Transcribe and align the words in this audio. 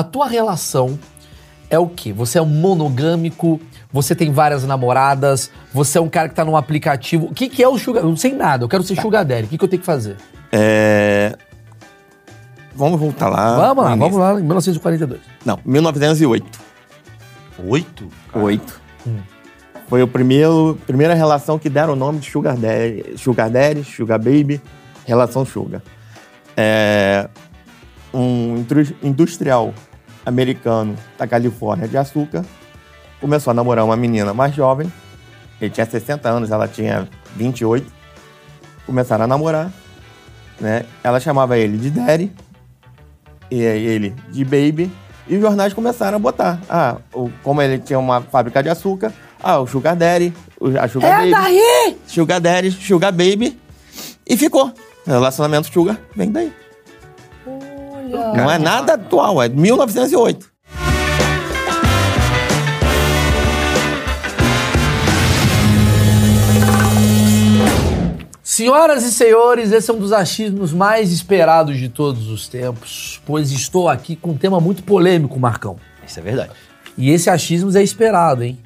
A 0.00 0.02
tua 0.02 0.26
relação 0.26 0.98
é 1.68 1.78
o 1.78 1.86
quê? 1.86 2.10
Você 2.10 2.38
é 2.38 2.42
um 2.42 2.46
monogâmico, 2.46 3.60
você 3.92 4.14
tem 4.14 4.32
várias 4.32 4.64
namoradas, 4.64 5.50
você 5.74 5.98
é 5.98 6.00
um 6.00 6.08
cara 6.08 6.26
que 6.26 6.34
tá 6.34 6.42
num 6.42 6.56
aplicativo. 6.56 7.26
O 7.26 7.34
que, 7.34 7.50
que 7.50 7.62
é 7.62 7.68
o 7.68 7.76
sugar? 7.76 8.02
Eu 8.02 8.08
não 8.08 8.16
sei 8.16 8.32
nada, 8.32 8.64
eu 8.64 8.68
quero 8.68 8.82
ser 8.82 8.98
sugar 8.98 9.26
daddy. 9.26 9.44
O 9.44 9.48
que, 9.48 9.58
que 9.58 9.64
eu 9.64 9.68
tenho 9.68 9.80
que 9.80 9.84
fazer? 9.84 10.16
É... 10.50 11.36
Vamos 12.74 12.98
voltar 12.98 13.28
lá. 13.28 13.56
vamos 13.74 13.84
lá, 13.84 13.94
vamos 13.94 14.16
lá, 14.16 14.32
em 14.40 14.42
1942. 14.42 15.20
Não, 15.44 15.58
1908. 15.66 16.60
Oito? 17.66 18.08
cara? 18.32 18.44
Oito. 18.46 18.80
Foi 19.86 20.02
o 20.02 20.08
primeiro, 20.08 20.78
primeira 20.86 21.12
relação 21.12 21.58
que 21.58 21.68
deram 21.68 21.92
o 21.92 21.96
nome 21.96 22.20
de 22.20 22.30
Sugar 22.30 22.56
Daddy, 22.56 23.18
Sugar 23.18 23.50
Daddy, 23.50 23.84
Sugar 23.84 24.18
Baby, 24.18 24.62
relação 25.04 25.44
Sugar. 25.44 25.82
É, 26.56 27.28
um 28.14 28.64
industrial 29.02 29.74
americano 30.24 30.96
da 31.18 31.26
Califórnia 31.26 31.88
de 31.88 31.96
açúcar 31.96 32.44
começou 33.20 33.50
a 33.50 33.54
namorar 33.54 33.84
uma 33.84 33.96
menina 33.96 34.32
mais 34.32 34.54
jovem. 34.54 34.90
Ele 35.60 35.70
tinha 35.70 35.84
60 35.86 36.28
anos, 36.28 36.50
ela 36.50 36.66
tinha 36.66 37.06
28. 37.36 37.86
Começaram 38.86 39.24
a 39.24 39.26
namorar. 39.26 39.70
Né? 40.58 40.84
Ela 41.04 41.20
chamava 41.20 41.58
ele 41.58 41.76
de 41.78 41.90
Daddy 41.90 42.32
e 43.50 43.60
ele 43.60 44.14
de 44.30 44.44
Baby. 44.44 44.90
E 45.28 45.36
os 45.36 45.40
jornais 45.42 45.72
começaram 45.74 46.16
a 46.16 46.18
botar. 46.18 46.58
Ah, 46.68 46.96
o- 47.12 47.30
como 47.42 47.60
ele 47.62 47.78
tinha 47.78 47.98
uma 47.98 48.20
fábrica 48.20 48.62
de 48.62 48.68
açúcar, 48.68 49.12
ah, 49.42 49.58
o 49.60 49.66
Sugar 49.66 49.94
Daddy, 49.94 50.32
o- 50.58 50.78
a 50.78 50.88
Sugar 50.88 51.18
Baby. 51.18 51.30
daí! 51.30 51.98
Sugar 52.06 52.40
Daddy, 52.40 52.70
Sugar 52.72 53.12
Baby. 53.12 53.58
E 54.26 54.36
ficou. 54.36 54.72
Relacionamento 55.06 55.70
Sugar 55.72 55.98
vem 56.16 56.30
daí. 56.32 56.52
Não 58.10 58.50
é 58.50 58.58
nada 58.58 58.94
atual, 58.94 59.42
é 59.42 59.48
1908. 59.48 60.50
Senhoras 68.42 69.04
e 69.04 69.12
senhores, 69.12 69.72
esse 69.72 69.90
é 69.90 69.94
um 69.94 69.98
dos 69.98 70.12
achismos 70.12 70.72
mais 70.72 71.12
esperados 71.12 71.78
de 71.78 71.88
todos 71.88 72.28
os 72.28 72.48
tempos, 72.48 73.20
pois 73.24 73.52
estou 73.52 73.88
aqui 73.88 74.16
com 74.16 74.32
um 74.32 74.36
tema 74.36 74.60
muito 74.60 74.82
polêmico, 74.82 75.38
Marcão. 75.38 75.76
Isso 76.06 76.18
é 76.18 76.22
verdade. 76.22 76.50
E 76.98 77.10
esse 77.10 77.30
achismo 77.30 77.74
é 77.74 77.82
esperado, 77.82 78.42
hein? 78.42 78.58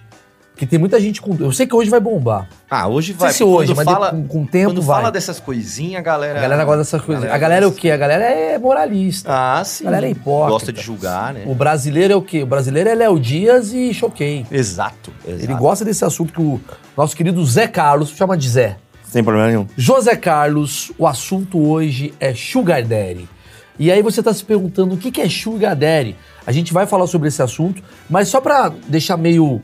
Porque 0.54 0.66
tem 0.66 0.78
muita 0.78 1.00
gente 1.00 1.20
com. 1.20 1.36
Eu 1.40 1.50
sei 1.50 1.66
que 1.66 1.74
hoje 1.74 1.90
vai 1.90 1.98
bombar. 1.98 2.48
Ah, 2.70 2.86
hoje 2.86 3.12
Não 3.12 3.18
vai. 3.18 3.30
sei 3.30 3.38
se 3.38 3.42
hoje, 3.44 3.74
quando 3.74 3.76
mas 3.76 3.84
fala, 3.92 4.10
com- 4.12 4.28
com 4.28 4.42
o 4.42 4.46
tempo 4.46 4.70
Quando 4.70 4.82
vai. 4.82 4.96
fala 4.98 5.10
dessas 5.10 5.40
coisinhas, 5.40 5.98
a 5.98 6.02
galera. 6.02 6.38
A 6.38 6.42
galera 6.42 6.64
gosta 6.64 6.78
dessas 6.78 7.02
coisas. 7.02 7.28
A 7.28 7.36
galera 7.36 7.64
é 7.64 7.68
o 7.68 7.72
quê? 7.72 7.90
A 7.90 7.96
galera 7.96 8.24
é 8.24 8.56
moralista. 8.56 9.28
Ah, 9.32 9.64
sim. 9.64 9.82
A 9.84 9.86
galera 9.86 10.06
é 10.06 10.10
hipócrita. 10.10 10.50
Gosta 10.52 10.72
de 10.72 10.80
julgar, 10.80 11.34
né? 11.34 11.42
O 11.46 11.56
brasileiro 11.56 12.12
é 12.12 12.16
o 12.16 12.22
quê? 12.22 12.44
O 12.44 12.46
brasileiro 12.46 12.88
é 12.88 12.94
Léo 12.94 13.18
Dias 13.18 13.72
e 13.72 13.92
Choquei. 13.92 14.46
Exato, 14.48 15.12
exato. 15.26 15.42
Ele 15.44 15.54
gosta 15.54 15.84
desse 15.84 16.04
assunto 16.04 16.32
que 16.32 16.40
o 16.40 16.60
nosso 16.96 17.16
querido 17.16 17.44
Zé 17.44 17.66
Carlos 17.66 18.10
chama 18.10 18.36
de 18.36 18.48
Zé. 18.48 18.76
Sem 19.02 19.24
problema 19.24 19.48
nenhum. 19.48 19.66
José 19.76 20.14
Carlos, 20.14 20.92
o 20.96 21.04
assunto 21.06 21.58
hoje 21.68 22.14
é 22.20 22.32
Sugar 22.32 22.82
Daddy. 22.84 23.28
E 23.76 23.90
aí 23.90 24.02
você 24.02 24.20
está 24.20 24.32
se 24.32 24.44
perguntando 24.44 24.94
o 24.94 24.98
que 24.98 25.10
que 25.10 25.20
é 25.20 25.28
Sugar 25.28 25.74
Daddy? 25.74 26.14
A 26.46 26.52
gente 26.52 26.72
vai 26.72 26.86
falar 26.86 27.08
sobre 27.08 27.26
esse 27.26 27.42
assunto, 27.42 27.82
mas 28.08 28.28
só 28.28 28.40
para 28.40 28.72
deixar 28.86 29.16
meio 29.16 29.60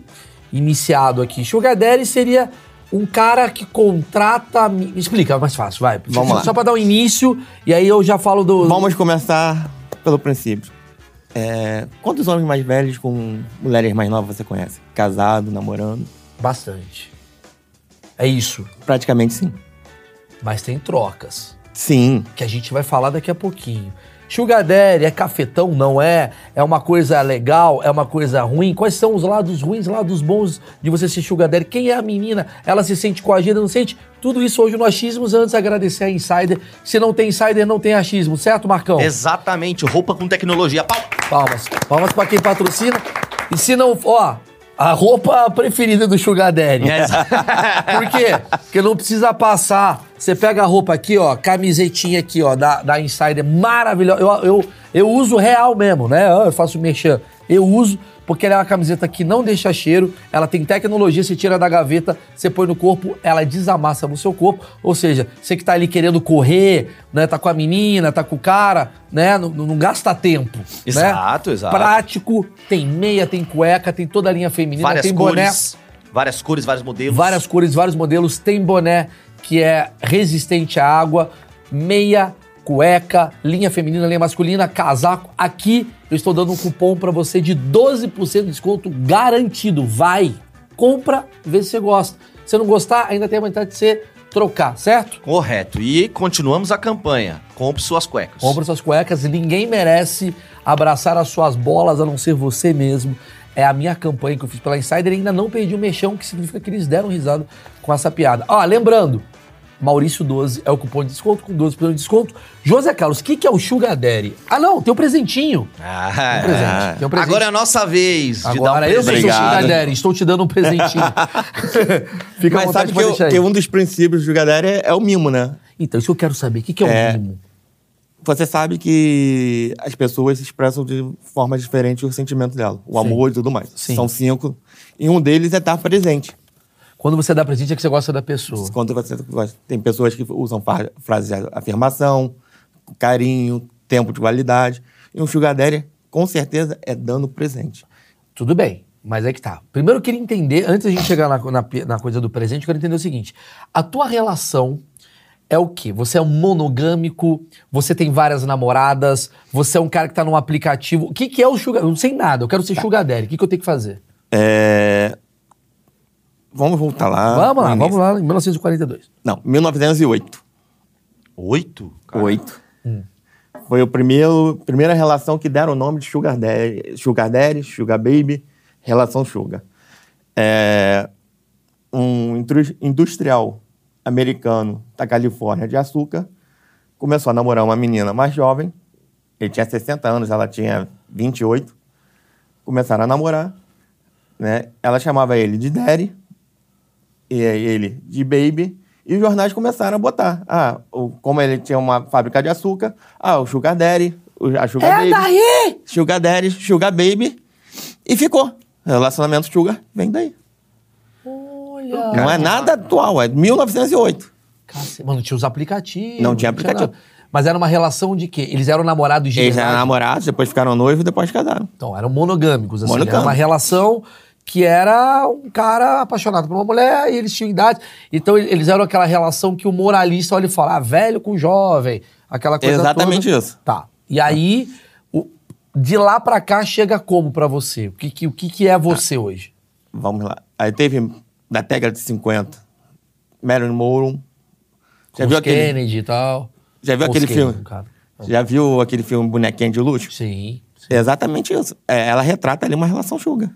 iniciado 0.53 1.23
aqui. 1.23 1.45
Sugar 1.45 1.77
Daddy 1.77 2.07
seria 2.07 2.51
um 2.93 3.07
cara 3.07 3.49
que 3.51 3.65
contrata... 3.65 4.69
Me 4.69 4.93
explica, 4.97 5.35
é 5.35 5.39
mais 5.39 5.55
fácil, 5.55 5.81
vai. 5.81 6.01
Vamos 6.09 6.35
lá. 6.35 6.43
Só 6.43 6.53
para 6.53 6.65
dar 6.65 6.73
um 6.73 6.79
início, 6.79 7.41
e 7.67 7.73
aí 7.73 7.87
eu 7.87 8.03
já 8.03 8.19
falo 8.19 8.43
do... 8.43 8.67
Vamos 8.69 8.95
começar 8.95 9.71
pelo 10.03 10.19
princípio. 10.19 10.73
É, 11.35 11.87
quantos 12.03 12.27
homens 12.27 12.47
mais 12.47 12.65
velhos 12.65 12.99
com 12.99 13.41
mulheres 13.63 13.93
mais 13.93 14.11
novas 14.11 14.37
você 14.37 14.43
conhece? 14.43 14.81
Casado, 14.95 15.51
namorando? 15.51 16.05
Bastante. 16.41 17.13
É 18.19 18.27
isso. 18.27 18.67
Praticamente 18.85 19.35
sim. 19.35 19.53
Mas 20.43 20.63
tem 20.63 20.79
trocas. 20.79 21.57
Sim. 21.73 22.25
que 22.35 22.45
a 22.45 22.49
gente 22.49 22.73
vai 22.73 22.83
falar 22.83 23.11
daqui 23.11 23.31
a 23.31 23.35
pouquinho. 23.35 23.93
Sugar 24.31 24.63
Daddy 24.63 25.05
é 25.05 25.11
cafetão? 25.11 25.73
Não 25.73 26.01
é? 26.01 26.31
É 26.55 26.63
uma 26.63 26.81
coisa 26.81 27.21
legal? 27.21 27.83
É 27.83 27.91
uma 27.91 28.07
coisa 28.07 28.43
ruim? 28.43 28.73
Quais 28.73 28.95
são 28.95 29.13
os 29.13 29.25
lados 29.25 29.61
ruins, 29.61 29.89
lados 29.89 30.23
bons 30.23 30.61
de 30.81 30.89
você 30.89 31.09
ser 31.09 31.21
Sugar 31.21 31.49
Daddy? 31.49 31.65
Quem 31.65 31.91
é 31.91 31.95
a 31.95 32.01
menina? 32.01 32.47
Ela 32.65 32.85
se 32.85 32.95
sente 32.95 33.25
coagida, 33.25 33.59
não 33.59 33.67
sente? 33.67 33.99
Tudo 34.21 34.41
isso 34.41 34.63
hoje 34.63 34.77
no 34.77 34.85
Achismos, 34.85 35.35
antes 35.35 35.53
agradecer 35.53 36.05
a 36.05 36.11
Insider. 36.11 36.61
Se 36.85 37.01
não 37.01 37.13
tem 37.13 37.31
Insider, 37.31 37.67
não 37.67 37.81
tem 37.81 37.95
achismo, 37.95 38.37
certo, 38.37 38.69
Marcão? 38.69 39.01
Exatamente, 39.01 39.85
roupa 39.85 40.15
com 40.15 40.29
tecnologia. 40.29 40.85
Pau! 40.85 40.97
Palmas. 41.29 41.65
Palmas 41.89 42.13
pra 42.13 42.25
quem 42.25 42.41
patrocina. 42.41 43.03
E 43.53 43.59
se 43.59 43.75
não, 43.75 43.99
ó, 44.05 44.37
a 44.81 44.93
roupa 44.93 45.51
preferida 45.51 46.09
do 46.09 46.19
Sugar 46.19 46.51
Daddy. 46.51 46.87
Por 47.85 48.09
quê? 48.09 48.41
Porque 48.63 48.81
não 48.81 48.97
precisa 48.97 49.35
passar. 49.35 50.07
Você 50.17 50.35
pega 50.35 50.63
a 50.63 50.65
roupa 50.65 50.95
aqui, 50.95 51.19
ó, 51.19 51.37
camisetinha 51.37 52.21
aqui, 52.21 52.43
ó, 52.43 52.57
da, 52.57 52.83
da 52.83 52.99
Insider, 52.99 53.45
maravilhosa. 53.45 54.23
Eu, 54.23 54.29
eu, 54.43 54.65
eu 54.95 55.11
uso 55.11 55.37
real 55.37 55.77
mesmo, 55.77 56.09
né? 56.09 56.33
Eu 56.47 56.51
faço 56.51 56.79
merchan. 56.79 57.21
Eu 57.51 57.67
uso 57.67 57.99
porque 58.25 58.47
ela 58.47 58.55
é 58.55 58.59
uma 58.59 58.65
camiseta 58.65 59.09
que 59.09 59.25
não 59.25 59.43
deixa 59.43 59.73
cheiro, 59.73 60.15
ela 60.31 60.47
tem 60.47 60.65
tecnologia, 60.65 61.25
você 61.25 61.35
tira 61.35 61.59
da 61.59 61.69
gaveta, 61.69 62.17
você 62.33 62.49
põe 62.49 62.65
no 62.65 62.77
corpo, 62.77 63.19
ela 63.25 63.45
desamassa 63.45 64.07
no 64.07 64.17
seu 64.17 64.33
corpo. 64.33 64.65
Ou 64.85 64.95
seja, 64.95 65.27
você 65.43 65.57
que 65.57 65.65
tá 65.65 65.73
ali 65.73 65.89
querendo 65.89 66.21
correr, 66.21 66.95
né? 67.13 67.27
Tá 67.27 67.41
com 67.41 67.49
a 67.49 67.53
menina, 67.53 68.13
tá 68.13 68.23
com 68.23 68.37
o 68.37 68.39
cara, 68.39 68.93
né? 69.11 69.37
Não, 69.37 69.49
não 69.49 69.77
gasta 69.77 70.15
tempo. 70.15 70.61
Exato, 70.87 71.51
né? 71.51 71.55
exato. 71.55 71.77
Prático, 71.77 72.47
tem 72.69 72.87
meia, 72.87 73.27
tem 73.27 73.43
cueca, 73.43 73.93
tem 73.93 74.07
toda 74.07 74.31
a 74.31 74.33
linha 74.33 74.49
feminina, 74.49 74.87
Várias 74.87 75.07
tem 75.07 75.13
boné. 75.13 75.47
cores. 75.47 75.77
Várias 76.13 76.41
cores, 76.41 76.65
vários 76.65 76.85
modelos. 76.85 77.17
Várias 77.17 77.47
cores, 77.49 77.75
vários 77.75 77.97
modelos. 77.97 78.39
Tem 78.39 78.65
boné 78.65 79.09
que 79.43 79.61
é 79.61 79.91
resistente 80.01 80.79
à 80.79 80.87
água, 80.87 81.33
meia, 81.73 82.33
cueca, 82.71 83.33
linha 83.43 83.69
feminina, 83.69 84.07
linha 84.07 84.21
masculina, 84.21 84.69
casaco. 84.69 85.31
Aqui 85.37 85.91
eu 86.09 86.15
estou 86.15 86.33
dando 86.33 86.53
um 86.53 86.57
cupom 86.57 86.95
para 86.95 87.11
você 87.11 87.41
de 87.41 87.53
12% 87.53 88.43
de 88.43 88.47
desconto 88.47 88.89
garantido. 88.89 89.85
Vai, 89.85 90.33
compra, 90.77 91.27
vê 91.45 91.65
se 91.65 91.71
você 91.71 91.81
gosta. 91.81 92.17
Se 92.47 92.57
não 92.57 92.65
gostar, 92.65 93.09
ainda 93.09 93.29
tem 93.29 93.39
a 93.39 93.41
vontade 93.41 93.71
de 93.71 93.77
você 93.77 94.05
trocar, 94.31 94.79
certo? 94.79 95.21
Correto. 95.21 95.83
E 95.83 96.09
continuamos 96.11 96.71
a 96.71 96.79
campanha. 96.79 97.41
Compre 97.57 97.83
suas 97.83 98.07
cuecas. 98.07 98.41
Compra 98.41 98.65
suas 98.65 98.81
cuecas. 98.81 99.25
Ninguém 99.25 99.67
merece 99.67 100.33
abraçar 100.65 101.19
as 101.19 101.27
suas 101.29 101.57
bolas 101.57 102.01
a 102.01 102.07
não 102.07 102.17
ser 102.17 102.35
você 102.35 102.73
mesmo. 102.73 103.17
É 103.57 103.65
a 103.65 103.73
minha 103.73 103.97
campanha 103.97 104.39
que 104.39 104.45
eu 104.45 104.49
fiz 104.49 104.61
pela 104.61 104.79
Insider 104.79 105.13
e 105.13 105.17
ainda 105.17 105.33
não 105.33 105.51
perdi 105.51 105.75
o 105.75 105.79
mexão, 105.79 106.17
que 106.17 106.25
significa 106.25 106.61
que 106.61 106.71
eles 106.71 106.87
deram 106.87 107.09
risada 107.09 107.45
com 107.83 107.93
essa 107.93 108.13
piada. 108.13 108.45
Ó, 108.47 108.65
lembrando, 108.65 109.21
Maurício12 109.83 110.63
é 110.65 110.71
o 110.71 110.77
cupom 110.77 111.03
de 111.05 111.11
desconto 111.11 111.43
com 111.45 111.53
12% 111.57 111.89
de 111.89 111.95
desconto. 111.95 112.35
José 112.63 112.93
Carlos, 112.93 113.21
o 113.21 113.25
que, 113.25 113.37
que 113.37 113.47
é 113.47 113.51
o 113.51 113.59
Sugar 113.59 113.97
Daddy? 113.97 114.35
Ah, 114.49 114.59
não, 114.61 114.83
tem 114.83 114.93
um 114.93 114.97
presentinho. 114.97 115.69
Ah, 115.81 116.11
Tem 116.15 116.39
um 116.39 116.43
presente. 116.45 116.99
Tem 116.99 117.07
um 117.07 117.11
presente. 117.11 117.29
Agora 117.31 117.45
é 117.45 117.49
a 117.49 117.51
nossa 117.51 117.87
vez 117.87 118.41
de 118.43 118.47
Agora 118.49 118.81
dar 118.87 118.89
um 118.89 118.91
eu 118.91 119.03
sou 119.03 119.15
o. 119.15 119.21
Sugar 119.21 119.67
Daddy, 119.67 119.93
estou 119.93 120.13
te 120.15 120.25
dando 120.25 120.43
um 120.45 120.47
presentinho. 120.47 121.05
Fica 122.41 122.57
Mas 122.57 122.71
sabe 122.73 122.93
que, 122.93 123.01
eu- 123.01 123.15
que 123.15 123.41
um 123.41 123.51
dos 123.51 123.67
princípios 123.67 124.23
do 124.23 124.27
Sugar 124.27 124.47
Daddy 124.47 124.69
é, 124.69 124.83
é 124.87 124.95
o 124.95 125.01
mimo, 125.01 125.31
né? 125.31 125.55
Então, 125.79 125.99
isso 125.99 126.07
que 126.07 126.11
eu 126.11 126.17
quero 126.17 126.35
saber. 126.35 126.61
O 126.61 126.63
que, 126.63 126.73
que 126.75 126.85
é 126.85 126.87
o 126.87 126.91
É. 126.91 127.13
mimo? 127.17 127.39
Você 128.23 128.45
sabe 128.45 128.77
que 128.77 129.75
as 129.81 129.95
pessoas 129.95 130.41
expressam 130.41 130.85
de 130.85 131.03
forma 131.35 131.57
diferente 131.57 132.05
o 132.05 132.13
sentimento 132.13 132.55
dela, 132.55 132.79
o 132.87 133.01
Sim. 133.01 133.07
amor 133.07 133.31
e 133.31 133.33
tudo 133.33 133.51
mais. 133.51 133.71
Sim. 133.75 133.95
São 133.95 134.07
cinco. 134.07 134.55
E 134.99 135.09
um 135.09 135.19
deles 135.19 135.55
é 135.55 135.57
estar 135.57 135.79
presente. 135.79 136.37
Quando 137.01 137.17
você 137.17 137.33
dá 137.33 137.43
presente 137.47 137.73
é 137.73 137.77
que 137.77 137.81
você 137.81 137.89
gosta 137.89 138.13
da 138.13 138.21
pessoa. 138.21 138.71
Quando 138.71 138.93
você 138.93 139.17
gosta- 139.17 139.59
tem 139.67 139.81
pessoas 139.81 140.15
que 140.15 140.23
usam 140.29 140.63
frases 140.99 141.29
de 141.31 141.49
afirmação, 141.51 142.35
carinho, 142.99 143.67
tempo 143.89 144.13
de 144.13 144.21
qualidade. 144.21 144.83
E 145.15 145.23
um 145.23 145.27
sugar 145.27 145.55
daddy, 145.55 145.87
com 146.11 146.27
certeza, 146.27 146.79
é 146.83 146.95
dando 146.95 147.27
presente. 147.27 147.87
Tudo 148.35 148.55
bem, 148.55 148.85
mas 149.03 149.25
é 149.25 149.33
que 149.33 149.41
tá. 149.41 149.63
Primeiro 149.73 149.97
eu 149.97 150.03
queria 150.03 150.21
entender, 150.21 150.67
antes 150.69 150.85
da 150.85 150.91
gente 150.91 151.05
chegar 151.05 151.27
na, 151.27 151.39
na, 151.51 151.67
na 151.87 151.99
coisa 151.99 152.21
do 152.21 152.29
presente, 152.29 152.65
eu 152.65 152.67
quero 152.67 152.77
entender 152.77 152.97
o 152.97 152.99
seguinte: 152.99 153.35
a 153.73 153.83
tua 153.83 154.07
relação 154.07 154.79
é 155.49 155.59
o 155.59 155.69
quê? 155.69 155.95
Você 155.95 156.19
é 156.19 156.21
um 156.21 156.27
monogâmico, 156.27 157.43
você 157.73 157.95
tem 157.95 158.13
várias 158.13 158.45
namoradas, 158.45 159.31
você 159.51 159.79
é 159.79 159.81
um 159.81 159.89
cara 159.89 160.07
que 160.07 160.15
tá 160.15 160.23
num 160.23 160.37
aplicativo. 160.37 161.07
O 161.07 161.15
que, 161.15 161.31
que 161.31 161.43
é 161.43 161.49
o 161.49 161.57
Sugar? 161.57 161.83
Eu 161.83 161.89
não 161.89 161.97
sei 161.97 162.13
nada, 162.15 162.45
eu 162.45 162.49
quero 162.49 162.63
ser 162.63 162.79
Sugar 162.79 163.03
Daddy. 163.07 163.25
O 163.25 163.29
que, 163.31 163.39
que 163.39 163.45
eu 163.45 163.49
tenho 163.49 163.61
que 163.61 163.65
fazer? 163.65 164.03
É... 164.31 165.17
Vamos 166.53 166.79
voltar 166.79 167.09
lá. 167.09 167.35
vamos 167.37 167.63
lá, 167.63 167.75
no 167.75 167.83
vamos 167.83 167.97
lá, 167.97 168.13
em 168.13 168.23
1942. 168.23 169.11
Não, 169.25 169.41
1908. 169.45 170.45
Oito? 171.37 171.93
Cara. 172.07 172.25
Oito. 172.25 172.61
Foi 173.69 173.81
o 173.83 173.87
primeiro, 173.87 174.61
primeira 174.67 174.95
relação 174.95 175.39
que 175.39 175.49
deram 175.49 175.75
o 175.75 175.77
nome 175.77 176.01
de 176.01 176.11
Sugar 176.11 176.37
Daddy, 176.37 176.97
Sugar, 176.97 177.31
Daddy, 177.31 177.63
Sugar 177.63 177.99
Baby, 177.99 178.45
relação 178.81 179.25
Sugar. 179.25 179.63
É, 180.35 181.09
um 181.93 182.45
industrial 182.81 183.63
americano 184.05 184.85
da 184.97 185.07
Califórnia 185.07 185.69
de 185.69 185.77
açúcar 185.77 186.29
começou 186.99 187.31
a 187.31 187.35
namorar 187.35 187.65
uma 187.65 187.77
menina 187.77 188.13
mais 188.13 188.35
jovem. 188.35 188.73
Ele 189.39 189.51
tinha 189.51 189.65
60 189.65 190.09
anos, 190.09 190.31
ela 190.31 190.47
tinha 190.47 190.89
28. 191.09 191.75
Começaram 192.65 193.05
a 193.05 193.07
namorar, 193.07 193.55
né? 194.39 194.67
Ela 194.83 194.99
chamava 195.01 195.37
ele 195.37 195.57
de 195.57 195.71
Daddy, 195.71 196.15
ele 197.35 198.01
de 198.07 198.25
Baby. 198.25 198.77
E 199.07 199.15
os 199.15 199.21
jornais 199.21 199.53
começaram 199.53 199.97
a 199.97 199.99
botar. 199.99 200.43
Ah, 200.47 200.79
o, 200.93 201.11
como 201.11 201.41
ele 201.41 201.59
tinha 201.59 201.79
uma 201.79 202.03
fábrica 202.07 202.43
de 202.43 202.49
açúcar, 202.49 202.95
ah, 203.19 203.39
o 203.41 203.47
Sugar 203.47 203.75
Daddy, 203.75 204.17
o- 204.39 204.57
a 204.59 204.69
Sugar 204.69 204.91
É 204.91 205.11
Baby. 205.11 205.11
daí! 205.11 205.81
Sugar 205.85 206.21
Daddy, 206.21 206.51
Sugar 206.51 206.91
Baby. 206.93 207.43
E 208.07 208.17
ficou. 208.17 208.53
Relacionamento 208.85 209.51
Sugar 209.53 209.81
vem 209.95 210.11
daí. 210.11 210.35
Olha. 211.25 212.13
Não 212.13 212.31
é 212.31 212.39
nada 212.39 212.75
atual, 212.75 213.21
é 213.21 213.29
1908. 213.29 214.33
Cacete, 214.67 215.05
Mano, 215.05 215.23
tinha 215.23 215.37
os 215.37 215.45
aplicativos. 215.45 216.21
Não 216.21 216.37
tinha 216.37 216.51
aplicativo. 216.51 216.93
nada. 216.93 216.99
Mas 217.33 217.47
era 217.47 217.57
uma 217.57 217.67
relação 217.69 218.17
de 218.17 218.27
quê? 218.27 218.49
Eles 218.51 218.69
eram 218.69 218.83
namorados 218.83 219.33
de 219.33 219.41
Eles 219.41 219.57
eram 219.57 219.73
namorados, 219.73 220.25
depois 220.25 220.49
ficaram 220.49 220.75
noivos 220.75 221.03
e 221.03 221.05
depois 221.05 221.31
casaram. 221.31 221.69
Então, 221.77 221.97
eram 221.97 222.09
monogâmicos, 222.09 222.83
assim. 222.83 222.93
Monogâmicos. 222.93 223.15
Era 223.21 223.27
uma 223.27 223.33
relação 223.33 224.03
que 224.51 224.65
era 224.65 225.29
um 225.29 225.49
cara 225.49 226.01
apaixonado 226.01 226.49
por 226.49 226.55
uma 226.55 226.65
mulher 226.65 227.09
e 227.13 227.17
eles 227.17 227.33
tinham 227.33 227.49
idade. 227.49 227.79
Então, 228.13 228.37
eles 228.37 228.67
eram 228.67 228.83
aquela 228.83 229.05
relação 229.05 229.55
que 229.55 229.69
o 229.69 229.71
moralista 229.73 230.35
olha 230.35 230.47
e 230.47 230.49
fala, 230.49 230.75
ah, 230.77 230.81
velho 230.81 231.21
com 231.21 231.39
jovem, 231.39 232.03
aquela 232.29 232.59
coisa 232.59 232.75
Exatamente 232.75 233.29
toda. 233.29 233.39
isso. 233.39 233.61
Tá. 233.65 233.87
E 234.09 234.19
aí, 234.21 234.69
o- 235.13 235.29
de 235.73 235.97
lá 235.97 236.19
pra 236.19 236.41
cá, 236.41 236.65
chega 236.65 236.99
como 236.99 237.31
pra 237.31 237.47
você? 237.47 237.87
O 237.87 237.93
que, 237.93 238.11
que, 238.11 238.27
o 238.27 238.33
que, 238.33 238.51
que 238.51 238.67
é 238.67 238.77
você 238.77 239.17
hoje? 239.17 239.53
Vamos 239.93 240.25
lá. 240.25 240.37
Aí 240.59 240.73
teve, 240.73 240.99
da 241.49 241.61
década 241.61 241.93
de 241.93 242.01
50, 242.01 242.59
Marilyn 243.41 243.73
Monroe. 243.73 244.21
Já 245.17 245.27
viu 245.27 245.39
aquele, 245.39 245.67
Kennedy 245.69 245.99
e 245.99 246.03
tal. 246.03 246.51
já 246.83 246.97
viu 246.97 247.05
os 247.05 247.11
aquele 247.11 247.27
Kennedy, 247.29 247.51
filme? 247.53 247.65
caso. 247.65 247.87
Já 248.29 248.43
viu 248.43 248.81
aquele 248.81 249.05
filme 249.05 249.29
Bonequinho 249.29 249.71
de 249.71 249.79
Luxo? 249.79 250.11
Sim. 250.11 250.61
É 250.91 250.97
exatamente 250.97 251.53
isso. 251.55 251.77
É, 251.87 252.09
ela 252.09 252.21
retrata 252.21 252.67
ali 252.67 252.75
uma 252.75 252.87
relação 252.87 253.17
sugar. 253.17 253.51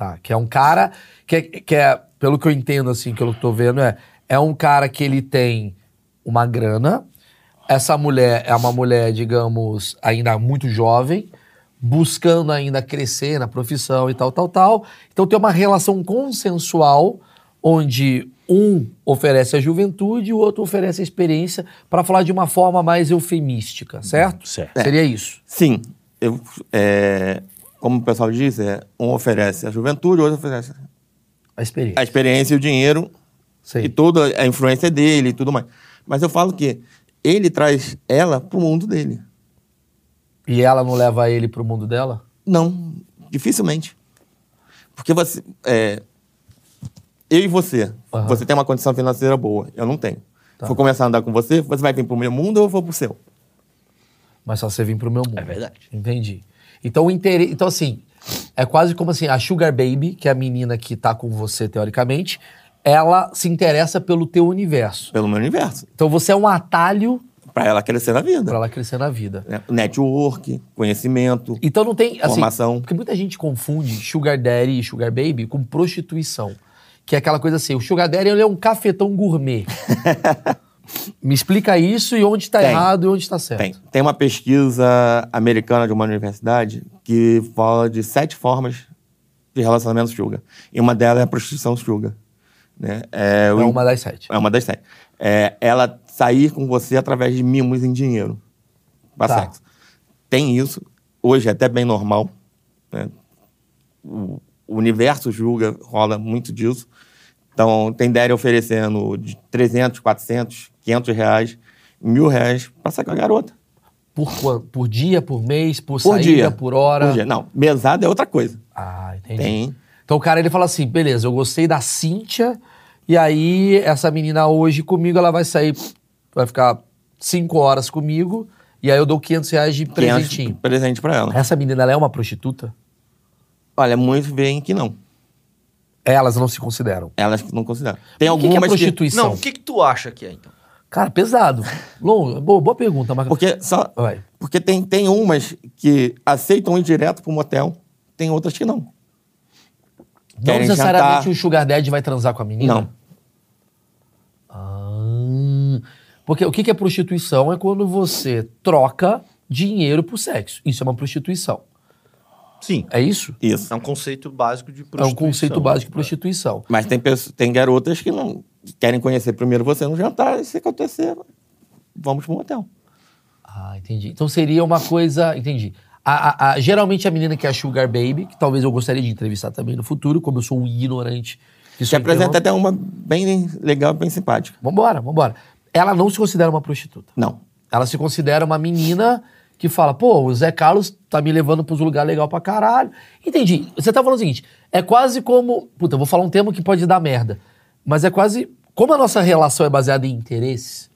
Tá. 0.00 0.16
Que 0.22 0.32
é 0.32 0.36
um 0.36 0.46
cara 0.46 0.92
que 1.26 1.36
é, 1.36 1.42
que 1.42 1.74
é, 1.74 2.00
pelo 2.18 2.38
que 2.38 2.48
eu 2.48 2.52
entendo, 2.52 2.88
assim, 2.88 3.12
que 3.12 3.22
eu 3.22 3.34
tô 3.34 3.52
vendo, 3.52 3.82
é, 3.82 3.98
é 4.26 4.38
um 4.38 4.54
cara 4.54 4.88
que 4.88 5.04
ele 5.04 5.20
tem 5.20 5.76
uma 6.24 6.46
grana. 6.46 7.06
Essa 7.68 7.98
mulher 7.98 8.42
é 8.46 8.56
uma 8.56 8.72
mulher, 8.72 9.12
digamos, 9.12 9.98
ainda 10.00 10.38
muito 10.38 10.70
jovem, 10.70 11.30
buscando 11.78 12.50
ainda 12.50 12.80
crescer 12.80 13.38
na 13.38 13.46
profissão 13.46 14.08
e 14.08 14.14
tal, 14.14 14.32
tal, 14.32 14.48
tal. 14.48 14.86
Então 15.12 15.26
tem 15.26 15.38
uma 15.38 15.50
relação 15.50 16.02
consensual 16.02 17.20
onde 17.62 18.26
um 18.48 18.86
oferece 19.04 19.54
a 19.54 19.60
juventude 19.60 20.30
e 20.30 20.32
o 20.32 20.38
outro 20.38 20.62
oferece 20.62 21.02
a 21.02 21.04
experiência, 21.04 21.66
para 21.90 22.02
falar 22.02 22.22
de 22.22 22.32
uma 22.32 22.46
forma 22.46 22.82
mais 22.82 23.10
eufemística, 23.10 24.02
certo? 24.02 24.48
Certo. 24.48 24.80
Seria 24.80 25.04
isso. 25.04 25.42
Sim. 25.44 25.82
Eu, 26.18 26.40
é, 26.72 27.42
como 27.80 27.98
o 27.98 28.02
pessoal 28.02 28.30
diz, 28.30 28.58
é, 28.58 28.80
um 28.98 29.08
oferece 29.08 29.66
a 29.66 29.70
juventude, 29.70 30.20
o 30.20 30.24
outro 30.24 30.38
oferece 30.38 30.72
A 31.56 31.62
experiência. 31.62 31.98
a 31.98 32.02
experiência 32.02 32.54
e 32.54 32.56
o 32.56 32.60
dinheiro 32.60 33.10
Sei. 33.62 33.86
e 33.86 33.88
toda 33.88 34.26
a 34.40 34.46
influência 34.46 34.90
dele 34.90 35.30
e 35.30 35.32
tudo 35.32 35.50
mais. 35.50 35.66
Mas 36.06 36.22
eu 36.22 36.28
falo 36.28 36.52
que 36.52 36.80
ele 37.24 37.50
traz 37.50 37.96
ela 38.08 38.40
pro 38.40 38.60
mundo 38.60 38.86
dele. 38.86 39.20
E 40.46 40.62
ela 40.62 40.82
não 40.84 40.94
leva 40.94 41.30
ele 41.30 41.48
pro 41.48 41.64
mundo 41.64 41.86
dela? 41.86 42.24
Não, 42.44 42.94
dificilmente. 43.30 43.96
Porque 44.94 45.14
você. 45.14 45.42
é, 45.64 46.02
eu 47.28 47.40
e 47.40 47.46
você, 47.48 47.92
Aham. 48.12 48.26
você 48.26 48.44
tem 48.44 48.54
uma 48.54 48.64
condição 48.64 48.92
financeira 48.92 49.36
boa, 49.36 49.68
eu 49.74 49.86
não 49.86 49.96
tenho. 49.96 50.20
Tá. 50.58 50.66
Se 50.66 50.72
eu 50.72 50.76
começar 50.76 51.04
a 51.04 51.06
andar 51.06 51.22
com 51.22 51.32
você, 51.32 51.60
você 51.62 51.80
vai 51.80 51.92
vir 51.92 52.04
pro 52.04 52.16
meu 52.16 52.30
mundo 52.30 52.58
ou 52.58 52.64
eu 52.64 52.68
vou 52.68 52.82
pro 52.82 52.92
seu? 52.92 53.16
Mas 54.44 54.58
só 54.58 54.68
você 54.68 54.82
vir 54.84 54.96
pro 54.96 55.10
meu 55.10 55.22
mundo. 55.26 55.38
É 55.38 55.44
verdade. 55.44 55.78
Entendi. 55.92 56.42
Então, 56.84 57.06
o 57.06 57.10
interesse. 57.10 57.52
Então, 57.52 57.68
assim, 57.68 58.00
é 58.56 58.64
quase 58.66 58.94
como 58.94 59.10
assim, 59.10 59.26
a 59.26 59.38
Sugar 59.38 59.72
Baby, 59.72 60.14
que 60.14 60.28
é 60.28 60.30
a 60.30 60.34
menina 60.34 60.76
que 60.76 60.96
tá 60.96 61.14
com 61.14 61.30
você, 61.30 61.68
teoricamente, 61.68 62.38
ela 62.84 63.30
se 63.34 63.48
interessa 63.48 64.00
pelo 64.00 64.26
teu 64.26 64.46
universo. 64.48 65.12
Pelo 65.12 65.28
meu 65.28 65.38
universo. 65.38 65.86
Então 65.94 66.08
você 66.08 66.32
é 66.32 66.36
um 66.36 66.46
atalho 66.46 67.20
Pra 67.52 67.66
ela 67.66 67.82
crescer 67.82 68.12
na 68.12 68.20
vida. 68.22 68.44
pra 68.44 68.54
ela 68.56 68.68
crescer 68.68 68.96
na 68.96 69.10
vida. 69.10 69.44
né? 69.48 69.60
Network, 69.68 70.62
conhecimento. 70.74 71.58
Então 71.60 71.84
não 71.84 71.94
tem. 71.96 72.20
Assim, 72.20 72.34
Formação. 72.34 72.80
Porque 72.80 72.94
muita 72.94 73.14
gente 73.16 73.36
confunde 73.36 73.92
Sugar 73.96 74.38
Daddy 74.40 74.78
e 74.78 74.84
Sugar 74.84 75.10
Baby 75.10 75.46
com 75.46 75.62
prostituição. 75.64 76.52
Que 77.04 77.16
é 77.16 77.18
aquela 77.18 77.40
coisa 77.40 77.56
assim, 77.56 77.74
o 77.74 77.80
Sugar 77.80 78.08
Daddy 78.08 78.28
ele 78.28 78.40
é 78.40 78.46
um 78.46 78.54
cafetão 78.54 79.14
gourmet. 79.16 79.66
Me 81.22 81.34
explica 81.34 81.78
isso 81.78 82.16
e 82.16 82.24
onde 82.24 82.50
tá 82.50 82.60
Tem. 82.60 82.70
errado 82.70 83.04
e 83.04 83.08
onde 83.08 83.28
tá 83.28 83.38
certo. 83.38 83.60
Tem. 83.60 83.74
Tem 83.90 84.02
uma 84.02 84.14
pesquisa 84.14 85.28
americana 85.32 85.86
de 85.86 85.92
uma 85.92 86.04
universidade 86.04 86.82
que 87.04 87.42
fala 87.54 87.88
de 87.88 88.02
sete 88.02 88.36
formas 88.36 88.86
de 89.54 89.62
relacionamento 89.62 90.10
sugar. 90.10 90.40
E 90.72 90.80
uma 90.80 90.94
delas 90.94 91.20
é 91.20 91.24
a 91.24 91.26
prostituição 91.26 91.76
sugar. 91.76 92.14
Né? 92.78 93.02
É, 93.12 93.48
É 93.48 93.52
uma 93.54 93.84
das 93.84 94.00
sete. 94.00 94.28
É 94.30 94.38
uma 94.38 94.50
das 94.50 94.64
sete. 94.64 94.82
É 95.18 95.56
ela 95.60 96.00
sair 96.06 96.50
com 96.50 96.66
você 96.66 96.96
através 96.96 97.34
de 97.34 97.42
mimos 97.42 97.84
em 97.84 97.92
dinheiro. 97.92 98.40
Pra 99.16 99.28
Tá. 99.28 99.40
sexo. 99.42 99.60
Tem 100.28 100.56
isso. 100.56 100.80
Hoje 101.22 101.48
é 101.48 101.52
até 101.52 101.68
bem 101.68 101.84
normal. 101.84 102.30
né? 102.92 103.08
O, 104.02 104.40
universo 104.66 105.30
julga, 105.32 105.76
rola 105.82 106.16
muito 106.18 106.52
disso. 106.52 106.88
Então, 107.52 107.92
tem 107.92 108.10
Daddy 108.10 108.32
oferecendo 108.32 109.16
de 109.18 109.36
300, 109.50 110.00
400, 110.00 110.69
500 110.82 111.16
reais, 111.16 111.58
mil 112.00 112.26
reais 112.28 112.70
pra 112.82 112.90
sair 112.92 113.04
com 113.04 113.10
a 113.10 113.14
garota. 113.14 113.52
Por, 114.14 114.32
quan- 114.40 114.60
por 114.60 114.88
dia, 114.88 115.22
por 115.22 115.42
mês, 115.42 115.78
por, 115.80 116.02
Por 116.02 116.12
saída, 116.14 116.22
dia. 116.22 116.50
por 116.50 116.74
hora? 116.74 117.06
Por 117.06 117.12
dia. 117.14 117.24
Não, 117.24 117.46
mesada 117.54 118.04
é 118.04 118.08
outra 118.08 118.26
coisa. 118.26 118.58
Ah, 118.74 119.14
entendi. 119.16 119.38
Tem. 119.42 119.76
Então 120.04 120.16
o 120.16 120.20
cara 120.20 120.40
ele 120.40 120.50
fala 120.50 120.64
assim: 120.64 120.86
beleza, 120.86 121.26
eu 121.26 121.32
gostei 121.32 121.68
da 121.68 121.80
Cíntia, 121.80 122.60
e 123.06 123.16
aí 123.16 123.76
essa 123.78 124.10
menina 124.10 124.46
hoje 124.48 124.82
comigo, 124.82 125.16
ela 125.18 125.30
vai 125.30 125.44
sair, 125.44 125.76
vai 126.34 126.46
ficar 126.46 126.78
cinco 127.18 127.58
horas 127.58 127.88
comigo, 127.88 128.48
e 128.82 128.90
aí 128.90 128.98
eu 128.98 129.06
dou 129.06 129.20
500 129.20 129.50
reais 129.50 129.76
de 129.76 129.86
500 129.86 129.94
presentinho. 129.94 130.54
presente 130.56 131.00
pra 131.00 131.14
ela. 131.14 131.36
Essa 131.38 131.54
menina, 131.54 131.82
ela 131.82 131.92
é 131.92 131.96
uma 131.96 132.10
prostituta? 132.10 132.74
Olha, 133.76 133.96
muitos 133.96 134.30
veem 134.30 134.60
que 134.60 134.74
não. 134.74 134.94
Elas 136.04 136.34
não 136.34 136.48
se 136.48 136.58
consideram. 136.58 137.12
Elas 137.16 137.42
não 137.52 137.62
consideram. 137.62 137.98
Tem 138.18 138.28
o 138.28 138.38
que, 138.38 138.48
que 138.48 138.56
é 138.56 138.60
prostituição? 138.60 139.24
Não, 139.28 139.34
o 139.34 139.38
que, 139.38 139.52
que 139.52 139.60
tu 139.60 139.80
acha 139.82 140.10
que 140.10 140.26
é, 140.26 140.32
então? 140.32 140.50
Cara, 140.90 141.08
pesado. 141.10 141.62
Long, 142.02 142.40
boa, 142.40 142.60
boa 142.60 142.74
pergunta, 142.74 143.14
Marcos. 143.14 143.28
Porque, 143.28 143.62
só, 143.62 143.92
Vai. 143.94 144.22
porque 144.40 144.60
tem, 144.60 144.82
tem 144.82 145.06
umas 145.08 145.54
que 145.76 146.16
aceitam 146.26 146.76
ir 146.76 146.82
direto 146.82 147.22
pro 147.22 147.30
motel, 147.30 147.76
tem 148.16 148.28
outras 148.30 148.58
que 148.58 148.64
não. 148.64 148.78
Não 150.36 150.44
Querem 150.44 150.66
necessariamente 150.66 151.16
jantar. 151.24 151.30
o 151.30 151.34
Sugar 151.34 151.64
Daddy 151.66 151.90
vai 151.90 152.02
transar 152.02 152.34
com 152.34 152.42
a 152.42 152.44
menina? 152.44 152.74
Não. 152.74 152.88
Ah, 154.48 155.80
porque 156.26 156.44
o 156.44 156.50
que 156.50 156.70
é 156.70 156.74
prostituição? 156.74 157.52
É 157.52 157.56
quando 157.56 157.86
você 157.86 158.48
troca 158.62 159.22
dinheiro 159.48 160.02
por 160.02 160.18
sexo. 160.18 160.60
Isso 160.64 160.82
é 160.82 160.84
uma 160.84 160.94
prostituição. 160.94 161.60
Sim. 162.60 162.86
É 162.90 163.00
isso? 163.00 163.34
Isso. 163.40 163.72
É 163.72 163.76
um 163.76 163.80
conceito 163.80 164.30
básico 164.30 164.70
de 164.72 164.82
É 164.82 164.84
prostituição. 164.84 165.12
um 165.12 165.28
conceito 165.28 165.60
básico 165.60 165.90
de 165.90 165.92
prostituição. 165.92 166.64
Mas 166.68 166.84
tem, 166.86 166.98
pessoas, 166.98 167.32
tem 167.34 167.52
garotas 167.52 168.00
que 168.02 168.10
não 168.12 168.44
querem 168.78 169.00
conhecer 169.00 169.32
primeiro 169.32 169.64
você 169.64 169.86
no 169.86 169.96
jantar, 169.96 170.40
e 170.40 170.44
se 170.44 170.58
acontecer, 170.58 171.16
vamos 171.94 172.24
pro 172.24 172.34
motel. 172.34 172.66
Ah, 173.44 173.74
entendi. 173.76 174.08
Então 174.08 174.28
seria 174.28 174.62
uma 174.62 174.80
coisa. 174.80 175.36
Entendi. 175.36 175.72
A- 176.04 176.28
a- 176.28 176.52
a- 176.52 176.60
geralmente 176.60 177.06
a 177.06 177.10
menina 177.10 177.36
que 177.36 177.46
é 177.46 177.50
a 177.50 177.54
Sugar 177.54 177.86
Baby, 177.86 178.26
que 178.26 178.38
talvez 178.38 178.64
eu 178.64 178.70
gostaria 178.72 179.02
de 179.02 179.08
entrevistar 179.10 179.50
também 179.50 179.76
no 179.76 179.82
futuro, 179.82 180.20
como 180.20 180.38
eu 180.38 180.42
sou 180.42 180.58
um 180.60 180.66
ignorante. 180.66 181.38
que 181.76 181.84
Te 181.86 181.96
apresenta 181.96 182.36
até 182.38 182.52
uma 182.52 182.70
bem 182.72 183.48
legal, 183.62 183.94
bem 183.94 184.10
simpática. 184.10 184.58
Vambora, 184.62 185.00
vambora. 185.00 185.34
Ela 185.72 185.94
não 185.94 186.10
se 186.10 186.18
considera 186.18 186.50
uma 186.50 186.60
prostituta. 186.60 187.10
Não. 187.16 187.40
Ela 187.72 187.86
se 187.86 187.96
considera 187.96 188.44
uma 188.44 188.58
menina 188.58 189.22
que 189.56 189.68
fala, 189.68 189.94
pô, 189.94 190.22
o 190.24 190.34
Zé 190.34 190.52
Carlos 190.52 190.94
tá 191.08 191.20
me 191.22 191.32
levando 191.32 191.64
pros 191.64 191.80
lugares 191.80 192.06
legal 192.08 192.28
pra 192.28 192.40
caralho. 192.40 192.90
Entendi. 193.26 193.66
Você 193.76 193.92
tá 193.92 194.02
falando 194.02 194.16
o 194.16 194.18
seguinte, 194.18 194.44
é 194.70 194.82
quase 194.82 195.22
como... 195.22 195.68
Puta, 195.78 195.94
eu 195.94 195.98
vou 195.98 196.06
falar 196.06 196.22
um 196.24 196.30
termo 196.30 196.52
que 196.52 196.62
pode 196.62 196.86
dar 196.86 197.00
merda. 197.00 197.38
Mas 197.84 198.04
é 198.04 198.10
quase... 198.10 198.48
Como 198.74 198.94
a 198.94 198.98
nossa 198.98 199.20
relação 199.20 199.66
é 199.66 199.68
baseada 199.68 200.06
em 200.06 200.12
interesses, 200.12 200.90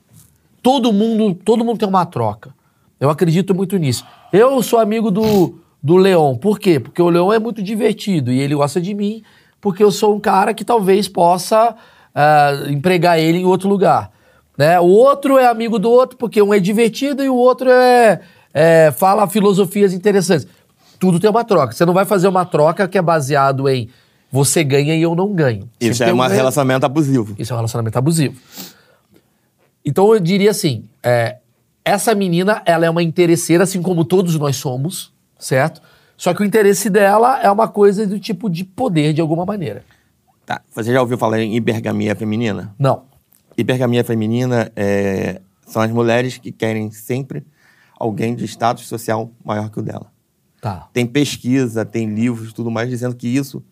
todo 0.62 0.92
mundo, 0.92 1.34
todo 1.34 1.64
mundo 1.64 1.78
tem 1.78 1.88
uma 1.88 2.06
troca. 2.06 2.54
Eu 2.98 3.10
acredito 3.10 3.54
muito 3.54 3.76
nisso. 3.76 4.06
Eu 4.32 4.62
sou 4.62 4.78
amigo 4.78 5.10
do, 5.10 5.58
do 5.82 5.96
Leon. 5.96 6.36
Por 6.36 6.58
quê? 6.58 6.80
Porque 6.80 7.02
o 7.02 7.10
Leon 7.10 7.32
é 7.32 7.38
muito 7.38 7.62
divertido 7.62 8.32
e 8.32 8.40
ele 8.40 8.54
gosta 8.54 8.80
de 8.80 8.94
mim 8.94 9.22
porque 9.60 9.82
eu 9.82 9.90
sou 9.90 10.14
um 10.14 10.20
cara 10.20 10.52
que 10.52 10.64
talvez 10.64 11.08
possa 11.08 11.74
ah, 12.14 12.52
empregar 12.68 13.18
ele 13.18 13.38
em 13.38 13.44
outro 13.44 13.68
lugar. 13.68 14.10
Né? 14.56 14.78
O 14.78 14.86
outro 14.86 15.38
é 15.38 15.46
amigo 15.46 15.78
do 15.78 15.90
outro 15.90 16.16
porque 16.16 16.40
um 16.40 16.54
é 16.54 16.60
divertido 16.60 17.22
e 17.24 17.28
o 17.28 17.34
outro 17.34 17.70
é, 17.70 18.20
é- 18.52 18.92
fala 18.96 19.28
filosofias 19.28 19.92
interessantes. 19.92 20.46
Tudo 20.98 21.18
tem 21.18 21.28
uma 21.28 21.44
troca. 21.44 21.72
Você 21.72 21.84
não 21.84 21.92
vai 21.92 22.04
fazer 22.04 22.28
uma 22.28 22.44
troca 22.44 22.86
que 22.86 22.96
é 22.96 23.02
baseado 23.02 23.68
em 23.68 23.88
você 24.34 24.64
ganha 24.64 24.96
e 24.96 25.00
eu 25.02 25.14
não 25.14 25.32
ganho. 25.32 25.70
Isso 25.80 25.98
Sempre 25.98 26.10
é 26.10 26.14
um 26.14 26.20
re- 26.26 26.34
relacionamento 26.34 26.84
abusivo. 26.84 27.36
isso 27.38 27.52
é 27.52 27.54
um 27.54 27.58
relacionamento 27.58 27.96
abusivo. 27.96 28.34
Então 29.84 30.12
eu 30.12 30.18
diria 30.18 30.50
assim: 30.50 30.84
é, 31.02 31.36
essa 31.84 32.14
menina, 32.16 32.60
ela 32.66 32.84
é 32.84 32.90
uma 32.90 33.02
interesseira, 33.02 33.62
assim 33.62 33.80
como 33.80 34.04
todos 34.04 34.36
nós 34.36 34.56
somos, 34.56 35.12
certo? 35.38 35.80
Só 36.16 36.34
que 36.34 36.42
o 36.42 36.44
interesse 36.44 36.90
dela 36.90 37.40
é 37.40 37.48
uma 37.50 37.68
coisa 37.68 38.04
do 38.08 38.18
tipo 38.18 38.50
de 38.50 38.64
poder, 38.64 39.12
de 39.12 39.20
alguma 39.20 39.46
maneira. 39.46 39.84
Tá. 40.44 40.60
Você 40.74 40.92
já 40.92 41.00
ouviu 41.00 41.16
falar 41.16 41.40
em 41.40 41.54
hipergamia 41.54 42.16
feminina? 42.16 42.74
Não. 42.76 43.04
Hipergamia 43.56 44.02
feminina 44.02 44.70
é, 44.74 45.40
são 45.64 45.80
as 45.80 45.92
mulheres 45.92 46.38
que 46.38 46.50
querem 46.50 46.90
sempre 46.90 47.44
alguém 47.96 48.34
de 48.34 48.44
status 48.46 48.86
social 48.88 49.30
maior 49.44 49.70
que 49.70 49.78
o 49.78 49.82
dela. 49.82 50.06
Tá. 50.60 50.88
Tem 50.92 51.06
pesquisa, 51.06 51.84
tem 51.84 52.12
livros, 52.12 52.52
tudo 52.52 52.68
mais, 52.70 52.88
dizendo 52.88 53.14
que 53.14 53.28
isso 53.28 53.62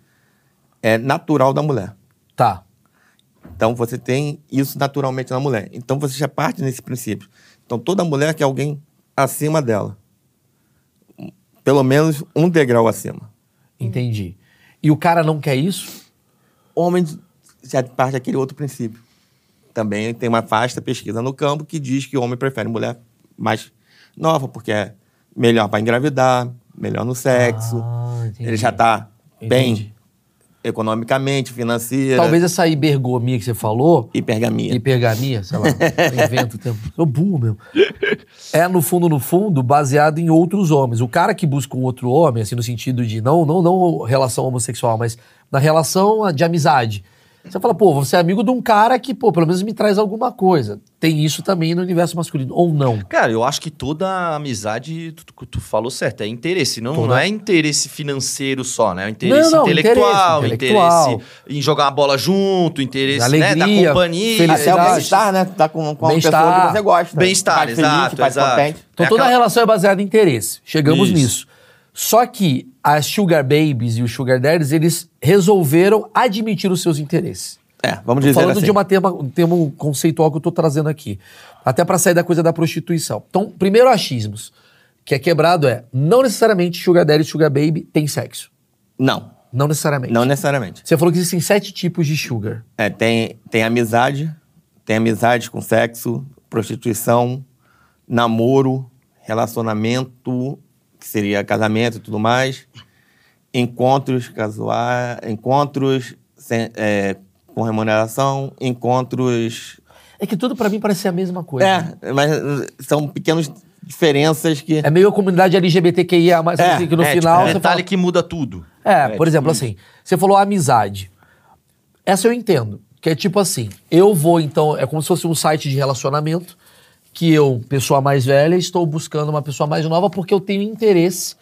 é 0.82 0.98
natural 0.98 1.52
da 1.52 1.62
mulher. 1.62 1.96
Tá. 2.34 2.64
Então 3.56 3.74
você 3.74 3.96
tem 3.96 4.40
isso 4.50 4.78
naturalmente 4.78 5.30
na 5.30 5.40
mulher. 5.40 5.68
Então 5.72 5.98
você 5.98 6.18
já 6.18 6.28
parte 6.28 6.60
nesse 6.60 6.82
princípio. 6.82 7.28
Então 7.64 7.78
toda 7.78 8.04
mulher 8.04 8.34
quer 8.34 8.44
alguém 8.44 8.82
acima 9.16 9.62
dela. 9.62 9.96
Pelo 11.62 11.82
menos 11.82 12.24
um 12.34 12.48
degrau 12.48 12.88
acima. 12.88 13.30
Entendi. 13.78 14.36
E 14.82 14.90
o 14.90 14.96
cara 14.96 15.22
não 15.22 15.40
quer 15.40 15.54
isso? 15.54 16.10
Homem 16.74 17.06
já 17.62 17.82
parte 17.82 18.12
daquele 18.12 18.36
outro 18.36 18.56
princípio. 18.56 19.00
Também 19.72 20.12
tem 20.12 20.28
uma 20.28 20.40
vasta 20.40 20.82
pesquisa 20.82 21.22
no 21.22 21.32
campo 21.32 21.64
que 21.64 21.78
diz 21.78 22.04
que 22.06 22.16
o 22.16 22.22
homem 22.22 22.36
prefere 22.36 22.68
mulher 22.68 22.98
mais 23.38 23.72
nova, 24.16 24.48
porque 24.48 24.72
é 24.72 24.94
melhor 25.36 25.68
para 25.68 25.80
engravidar, 25.80 26.52
melhor 26.76 27.04
no 27.04 27.14
sexo. 27.14 27.80
Ah, 27.82 28.30
ele 28.38 28.56
já 28.56 28.70
está 28.70 29.08
bem. 29.40 29.94
Economicamente, 30.64 31.52
financeira. 31.52 32.16
Talvez 32.16 32.42
essa 32.42 32.66
hipergomia 32.68 33.38
que 33.38 33.44
você 33.44 33.54
falou, 33.54 34.08
Hipergamia. 34.14 34.74
hipergamia, 34.74 35.42
sei 35.42 35.58
lá, 35.58 35.66
invento 36.24 36.56
o 36.56 36.58
tempo. 36.58 36.78
Sou 36.94 37.04
burro 37.04 37.38
mesmo. 37.38 37.58
É, 38.52 38.68
no 38.68 38.80
fundo, 38.80 39.08
no 39.08 39.18
fundo, 39.18 39.62
baseado 39.62 40.18
em 40.18 40.30
outros 40.30 40.70
homens. 40.70 41.00
O 41.00 41.08
cara 41.08 41.34
que 41.34 41.46
busca 41.46 41.76
um 41.76 41.82
outro 41.82 42.10
homem, 42.10 42.42
assim, 42.42 42.54
no 42.54 42.62
sentido 42.62 43.04
de 43.04 43.20
não, 43.20 43.44
não, 43.44 43.62
não 43.62 44.02
relação 44.02 44.44
homossexual, 44.44 44.96
mas 44.96 45.18
na 45.50 45.58
relação 45.58 46.32
de 46.32 46.44
amizade. 46.44 47.04
Você 47.44 47.58
fala, 47.58 47.74
pô, 47.74 47.92
você 47.92 48.14
é 48.14 48.20
amigo 48.20 48.44
de 48.44 48.50
um 48.52 48.62
cara 48.62 48.96
que, 49.00 49.12
pô, 49.12 49.32
pelo 49.32 49.46
menos 49.46 49.62
me 49.62 49.72
traz 49.74 49.98
alguma 49.98 50.30
coisa. 50.30 50.80
Tem 51.00 51.24
isso 51.24 51.42
também 51.42 51.74
no 51.74 51.82
universo 51.82 52.16
masculino, 52.16 52.54
ou 52.54 52.72
não. 52.72 53.00
Cara, 53.08 53.32
eu 53.32 53.42
acho 53.42 53.60
que 53.60 53.68
toda 53.68 54.36
amizade, 54.36 55.12
tu, 55.12 55.46
tu 55.46 55.60
falou 55.60 55.90
certo, 55.90 56.20
é 56.22 56.26
interesse. 56.28 56.80
Não, 56.80 56.94
Toda. 56.94 57.08
não 57.08 57.16
é 57.18 57.26
interesse 57.26 57.88
financeiro 57.88 58.62
só, 58.64 58.94
né? 58.94 59.06
É 59.06 59.10
interesse 59.10 59.50
Não, 59.50 59.58
não, 59.58 59.66
intelectual, 59.68 60.38
interesse 60.44 60.54
intelectual. 60.54 61.12
interesse 61.14 61.30
em 61.48 61.60
jogar 61.60 61.84
uma 61.86 61.90
bola 61.90 62.16
junto, 62.16 62.80
interesse 62.80 63.28
né, 63.28 63.56
da 63.56 63.64
Alegria, 63.64 63.88
companhia. 63.88 64.36
felicidade. 64.36 64.62
Até 64.62 64.70
o 64.70 64.74
Exato. 64.76 64.90
bem-estar, 64.94 65.32
né? 65.32 65.44
Tá 65.44 65.68
com, 65.68 65.96
com 65.96 66.06
uma 66.06 66.14
pessoa 66.14 66.66
que 66.66 66.72
você 66.72 66.80
gosta. 66.82 67.16
Bem-estar, 67.16 67.54
faz 67.56 67.70
feliz, 67.70 67.78
exato, 67.92 68.22
exato. 68.24 68.60
Então 68.94 69.06
É 69.06 69.08
toda 69.08 69.22
aquela- 69.22 69.36
relação 69.36 69.62
é 69.64 69.66
baseada 69.66 70.00
em 70.00 70.04
interesse. 70.04 70.60
Chegamos 70.64 71.08
Isso. 71.08 71.16
nisso. 71.18 71.46
Só 71.92 72.24
que 72.26 72.72
as 72.82 73.06
Sugar 73.06 73.42
Babies 73.42 73.96
e 73.98 74.02
os 74.02 74.12
Sugar 74.12 74.40
Daddies, 74.40 74.72
eles 74.72 75.10
resolveram 75.20 76.08
admitir 76.14 76.70
os 76.70 76.80
seus 76.82 76.98
interesses. 76.98 77.58
É, 77.82 77.96
vamos 78.04 78.22
Tô 78.22 78.28
dizer 78.28 78.34
falando 78.34 78.56
assim. 78.56 78.64
de 78.64 78.70
uma 78.70 78.84
tema, 78.84 79.12
um 79.12 79.28
termo 79.28 79.72
conceitual 79.76 80.30
que 80.30 80.36
eu 80.36 80.40
tô 80.40 80.52
trazendo 80.52 80.88
aqui. 80.88 81.18
Até 81.64 81.84
pra 81.84 81.98
sair 81.98 82.14
da 82.14 82.24
coisa 82.24 82.42
da 82.42 82.52
prostituição. 82.52 83.22
Então, 83.28 83.50
primeiro 83.50 83.88
achismos 83.88 84.52
que 85.04 85.14
é 85.14 85.18
quebrado 85.18 85.66
é, 85.66 85.84
não 85.92 86.22
necessariamente 86.22 86.82
Sugar 86.82 87.04
Daddy 87.04 87.22
e 87.22 87.26
Sugar 87.26 87.50
Baby 87.50 87.82
tem 87.92 88.06
sexo. 88.06 88.50
Não, 88.96 89.32
Não 89.52 89.66
necessariamente. 89.66 90.12
não 90.14 90.24
necessariamente. 90.24 90.80
Você 90.84 90.96
falou 90.96 91.12
que 91.12 91.18
existem 91.18 91.40
sete 91.40 91.72
tipos 91.72 92.06
de 92.06 92.16
sugar. 92.16 92.64
É, 92.78 92.88
tem, 92.88 93.36
tem 93.50 93.64
amizade, 93.64 94.32
tem 94.84 94.96
amizade 94.96 95.50
com 95.50 95.60
sexo, 95.60 96.24
prostituição, 96.48 97.44
namoro, 98.06 98.88
relacionamento, 99.22 100.56
que 101.02 101.08
seria 101.08 101.42
casamento 101.42 101.96
e 101.96 102.00
tudo 102.00 102.16
mais, 102.16 102.64
encontros 103.52 104.28
casuais, 104.28 105.18
encontros 105.26 106.14
sem- 106.36 106.70
é, 106.76 107.16
com 107.48 107.62
remuneração, 107.62 108.52
encontros... 108.60 109.80
É 110.20 110.26
que 110.26 110.36
tudo 110.36 110.54
pra 110.54 110.68
mim 110.68 110.78
parece 110.78 111.00
ser 111.00 111.08
a 111.08 111.12
mesma 111.12 111.42
coisa. 111.42 111.66
É, 112.00 112.12
mas 112.12 112.30
são 112.78 113.08
pequenas 113.08 113.50
diferenças 113.82 114.60
que... 114.60 114.78
É 114.78 114.88
meio 114.90 115.08
a 115.08 115.12
comunidade 115.12 115.56
LGBTQIA, 115.56 116.40
mas 116.40 116.60
É, 116.60 116.74
assim, 116.74 116.86
que 116.86 116.94
no 116.94 117.02
é, 117.02 117.12
final 117.12 117.46
tipo, 117.46 117.54
detalhe 117.54 117.74
fala... 117.74 117.82
que 117.82 117.96
muda 117.96 118.22
tudo. 118.22 118.64
É, 118.84 119.08
por 119.08 119.12
tipo 119.14 119.24
exemplo, 119.26 119.50
isso. 119.50 119.64
assim, 119.64 119.76
você 120.04 120.16
falou 120.16 120.36
amizade. 120.36 121.10
Essa 122.06 122.28
eu 122.28 122.32
entendo. 122.32 122.80
Que 123.00 123.10
é 123.10 123.14
tipo 123.16 123.40
assim, 123.40 123.68
eu 123.90 124.14
vou 124.14 124.38
então, 124.40 124.78
é 124.78 124.86
como 124.86 125.02
se 125.02 125.08
fosse 125.08 125.26
um 125.26 125.34
site 125.34 125.68
de 125.68 125.74
relacionamento, 125.74 126.56
que 127.12 127.32
eu, 127.32 127.62
pessoa 127.68 128.00
mais 128.00 128.24
velha, 128.24 128.56
estou 128.56 128.86
buscando 128.86 129.28
uma 129.28 129.42
pessoa 129.42 129.66
mais 129.66 129.84
nova 129.86 130.08
porque 130.08 130.32
eu 130.32 130.40
tenho 130.40 130.62
interesse 130.62 131.36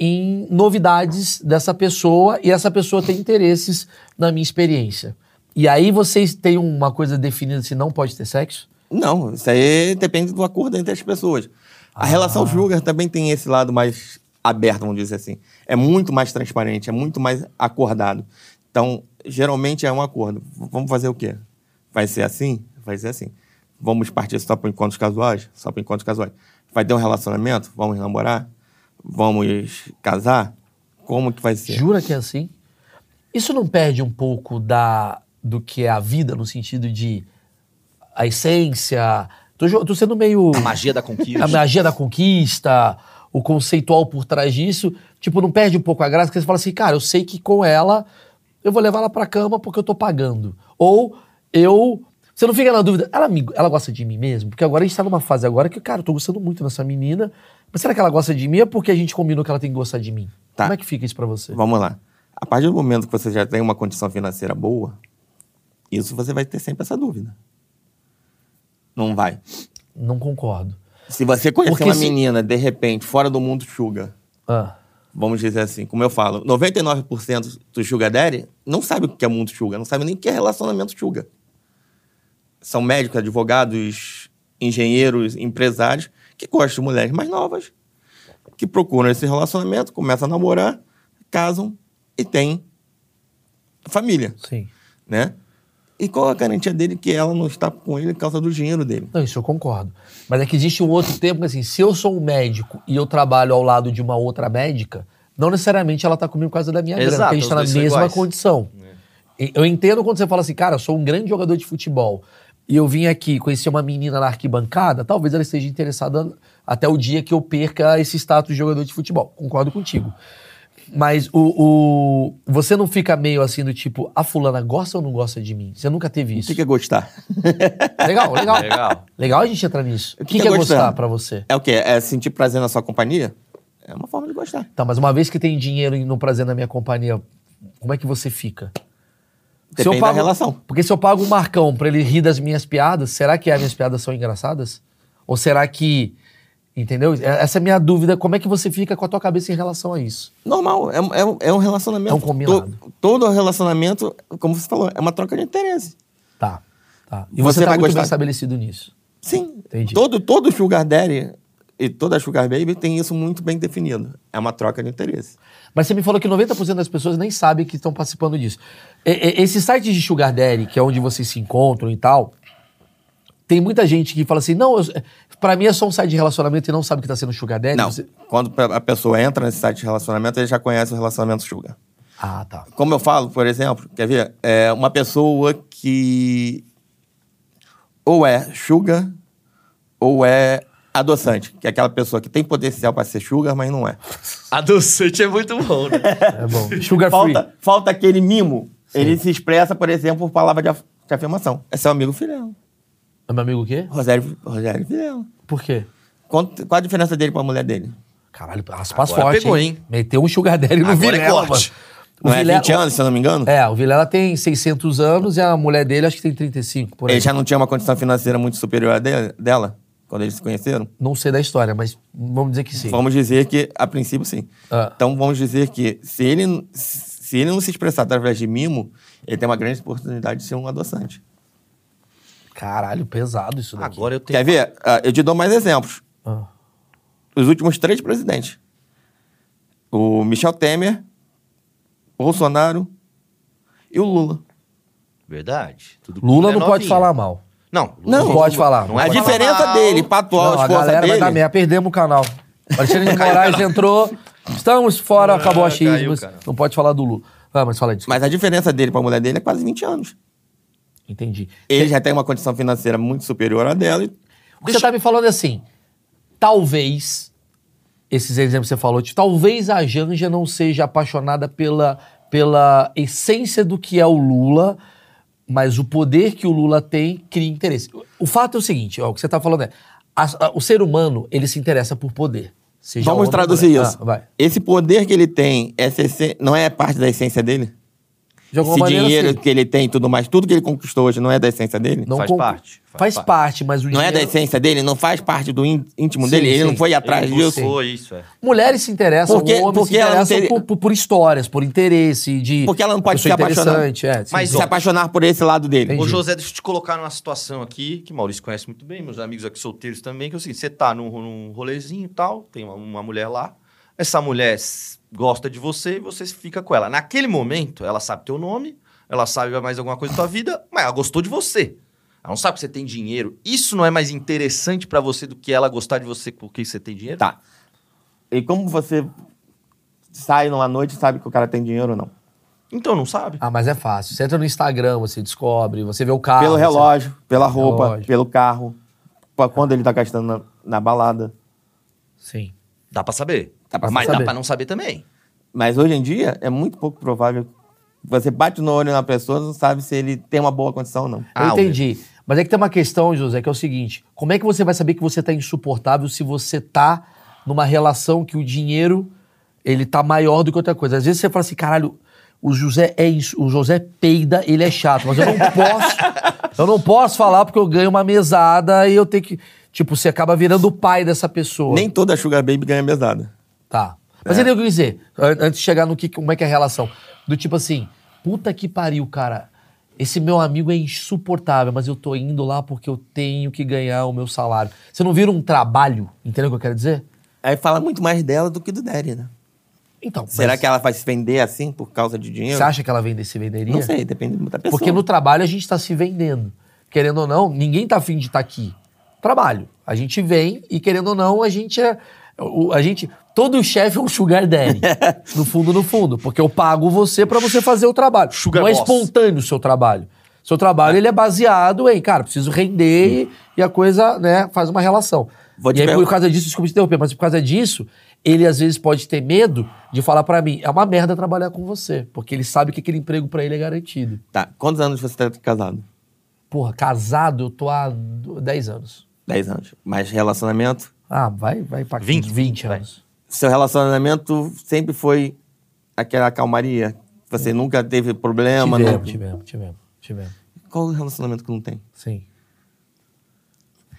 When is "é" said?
15.66-15.76, 16.88-16.92, 19.86-19.92, 32.12-32.16, 35.82-35.88, 60.74-60.76, 79.24-79.28, 80.28-80.32, 100.40-100.46, 126.62-126.64, 130.48-130.50, 130.52-130.56, 131.48-131.54, 131.72-132.00, 133.86-133.94, 137.92-137.96, 147.14-147.42, 147.58-147.60, 148.34-148.38, 150.90-151.00, 151.14-151.24, 151.40-151.52, 152.12-152.14, 154.94-155.00, 164.32-164.38, 170.78-170.82, 175.66-175.72, 184.42-184.72, 188.26-188.52, 190.24-190.60, 191.66-191.70, 193.88-193.96, 195.22-195.26, 196.42-196.46, 201.70-201.76, 203.26-203.32, 210.90-210.94, 212.34-212.38, 213.48-213.66, 246.50-246.52, 249.06-249.08, 259.38-259.40, 265.24-265.28, 274.00-274.06, 278.56-278.58, 279.62-279.70, 286.56-286.68, 291.32-291.38, 294.02-294.12, 298.14-298.22, 304.06-304.24, 310.36-310.38, 323.84-323.90, 333.68-333.74, 346.40-346.50, 352.38-352.44, 353.48-353.52, 354.32-354.38, 362.96-363.06, 364.64-364.70, 374.36-374.42, 376.30-376.36, 376.44-376.46, 380.70-380.76, 401.80-401.96, 403.96-404.00, 408.68-408.72, 411.08-411.12, 420.62-420.68, 423.54-423.58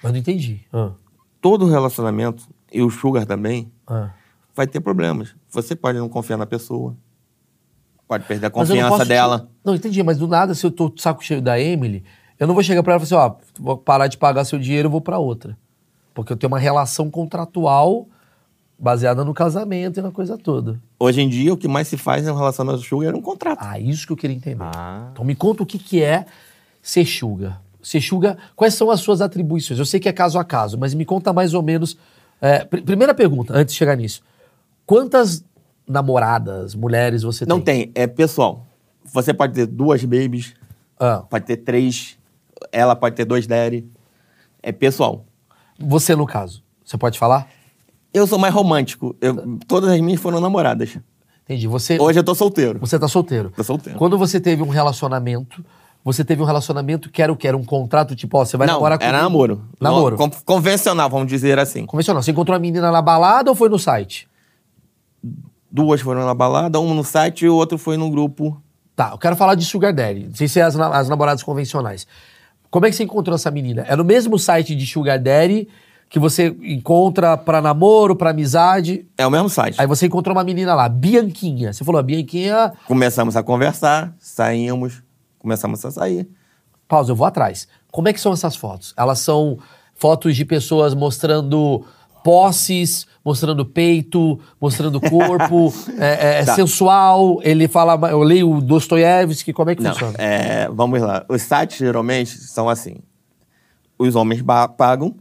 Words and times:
Mas 0.02 0.12
não 0.12 0.20
entendi. 0.20 0.62
Ah. 0.74 0.92
todo 1.40 1.66
relacionamento, 1.66 2.48
e 2.72 2.82
o 2.82 2.90
sugar 2.90 3.26
também, 3.26 3.70
Ah. 3.86 4.12
vai 4.56 4.66
ter 4.66 4.80
problemas. 4.80 5.36
Você 5.52 5.76
pode 5.76 5.98
não 6.00 6.08
confiar 6.08 6.38
na 6.38 6.46
pessoa, 6.46 6.96
pode 8.08 8.24
perder 8.26 8.46
a 8.46 8.50
não 8.50 8.54
confiança 8.56 8.90
posso 8.90 9.06
dela. 9.06 9.40
te- 9.42 9.48
Não, 9.64 9.76
entendi, 9.76 10.02
mas 10.04 10.18
do 10.18 10.26
nada, 10.28 10.56
se 10.56 10.66
eu 10.66 10.72
tô 10.72 10.92
saco 10.98 11.22
cheio 11.24 11.42
da 11.42 11.60
Emily, 11.60 12.02
eu 12.40 12.48
não 12.48 12.54
vou 12.54 12.64
chegar 12.64 12.82
pra 12.82 12.94
ela 12.94 13.04
e 13.04 13.06
falar 13.06 13.26
assim, 13.28 13.36
ó, 13.36 13.62
vou 13.62 13.78
parar 13.78 14.08
de 14.08 14.18
pagar 14.18 14.46
seu 14.46 14.58
dinheiro, 14.58 14.88
eu 14.88 14.92
vou 14.92 15.02
pra 15.02 15.20
outra. 15.20 15.58
Porque 16.14 16.32
eu 16.34 16.38
tenho 16.38 16.52
uma 16.52 16.60
relação 16.60 17.10
contratual 17.10 18.08
baseada 18.78 19.24
no 19.24 19.34
casamento 19.34 20.00
e 20.00 20.04
na 20.04 20.12
coisa 20.12 20.38
toda. 20.38 20.80
Hoje 21.00 21.22
em 21.22 21.30
dia, 21.30 21.54
o 21.54 21.58
que 21.58 21.68
mais 21.68 21.88
se 21.88 21.98
faz 21.98 22.28
em 22.28 22.32
um 22.32 22.36
relacionamento 22.36 22.84
sugar 22.84 23.14
é 23.14 23.18
um 23.18 23.22
contrato. 23.22 23.60
Ah, 23.62 23.80
isso 23.80 24.06
que 24.06 24.14
eu 24.14 24.18
queria 24.18 24.36
entender. 24.36 24.62
Ah. 24.64 25.10
Então 25.12 25.24
me 25.24 25.36
conta 25.36 25.64
o 25.64 25.66
que, 25.66 25.78
que 25.80 26.02
é 26.04 26.26
ser 26.82 27.06
sugar. 27.06 27.62
Ser 27.82 28.02
sugar, 28.02 28.38
quais 28.56 28.74
são 28.74 28.90
as 28.90 29.00
suas 29.02 29.22
atribuições? 29.22 29.80
Eu 29.80 29.86
sei 29.86 30.00
que 30.00 30.08
é 30.10 30.14
caso 30.14 30.38
a 30.40 30.44
caso, 30.44 30.78
mas 30.78 30.94
me 30.94 31.06
conta 31.06 31.32
mais 31.34 31.54
ou 31.54 31.62
menos. 31.62 31.98
é, 32.42 32.64
pr- 32.66 32.82
primeira 32.82 33.14
pergunta, 33.14 33.54
antes 33.56 33.74
de 33.74 33.78
chegar 33.78 33.96
nisso. 33.96 34.22
Quantas 34.86 35.44
namoradas, 35.88 36.76
mulheres 36.76 37.24
você 37.24 37.46
Não 37.46 37.60
tem? 37.60 37.92
tem, 37.92 37.92
é 38.04 38.08
pessoal. 38.08 38.66
Você 39.14 39.34
pode 39.34 39.54
ter 39.54 39.66
duas 39.66 40.04
babies, 40.04 40.54
Ah, 41.00 41.24
pode 41.30 41.46
ter 41.46 41.58
três, 41.58 42.18
ela 42.72 42.96
pode 42.96 43.16
ter 43.16 43.26
dois 43.26 43.46
daddy. 43.48 43.86
É 44.62 44.72
pessoal. 44.72 45.26
Você, 45.80 46.16
no 46.16 46.26
caso, 46.26 46.64
você 46.84 46.98
pode 46.98 47.18
falar? 47.20 47.48
Eu 48.14 48.28
sou 48.28 48.38
mais 48.38 48.54
romântico. 48.54 49.16
Eu- 49.20 49.58
todas 49.68 49.90
as 49.90 50.00
minhas 50.00 50.22
foram 50.22 50.40
namoradas. 50.40 50.98
Entendi. 51.44 51.68
Você, 51.68 52.00
Hoje 52.00 52.20
eu 52.20 52.24
tô 52.24 52.34
solteiro. 52.36 52.80
você 52.80 52.98
tá 53.00 53.08
solteiro. 53.08 53.52
Tô 53.56 53.64
solteiro. 53.64 53.98
Quando 54.00 54.18
você 54.18 54.40
teve 54.40 54.62
um 54.62 54.70
relacionamento, 54.70 55.64
você 56.04 56.24
teve 56.24 56.42
um 56.42 56.46
relacionamento 56.46 57.10
que 57.10 57.22
era 57.22 57.32
o 57.34 57.36
que? 57.36 57.48
Era 57.48 57.58
um 57.58 57.64
contrato, 57.64 58.16
tipo, 58.16 58.38
ó, 58.38 58.46
você 58.46 58.56
vai 58.56 58.68
Não, 58.68 58.76
namorar 58.76 58.98
era 59.02 59.08
comigo? 59.12 59.24
namoro. 59.24 59.62
Namoro. 59.80 60.16
Con- 60.18 60.30
convencional, 60.46 61.10
vamos 61.10 61.28
dizer 61.28 61.58
assim. 61.60 61.86
Convencional. 61.86 62.22
Você 62.22 62.32
encontrou 62.32 62.56
a 62.56 62.60
menina 62.60 62.92
na 62.92 63.02
balada 63.02 63.50
ou 63.50 63.56
foi 63.56 63.68
no 63.70 63.80
site? 63.80 64.28
Duas 65.72 66.02
foram 66.02 66.26
na 66.26 66.34
balada, 66.36 66.80
uma 66.80 66.94
no 66.94 67.04
site 67.04 67.46
e 67.46 67.50
o 67.50 67.56
outro 67.56 67.78
foi 67.78 67.98
no 67.98 68.10
grupo. 68.12 68.62
Tá, 68.96 69.10
eu 69.12 69.18
quero 69.18 69.36
falar 69.36 69.56
de 69.56 69.66
Sugar 69.66 69.92
Daddy. 69.94 70.30
Sem 70.36 70.48
ser 70.48 70.62
as, 70.62 70.76
na- 70.76 70.90
as 70.96 71.10
namoradas 71.10 71.42
convencionais. 71.42 72.06
Como 72.74 72.88
é 72.88 72.90
que 72.90 72.96
você 72.96 73.04
encontrou 73.04 73.36
essa 73.36 73.52
menina? 73.52 73.86
É 73.88 73.96
no 73.96 74.04
mesmo 74.04 74.40
site 74.40 74.76
de 74.76 74.88
Sugar 74.88 75.22
Daddy 75.22 75.68
que 76.10 76.18
você 76.18 76.48
encontra 76.64 77.38
pra 77.38 77.62
namoro, 77.62 78.16
pra 78.16 78.32
amizade. 78.32 79.06
É 79.16 79.28
o 79.28 79.30
mesmo 79.30 79.48
site. 79.48 79.80
Aí 79.80 79.86
você 79.86 80.08
encontrou 80.08 80.36
uma 80.36 80.44
menina 80.44 80.74
lá, 80.74 80.90
Bianquinha. 80.90 81.72
Você 81.72 81.84
falou, 81.84 82.00
a 82.00 82.02
Bianquinha. 82.04 82.74
Começamos 82.88 83.38
a 83.38 83.44
conversar, 83.44 84.16
saímos, 84.18 85.04
começamos 85.38 85.86
a 85.86 85.92
sair. 85.92 86.28
Pausa, 86.88 87.12
eu 87.12 87.16
vou 87.16 87.28
atrás. 87.28 87.68
Como 87.92 88.08
é 88.08 88.14
que 88.14 88.20
são 88.20 88.34
essas 88.34 88.56
fotos? 88.56 88.92
Elas 88.98 89.20
são 89.20 89.60
fotos 89.94 90.36
de 90.36 90.44
pessoas 90.44 90.96
mostrando 90.96 91.86
posses, 92.24 93.06
mostrando 93.26 93.66
peito, 93.66 94.40
mostrando 94.60 95.00
corpo, 95.00 95.74
é, 95.98 96.40
é, 96.42 96.46
Tá. 96.46 96.56
sensual. 96.56 97.40
Ele 97.42 97.68
fala, 97.68 98.10
eu 98.10 98.22
leio 98.22 98.52
o 98.52 98.62
Dostoiévski, 98.62 99.54
como 99.54 99.70
é 99.70 99.76
que 99.76 99.82
Não, 99.84 99.92
funciona? 99.94 100.16
é, 100.18 100.68
vamos 100.70 101.02
lá. 101.02 101.26
Os 101.30 101.42
sites 101.42 101.78
geralmente 101.78 102.38
são 102.38 102.68
assim: 102.70 102.98
os 103.98 104.16
homens 104.16 104.42
pagam 104.78 105.16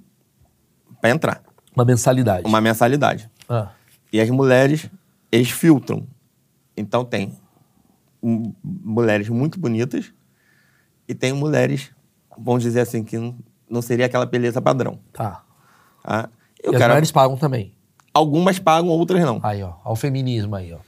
para 1.00 1.10
entrar, 1.10 1.42
Uma 1.76 1.84
mensalidade. 1.84 2.46
uma 2.46 2.60
mensalidade. 2.60 3.30
Ah. 3.48 3.68
E 4.12 4.20
as 4.20 4.28
mulheres, 4.30 4.88
eles 5.30 5.50
filtram. 5.50 6.06
Então 6.76 7.04
tem 7.04 7.32
mulheres 8.62 9.28
muito 9.28 9.58
bonitas 9.58 10.12
e 11.08 11.14
tem 11.14 11.32
mulheres, 11.32 11.90
vamos 12.38 12.62
dizer 12.62 12.80
assim, 12.80 13.02
que 13.02 13.18
não, 13.68 13.82
seria 13.82 14.06
aquela 14.06 14.24
beleza 14.26 14.60
padrão. 14.60 14.98
Tá. 15.12 15.42
Tá? 16.02 16.28
E 16.62 16.66
Eu 16.68 16.74
as 16.74 16.80
mulheres 16.80 17.10
pagam 17.10 17.36
também. 17.36 17.74
Algumas 18.14 18.58
pagam, 18.58 18.88
outras 18.90 19.22
não. 19.24 19.40
Aí, 19.42 19.62
ó. 19.62 19.72
Ó 19.84 19.92
o 19.92 19.96
feminismo 19.96 20.54
aí, 20.56 20.72
ó. 20.72 20.78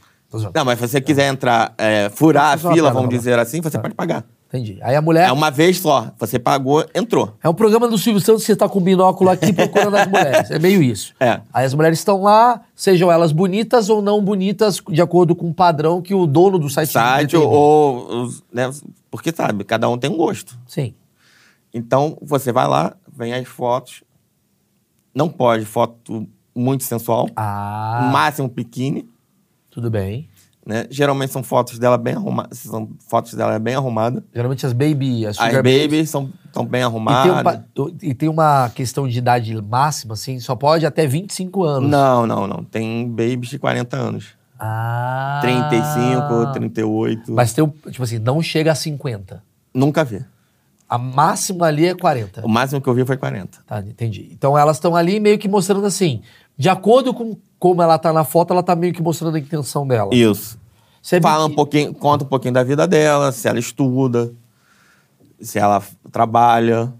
Não, 0.52 0.64
mas 0.64 0.80
se 0.80 0.88
você 0.88 1.00
quiser 1.00 1.28
entrar, 1.28 1.72
é, 1.78 2.10
furar 2.10 2.54
a 2.54 2.58
fila, 2.58 2.90
vamos 2.90 3.08
dizer 3.08 3.38
assim, 3.38 3.60
você 3.60 3.78
pode 3.78 3.94
pagar. 3.94 4.24
Entendi. 4.48 4.78
Aí 4.82 4.94
a 4.96 5.00
mulher. 5.02 5.28
É 5.28 5.32
uma 5.32 5.48
vez 5.50 5.78
só. 5.80 6.12
Você 6.18 6.38
pagou, 6.40 6.84
entrou. 6.94 7.34
É 7.42 7.48
um 7.48 7.54
programa 7.54 7.86
do 7.88 7.96
Silvio 7.96 8.20
Santos, 8.20 8.42
você 8.44 8.54
tá 8.56 8.68
com 8.68 8.78
o 8.78 8.82
binóculo 8.82 9.30
aqui 9.30 9.50
procurando 9.54 9.96
as 9.96 10.06
mulheres. 10.08 10.50
É 10.50 10.58
meio 10.58 10.82
isso. 10.82 11.14
É. 11.20 11.40
Aí 11.52 11.64
as 11.64 11.72
mulheres 11.74 11.98
estão 12.00 12.22
lá, 12.22 12.60
sejam 12.74 13.10
elas 13.12 13.30
bonitas 13.32 13.88
ou 13.88 14.02
não 14.02 14.22
bonitas, 14.22 14.80
de 14.88 15.00
acordo 15.00 15.34
com 15.36 15.48
o 15.50 15.54
padrão 15.54 16.02
que 16.02 16.14
o 16.14 16.26
dono 16.26 16.58
do 16.58 16.68
site 16.68 16.90
Site 16.92 17.36
ou, 17.36 17.42
determina. 17.42 17.60
ou- 17.60 18.22
os- 18.24 18.44
né, 18.52 18.70
porque 19.10 19.32
sabe, 19.32 19.62
cada 19.64 19.88
um 19.88 19.96
tem 19.98 20.10
um 20.10 20.16
gosto. 20.16 20.56
Sim. 20.66 20.94
Então 21.72 22.16
você 22.22 22.50
vai 22.52 22.66
lá, 22.68 22.94
vem 23.12 23.32
as 23.34 23.46
fotos. 23.48 24.02
Não 25.14 25.28
pode 25.28 25.64
foto 25.64 26.28
muito 26.54 26.84
sensual, 26.84 27.28
Ah, 27.36 28.10
máximo 28.12 28.48
biquíni, 28.48 29.08
tudo 29.70 29.90
bem. 29.90 30.28
né? 30.66 30.86
Geralmente 30.90 31.32
são 31.32 31.42
fotos 31.42 31.78
dela 31.78 31.98
bem 31.98 32.14
arrumadas, 32.14 32.58
são 32.60 32.88
fotos 33.08 33.34
dela 33.34 33.58
bem 33.58 33.74
arrumada. 33.74 34.24
Geralmente 34.34 34.64
as 34.64 34.72
baby, 34.72 35.26
as 35.26 35.38
As 35.38 35.46
sugar 35.48 35.62
babies 35.62 36.08
são 36.10 36.32
tão 36.52 36.64
bem 36.64 36.80
E 36.80 36.84
tem, 36.84 36.92
um 36.92 37.08
arrumadas. 37.08 37.60
e 38.02 38.14
tem 38.14 38.28
uma 38.28 38.70
questão 38.70 39.06
de 39.08 39.18
idade 39.18 39.54
máxima, 39.60 40.14
assim, 40.14 40.38
só 40.40 40.54
pode 40.56 40.86
até 40.86 41.06
25 41.06 41.64
anos. 41.64 41.90
Não, 41.90 42.26
não, 42.26 42.46
não. 42.46 42.64
Tem 42.64 43.06
babies 43.08 43.48
de 43.50 43.58
40 43.58 43.96
anos. 43.96 44.26
Ah. 44.58 45.40
35, 45.42 46.52
38. 46.52 47.32
Mas 47.32 47.52
tem, 47.52 47.62
um, 47.64 47.68
tipo 47.90 48.02
assim, 48.02 48.18
não 48.18 48.40
chega 48.40 48.72
a 48.72 48.74
50. 48.74 49.42
Nunca 49.74 50.04
vi. 50.04 50.24
A 50.88 50.98
máxima 50.98 51.66
ali 51.66 51.86
é 51.86 51.94
40. 51.94 52.44
O 52.44 52.48
máximo 52.48 52.80
que 52.80 52.88
eu 52.88 52.94
vi 52.94 53.04
foi 53.04 53.16
40. 53.16 53.58
Tá, 53.66 53.80
entendi. 53.80 54.28
Então 54.32 54.56
elas 54.56 54.76
estão 54.76 54.94
ali 54.94 55.18
meio 55.18 55.38
que 55.38 55.48
mostrando 55.48 55.86
assim, 55.86 56.22
de 56.56 56.68
acordo 56.68 57.12
com 57.12 57.36
como 57.58 57.82
ela 57.82 57.98
tá 57.98 58.12
na 58.12 58.24
foto, 58.24 58.52
ela 58.52 58.62
tá 58.62 58.76
meio 58.76 58.92
que 58.92 59.02
mostrando 59.02 59.36
a 59.36 59.38
intenção 59.38 59.86
dela. 59.86 60.14
Isso. 60.14 60.58
Você 61.00 61.20
Fala 61.20 61.46
um 61.46 61.54
pouquinho, 61.54 61.92
conta 61.94 62.24
um 62.24 62.28
pouquinho 62.28 62.54
da 62.54 62.62
vida 62.62 62.86
dela, 62.86 63.32
se 63.32 63.48
ela 63.48 63.58
estuda, 63.58 64.32
se 65.40 65.58
ela 65.58 65.82
trabalha. 66.10 66.92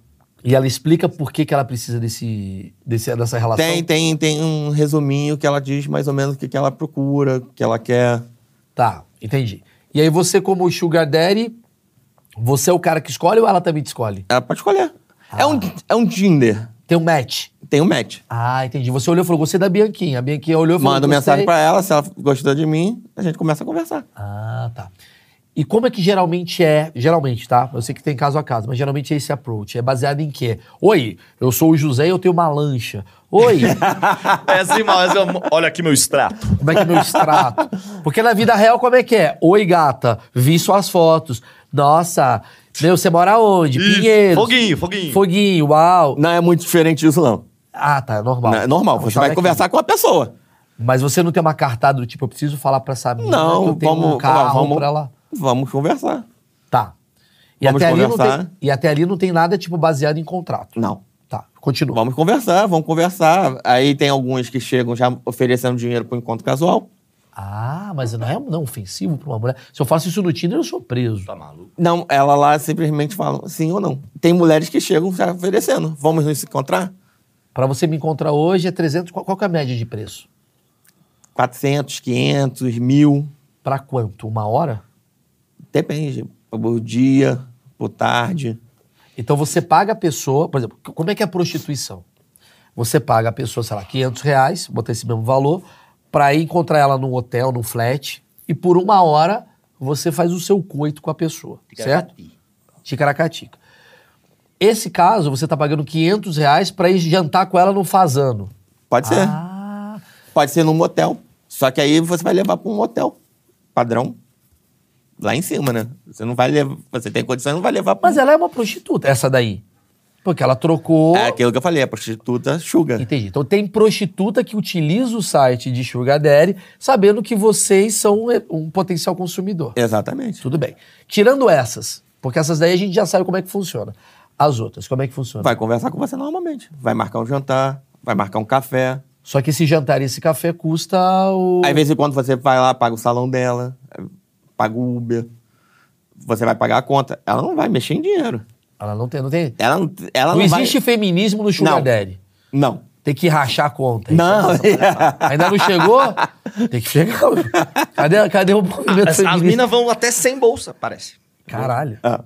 E 0.42 0.54
ela 0.54 0.66
explica 0.66 1.08
por 1.08 1.32
que, 1.32 1.46
que 1.46 1.54
ela 1.54 1.64
precisa 1.64 1.98
desse, 1.98 2.74
desse, 2.84 3.14
dessa 3.16 3.38
relação. 3.38 3.64
Tem, 3.64 3.82
tem, 3.82 4.16
tem 4.16 4.42
um 4.42 4.70
resuminho 4.70 5.38
que 5.38 5.46
ela 5.46 5.58
diz 5.58 5.86
mais 5.86 6.06
ou 6.06 6.12
menos 6.12 6.34
o 6.34 6.38
que, 6.38 6.48
que 6.48 6.56
ela 6.56 6.70
procura, 6.70 7.38
o 7.38 7.40
que 7.54 7.62
ela 7.62 7.78
quer. 7.78 8.22
Tá, 8.74 9.04
entendi. 9.22 9.62
E 9.94 10.00
aí 10.00 10.10
você, 10.10 10.40
como 10.40 10.70
Sugar 10.70 11.08
Daddy, 11.08 11.54
você 12.36 12.70
é 12.70 12.72
o 12.72 12.78
cara 12.78 13.00
que 13.00 13.10
escolhe 13.10 13.40
ou 13.40 13.48
ela 13.48 13.60
também 13.60 13.82
te 13.82 13.86
escolhe? 13.86 14.24
Ela 14.28 14.40
pode 14.40 14.60
escolher. 14.60 14.92
É, 15.36 15.42
Ah. 15.42 15.46
um, 15.48 15.60
é 15.88 15.94
um 15.94 16.06
Tinder. 16.06 16.68
Tem 16.86 16.98
um 16.98 17.02
match. 17.02 17.46
Tem 17.70 17.80
um 17.80 17.86
match. 17.86 18.18
Ah, 18.28 18.64
entendi. 18.66 18.90
Você 18.90 19.10
olhou 19.10 19.24
e 19.24 19.26
falou, 19.26 19.38
gostei 19.38 19.58
da 19.58 19.68
Bianquinha. 19.68 20.18
A 20.18 20.22
Bianquinha 20.22 20.58
olhou 20.58 20.76
e 20.76 20.78
falou, 20.78 20.94
Manda 20.94 21.08
mensagem 21.08 21.44
pra 21.46 21.58
ela, 21.58 21.82
se 21.82 21.92
ela 21.92 22.04
gostou 22.18 22.54
de 22.54 22.66
mim, 22.66 23.02
a 23.16 23.22
gente 23.22 23.38
começa 23.38 23.64
a 23.64 23.66
conversar. 23.66 24.04
Ah, 24.14 24.70
tá. 24.74 24.88
E 25.56 25.64
como 25.64 25.86
é 25.86 25.90
que 25.90 26.02
geralmente 26.02 26.64
é, 26.64 26.90
geralmente, 26.96 27.48
tá? 27.48 27.70
Eu 27.72 27.80
sei 27.80 27.94
que 27.94 28.02
tem 28.02 28.16
caso 28.16 28.36
a 28.36 28.42
caso, 28.42 28.66
mas 28.68 28.76
geralmente 28.76 29.14
é 29.14 29.16
esse 29.16 29.32
approach. 29.32 29.78
É 29.78 29.82
baseado 29.82 30.18
em 30.20 30.28
quê? 30.30 30.58
Oi, 30.80 31.16
eu 31.40 31.50
sou 31.52 31.70
o 31.70 31.76
José 31.76 32.06
e 32.06 32.10
eu 32.10 32.18
tenho 32.18 32.34
uma 32.34 32.48
lancha. 32.48 33.04
Oi, 33.30 33.60
É 34.48 34.60
assim, 34.60 34.82
mas 34.82 35.14
eu- 35.14 35.26
olha 35.52 35.68
aqui 35.68 35.80
meu 35.82 35.92
extrato. 35.92 36.44
como 36.58 36.70
é 36.70 36.74
que 36.74 36.80
é 36.80 36.84
meu 36.84 36.98
extrato? 36.98 37.70
Porque 38.02 38.20
na 38.20 38.32
vida 38.34 38.54
real, 38.56 38.78
como 38.80 38.96
é 38.96 39.02
que 39.04 39.14
é? 39.14 39.38
Oi, 39.40 39.64
gata, 39.64 40.18
vi 40.34 40.58
suas 40.58 40.88
fotos. 40.88 41.40
Nossa, 41.74 42.40
meu, 42.80 42.96
você 42.96 43.10
mora 43.10 43.36
onde? 43.38 43.80
Isso, 43.80 43.96
Pinheiros. 44.00 44.34
foguinho, 44.44 44.76
foguinho. 44.78 45.12
Foguinho, 45.12 45.66
uau. 45.66 46.14
Não 46.16 46.30
é 46.30 46.40
muito 46.40 46.60
diferente 46.60 47.00
disso, 47.04 47.20
não. 47.20 47.44
Ah, 47.72 48.00
tá, 48.00 48.14
é 48.18 48.22
normal. 48.22 48.52
Não, 48.52 48.58
é 48.60 48.66
normal. 48.68 49.00
Você 49.00 49.14
vai 49.18 49.24
falar 49.30 49.34
conversar 49.34 49.68
com 49.68 49.76
a 49.76 49.82
pessoa. 49.82 50.24
aqui. 50.26 50.34
Mas 50.78 51.02
você 51.02 51.20
não 51.22 51.32
tem 51.32 51.40
uma 51.40 51.52
cartada 51.54 51.98
do 52.00 52.06
tipo, 52.06 52.24
eu 52.24 52.28
preciso 52.28 52.56
falar 52.56 52.78
pra 52.80 52.92
essa 52.92 53.12
menina 53.14 53.36
que 53.36 53.42
Não, 53.42 53.66
eu 53.66 53.74
tenho 53.74 53.92
vamos, 53.94 54.14
um 54.14 54.18
carro 54.18 54.60
vamos, 54.60 54.76
pra 54.76 54.86
ela. 54.86 55.12
vamos 55.36 55.68
conversar. 55.70 56.24
Tá. 56.70 56.94
E 57.60 57.66
Vamos 57.66 57.82
até, 57.82 57.90
ali 57.92 58.02
não 58.02 58.10
conversar. 58.10 58.38
tem, 58.38 58.50
e 58.62 58.70
até 58.70 58.88
ali 58.88 59.04
não 59.06 59.16
tem 59.16 59.32
nada, 59.32 59.58
tipo, 59.58 59.76
baseado 59.76 60.18
em 60.18 60.24
contrato. 60.24 60.78
Não. 60.80 61.02
Tá, 61.28 61.44
continua. 61.60 61.94
Vamos 61.96 62.14
conversar, 62.14 62.66
vamos 62.66 62.86
conversar. 62.86 63.58
Aí 63.64 63.94
tem 63.94 64.08
alguns 64.08 64.48
que 64.48 64.60
chegam 64.60 64.94
já 64.94 65.12
oferecendo 65.24 65.76
dinheiro 65.76 66.04
pro 66.04 66.18
encontro 66.18 66.44
casual. 66.44 66.88
Ah, 67.36 67.92
mas 67.96 68.12
não 68.12 68.26
é 68.26 68.38
não, 68.38 68.62
ofensivo 68.62 69.18
pra 69.18 69.30
uma 69.30 69.38
mulher. 69.38 69.56
Se 69.72 69.82
eu 69.82 69.86
faço 69.86 70.08
isso 70.08 70.22
no 70.22 70.32
Tinder, 70.32 70.56
eu 70.56 70.62
sou 70.62 70.80
preso. 70.80 71.24
Tá 71.24 71.34
maluco? 71.34 71.72
Não, 71.76 72.06
ela 72.08 72.36
lá 72.36 72.56
simplesmente 72.58 73.16
fala 73.16 73.48
sim 73.48 73.72
ou 73.72 73.80
não. 73.80 74.00
Tem 74.20 74.32
mulheres 74.32 74.68
que 74.68 74.80
chegam 74.80 75.12
já 75.12 75.32
oferecendo. 75.32 75.96
Vamos 75.98 76.24
nos 76.24 76.44
encontrar? 76.44 76.92
Pra 77.52 77.66
você 77.66 77.86
me 77.88 77.96
encontrar 77.96 78.30
hoje 78.30 78.68
é 78.68 78.70
300. 78.70 79.10
Qual, 79.10 79.24
qual 79.24 79.36
que 79.36 79.42
é 79.42 79.46
a 79.46 79.50
média 79.50 79.76
de 79.76 79.84
preço? 79.84 80.28
400, 81.34 81.98
500, 81.98 82.78
mil. 82.78 83.28
Pra 83.64 83.80
quanto? 83.80 84.28
Uma 84.28 84.46
hora? 84.46 84.82
Depende. 85.72 86.24
Por 86.48 86.80
dia, 86.80 87.40
por 87.76 87.88
tarde. 87.88 88.56
Então 89.18 89.36
você 89.36 89.60
paga 89.60 89.92
a 89.92 89.96
pessoa, 89.96 90.48
por 90.48 90.58
exemplo, 90.58 90.78
como 90.82 91.10
é 91.10 91.14
que 91.14 91.22
é 91.22 91.26
a 91.26 91.28
prostituição? 91.28 92.04
Você 92.76 92.98
paga 92.98 93.28
a 93.28 93.32
pessoa, 93.32 93.62
sei 93.62 93.76
lá, 93.76 93.84
500 93.84 94.22
reais, 94.22 94.68
bota 94.68 94.90
esse 94.90 95.06
mesmo 95.06 95.22
valor, 95.22 95.62
pra 96.14 96.32
ir 96.32 96.44
encontrar 96.44 96.78
ela 96.78 96.96
num 96.96 97.12
hotel, 97.12 97.50
num 97.50 97.64
flat, 97.64 98.22
e 98.46 98.54
por 98.54 98.78
uma 98.78 99.02
hora 99.02 99.46
você 99.80 100.12
faz 100.12 100.30
o 100.30 100.38
seu 100.38 100.62
coito 100.62 101.02
com 101.02 101.10
a 101.10 101.14
pessoa, 101.14 101.58
certo? 101.74 102.14
Ticaracatica. 102.84 103.58
Esse 104.60 104.90
caso, 104.90 105.28
você 105.28 105.48
tá 105.48 105.56
pagando 105.56 105.82
500 105.84 106.36
reais 106.36 106.70
pra 106.70 106.88
ir 106.88 107.00
jantar 107.00 107.46
com 107.46 107.58
ela 107.58 107.72
no 107.72 107.82
Fazano. 107.82 108.48
Pode 108.88 109.08
ser. 109.08 109.26
Ah, 109.28 110.00
Pode 110.32 110.52
ser 110.52 110.62
num 110.62 110.72
motel. 110.72 111.18
Só 111.48 111.68
que 111.72 111.80
aí 111.80 111.98
você 111.98 112.22
vai 112.22 112.32
levar 112.32 112.58
pra 112.58 112.70
um 112.70 112.76
motel 112.76 113.18
padrão. 113.74 114.14
Lá 115.20 115.34
em 115.34 115.42
cima, 115.42 115.72
né? 115.72 115.88
Você 116.06 116.24
não 116.24 116.36
vai 116.36 116.48
levar. 116.48 116.76
Você 116.92 117.10
tem 117.10 117.24
condição, 117.24 117.54
não 117.54 117.60
vai 117.60 117.72
levar 117.72 117.96
pra. 117.96 118.08
mas 118.08 118.16
ela 118.16 118.30
é 118.30 118.36
uma 118.36 118.48
prostituta, 118.48 119.08
essa 119.08 119.28
daí. 119.28 119.64
Porque 120.24 120.42
ela 120.42 120.56
trocou... 120.56 121.14
É 121.14 121.28
aquilo 121.28 121.52
que 121.52 121.58
eu 121.58 121.62
falei, 121.62 121.82
a 121.82 121.86
prostituta 121.86 122.58
sugar. 122.58 122.98
Entendi. 122.98 123.26
Então 123.26 123.44
tem 123.44 123.66
prostituta 123.66 124.42
que 124.42 124.56
utiliza 124.56 125.14
o 125.14 125.22
site 125.22 125.70
de 125.70 125.84
Sugar 125.84 126.18
Daddy 126.18 126.56
sabendo 126.78 127.22
que 127.22 127.36
vocês 127.36 127.94
são 127.94 128.28
um 128.50 128.70
potencial 128.70 129.14
consumidor. 129.14 129.74
Exatamente. 129.76 130.40
Tudo 130.40 130.56
bem. 130.56 130.74
Tirando 131.06 131.48
essas, 131.50 132.02
porque 132.22 132.38
essas 132.38 132.58
daí 132.58 132.72
a 132.72 132.76
gente 132.76 132.94
já 132.94 133.04
sabe 133.04 133.22
como 133.22 133.36
é 133.36 133.42
que 133.42 133.50
funciona. 133.50 133.92
As 134.38 134.58
outras, 134.58 134.88
como 134.88 135.02
é 135.02 135.06
que 135.06 135.12
funciona? 135.12 135.44
Vai 135.44 135.54
conversar 135.54 135.90
com 135.90 135.98
você 135.98 136.16
normalmente. 136.16 136.70
Vai 136.80 136.94
marcar 136.94 137.20
um 137.20 137.26
jantar, 137.26 137.82
vai 138.02 138.14
marcar 138.14 138.38
um 138.38 138.44
café. 138.46 139.00
Só 139.22 139.42
que 139.42 139.50
esse 139.50 139.66
jantar 139.66 140.00
e 140.00 140.04
esse 140.06 140.22
café 140.22 140.54
custa 140.54 140.98
o. 141.32 141.60
Aí, 141.64 141.70
de 141.70 141.74
vez 141.74 141.90
em 141.90 141.94
quando, 141.94 142.14
você 142.14 142.34
vai 142.34 142.58
lá, 142.58 142.72
paga 142.72 142.94
o 142.94 142.98
salão 142.98 143.28
dela, 143.28 143.76
paga 144.56 144.74
o 144.74 144.96
Uber. 144.96 145.26
Você 146.16 146.46
vai 146.46 146.54
pagar 146.54 146.78
a 146.78 146.82
conta. 146.82 147.20
Ela 147.26 147.42
não 147.42 147.54
vai 147.54 147.68
mexer 147.68 147.92
em 147.92 148.00
dinheiro. 148.00 148.40
Ela 148.78 148.94
não 148.94 149.08
tem. 149.08 149.22
Não, 149.22 149.30
tem... 149.30 149.54
Ela 149.58 149.78
não, 149.78 149.90
ela 150.12 150.32
não, 150.32 150.38
não 150.38 150.44
existe 150.44 150.78
vai... 150.78 150.94
feminismo 150.94 151.42
no 151.42 151.52
Sugar 151.52 151.74
Não. 151.74 151.82
Daddy. 151.82 152.20
Não. 152.52 152.82
Tem 153.02 153.14
que 153.14 153.28
rachar 153.28 153.66
a 153.66 153.70
conta. 153.70 154.12
Não. 154.12 154.50
Ainda 155.20 155.50
não 155.50 155.58
chegou? 155.58 156.00
Tem 156.70 156.80
que 156.80 156.88
chegar. 156.88 157.20
Cadê, 157.94 158.28
cadê 158.30 158.54
o 158.54 158.62
movimento 158.62 159.08
As, 159.08 159.20
as 159.20 159.42
minas 159.42 159.68
vão 159.68 159.90
até 159.90 160.10
sem 160.10 160.38
bolsa, 160.38 160.72
parece. 160.72 161.16
Caralho. 161.46 161.98
Ah, 162.02 162.24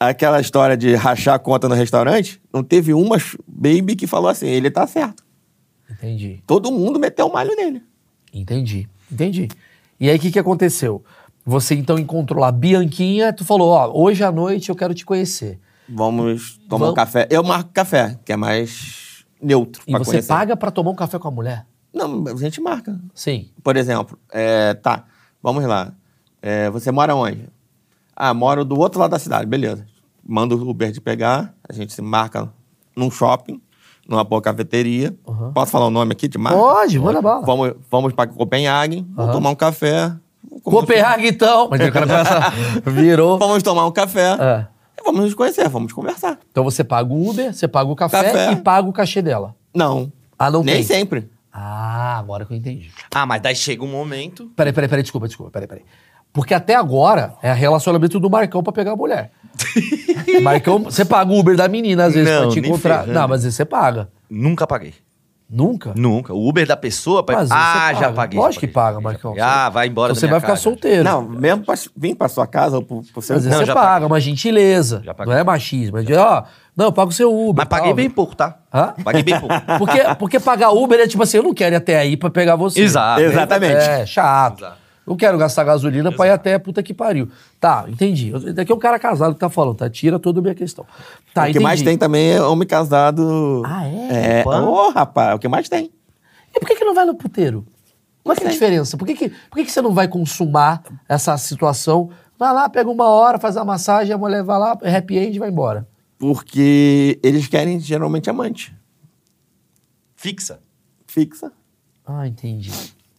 Aquela 0.00 0.40
história 0.40 0.76
de 0.76 0.94
rachar 0.94 1.34
a 1.34 1.38
conta 1.38 1.68
no 1.68 1.74
restaurante, 1.74 2.40
não 2.52 2.62
teve 2.62 2.92
uma 2.92 3.16
baby 3.46 3.94
que 3.94 4.06
falou 4.06 4.28
assim, 4.28 4.48
ele 4.48 4.70
tá 4.70 4.86
certo. 4.86 5.24
Entendi. 5.90 6.42
Todo 6.46 6.72
mundo 6.72 6.98
meteu 6.98 7.26
o 7.26 7.32
malho 7.32 7.54
nele. 7.54 7.82
Entendi. 8.32 8.88
Entendi. 9.10 9.48
E 10.00 10.10
aí, 10.10 10.16
o 10.16 10.20
que, 10.20 10.32
que 10.32 10.38
aconteceu? 10.38 11.04
Você 11.46 11.74
então 11.74 11.98
encontrou 11.98 12.40
lá 12.40 12.50
Bianquinha, 12.50 13.32
tu 13.32 13.44
falou, 13.44 13.70
ó, 13.70 13.92
hoje 13.94 14.24
à 14.24 14.32
noite 14.32 14.70
eu 14.70 14.74
quero 14.74 14.94
te 14.94 15.04
conhecer. 15.04 15.58
Vamos 15.88 16.58
tomar 16.68 16.86
Vamos- 16.86 16.92
um 16.92 16.94
café. 16.94 17.26
Eu 17.30 17.42
marco 17.42 17.70
café, 17.72 18.18
que 18.24 18.32
é 18.32 18.36
mais 18.36 19.24
neutro 19.40 19.82
E 19.86 19.90
pra 19.90 19.98
você 20.00 20.10
conhecer. 20.12 20.28
paga 20.28 20.56
pra 20.56 20.70
tomar 20.70 20.90
um 20.90 20.94
café 20.94 21.18
com 21.18 21.28
a 21.28 21.30
mulher? 21.30 21.66
Não, 21.92 22.24
a 22.26 22.36
gente 22.36 22.60
marca. 22.60 22.98
Sim. 23.14 23.50
Por 23.62 23.76
exemplo, 23.76 24.18
é, 24.32 24.74
tá, 24.74 25.04
vamos 25.42 25.64
lá. 25.64 25.92
É, 26.42 26.68
você 26.70 26.90
mora 26.90 27.14
onde? 27.14 27.48
Ah, 28.16 28.32
moro 28.34 28.64
do 28.64 28.78
outro 28.78 28.98
lado 29.00 29.10
da 29.10 29.18
cidade, 29.18 29.46
beleza. 29.46 29.86
Manda 30.26 30.54
o 30.56 30.68
Uber 30.70 30.90
de 30.90 31.00
pegar, 31.00 31.54
a 31.68 31.72
gente 31.72 31.92
se 31.92 32.00
marca 32.02 32.50
num 32.96 33.10
shopping, 33.10 33.60
numa 34.08 34.24
boa 34.24 34.40
cafeteria. 34.40 35.14
Uhum. 35.26 35.52
Posso 35.52 35.70
falar 35.70 35.86
o 35.86 35.90
nome 35.90 36.12
aqui 36.12 36.26
de 36.28 36.38
marca? 36.38 36.58
Pode, 36.58 36.98
manda 36.98 37.20
bala. 37.20 37.44
Vamos, 37.44 37.74
vamos 37.90 38.12
para 38.12 38.30
Copenhague, 38.30 39.06
vamos 39.10 39.32
tomar 39.32 39.50
um 39.50 39.54
café. 39.54 40.12
Copenhague, 40.62 41.28
então. 41.28 41.68
Mas 41.70 41.80
o 41.86 41.92
cara 41.92 42.06
começa- 42.06 42.50
virou. 42.90 43.38
Vamos 43.38 43.62
tomar 43.62 43.86
um 43.86 43.92
café. 43.92 44.36
É. 44.40 44.66
Vamos 45.04 45.20
nos 45.22 45.34
conhecer, 45.34 45.68
vamos 45.68 45.92
conversar. 45.92 46.38
Então 46.50 46.64
você 46.64 46.82
paga 46.82 47.12
o 47.12 47.28
Uber, 47.30 47.52
você 47.52 47.68
paga 47.68 47.90
o 47.90 47.96
café, 47.96 48.22
Café. 48.22 48.52
e 48.52 48.56
paga 48.56 48.88
o 48.88 48.92
cachê 48.92 49.20
dela. 49.22 49.54
Não. 49.74 50.10
Ah, 50.38 50.50
não 50.50 50.62
Nem 50.62 50.76
tem? 50.76 50.82
sempre. 50.84 51.28
Ah, 51.52 52.18
agora 52.18 52.44
que 52.44 52.52
eu 52.52 52.56
entendi. 52.56 52.90
Ah, 53.14 53.24
mas 53.26 53.40
daí 53.40 53.54
chega 53.54 53.84
um 53.84 53.90
momento. 53.90 54.50
Peraí, 54.56 54.72
peraí, 54.72 54.88
peraí, 54.88 55.02
desculpa, 55.02 55.26
desculpa, 55.28 55.52
peraí, 55.52 55.68
peraí. 55.68 55.84
Porque 56.32 56.52
até 56.52 56.74
agora 56.74 57.34
é 57.40 57.52
relacionamento 57.52 58.18
do 58.18 58.28
Marcão 58.28 58.60
pra 58.62 58.72
pegar 58.72 58.92
a 58.92 58.96
mulher. 58.96 59.30
Marcão, 60.42 60.80
você 60.82 61.04
paga 61.04 61.30
o 61.30 61.38
Uber 61.38 61.56
da 61.56 61.68
menina 61.68 62.06
às 62.06 62.14
vezes 62.14 62.28
Não, 62.28 62.42
pra 62.42 62.50
te 62.50 62.60
nem 62.60 62.70
encontrar. 62.70 63.00
ferrando. 63.04 63.12
Não, 63.20 63.28
mas 63.28 63.44
você 63.44 63.64
paga. 63.64 64.08
Nunca 64.28 64.66
paguei. 64.66 64.94
Nunca? 65.54 65.92
Nunca. 65.94 66.34
O 66.34 66.48
Uber 66.48 66.66
da 66.66 66.76
pessoa. 66.76 67.22
pa- 67.22 67.34
Mas 67.34 67.50
ah, 67.52 67.90
você 67.94 68.00
já 68.00 68.12
paguei. 68.12 68.38
Lógico 68.40 68.66
que 68.66 68.72
paga, 68.72 69.00
Marcão. 69.00 69.34
Ah, 69.40 69.68
vai 69.70 69.86
embora 69.86 70.12
Então 70.12 70.14
da 70.16 70.20
você 70.20 70.26
minha 70.26 70.32
vai 70.32 70.40
ficar 70.40 70.52
casa. 70.54 70.62
solteiro. 70.62 71.04
Não, 71.04 71.22
mesmo 71.22 71.64
pra 71.64 71.74
vir 71.96 72.14
pra 72.16 72.28
sua 72.28 72.46
casa 72.46 72.76
ou 72.76 72.82
pro, 72.82 73.02
pro 73.12 73.22
seu... 73.22 73.36
Mas 73.36 73.44
Não, 73.46 73.58
você 73.58 73.64
já 73.66 73.74
paga, 73.74 73.88
paguei. 73.88 74.06
uma 74.08 74.20
gentileza. 74.20 75.00
Já 75.04 75.14
paguei. 75.14 75.32
Não 75.32 75.40
é 75.40 75.44
machismo. 75.44 75.98
É 75.98 76.16
ó, 76.18 76.42
não, 76.76 76.86
eu 76.86 76.92
pago 76.92 77.10
o 77.10 77.14
seu 77.14 77.32
Uber. 77.32 77.62
Mas 77.64 77.68
paguei 77.68 77.88
tal. 77.90 77.94
bem 77.94 78.10
pouco, 78.10 78.34
tá? 78.34 78.56
Hã? 78.72 78.94
Paguei 79.04 79.22
bem 79.22 79.38
pouco. 79.38 79.54
Porque, 79.78 80.00
porque 80.18 80.40
pagar 80.40 80.70
Uber 80.72 80.98
é 80.98 81.06
tipo 81.06 81.22
assim, 81.22 81.36
eu 81.36 81.42
não 81.44 81.54
quero 81.54 81.74
ir 81.74 81.76
até 81.76 81.96
aí 81.98 82.16
pra 82.16 82.30
pegar 82.30 82.56
você. 82.56 82.80
Exato. 82.80 83.20
Exatamente. 83.20 83.76
É, 83.76 84.04
chato. 84.04 84.58
Exato. 84.64 84.83
Não 85.06 85.16
quero 85.16 85.36
gastar 85.36 85.64
gasolina 85.64 86.10
pra 86.10 86.26
ir 86.26 86.30
até 86.30 86.58
puta 86.58 86.82
que 86.82 86.94
pariu. 86.94 87.28
Tá, 87.60 87.84
entendi. 87.88 88.30
Eu- 88.30 88.54
Daqui 88.54 88.72
é 88.72 88.74
um 88.74 88.78
cara 88.78 88.98
casado 88.98 89.34
que 89.34 89.40
tá 89.40 89.50
falando, 89.50 89.76
tá? 89.76 89.90
Tira 89.90 90.18
toda 90.18 90.38
a 90.40 90.42
minha 90.42 90.54
questão. 90.54 90.86
Tá, 91.34 91.42
o 91.42 91.44
que 91.44 91.50
entendi. 91.50 91.62
mais 91.62 91.82
tem 91.82 91.98
também 91.98 92.32
é 92.32 92.42
homem 92.42 92.66
casado. 92.66 93.62
Ah, 93.66 93.86
é? 93.86 94.40
É. 94.40 94.44
Ô, 94.48 94.90
rapaz, 94.90 95.32
é 95.32 95.34
o 95.34 95.38
que 95.38 95.48
mais 95.48 95.68
tem. 95.68 95.90
E 96.54 96.58
por 96.60 96.66
que, 96.66 96.76
que 96.76 96.84
não 96.84 96.94
vai 96.94 97.04
no 97.04 97.14
puteiro? 97.14 97.66
Qual 98.22 98.34
que 98.34 98.42
é 98.44 98.46
a 98.46 98.50
diferença? 98.50 98.96
Por 98.96 99.06
que, 99.06 99.14
que, 99.14 99.28
por 99.28 99.56
que, 99.56 99.64
que 99.64 99.70
você 99.72 99.82
não 99.82 99.92
vai 99.92 100.08
consumar 100.08 100.82
essa 101.06 101.36
situação? 101.36 102.08
Vai 102.38 102.54
lá, 102.54 102.68
pega 102.70 102.88
uma 102.88 103.06
hora, 103.08 103.38
faz 103.38 103.56
a 103.58 103.64
massagem, 103.64 104.14
a 104.14 104.18
mulher 104.18 104.42
vai 104.42 104.58
lá, 104.58 104.72
happy 104.72 105.18
end 105.18 105.36
e 105.36 105.38
vai 105.38 105.50
embora. 105.50 105.86
Porque 106.18 107.20
eles 107.22 107.46
querem 107.46 107.78
geralmente 107.78 108.30
amante. 108.30 108.74
Fixa. 110.16 110.60
Fixa. 111.06 111.52
Ah, 112.06 112.26
entendi. 112.26 112.70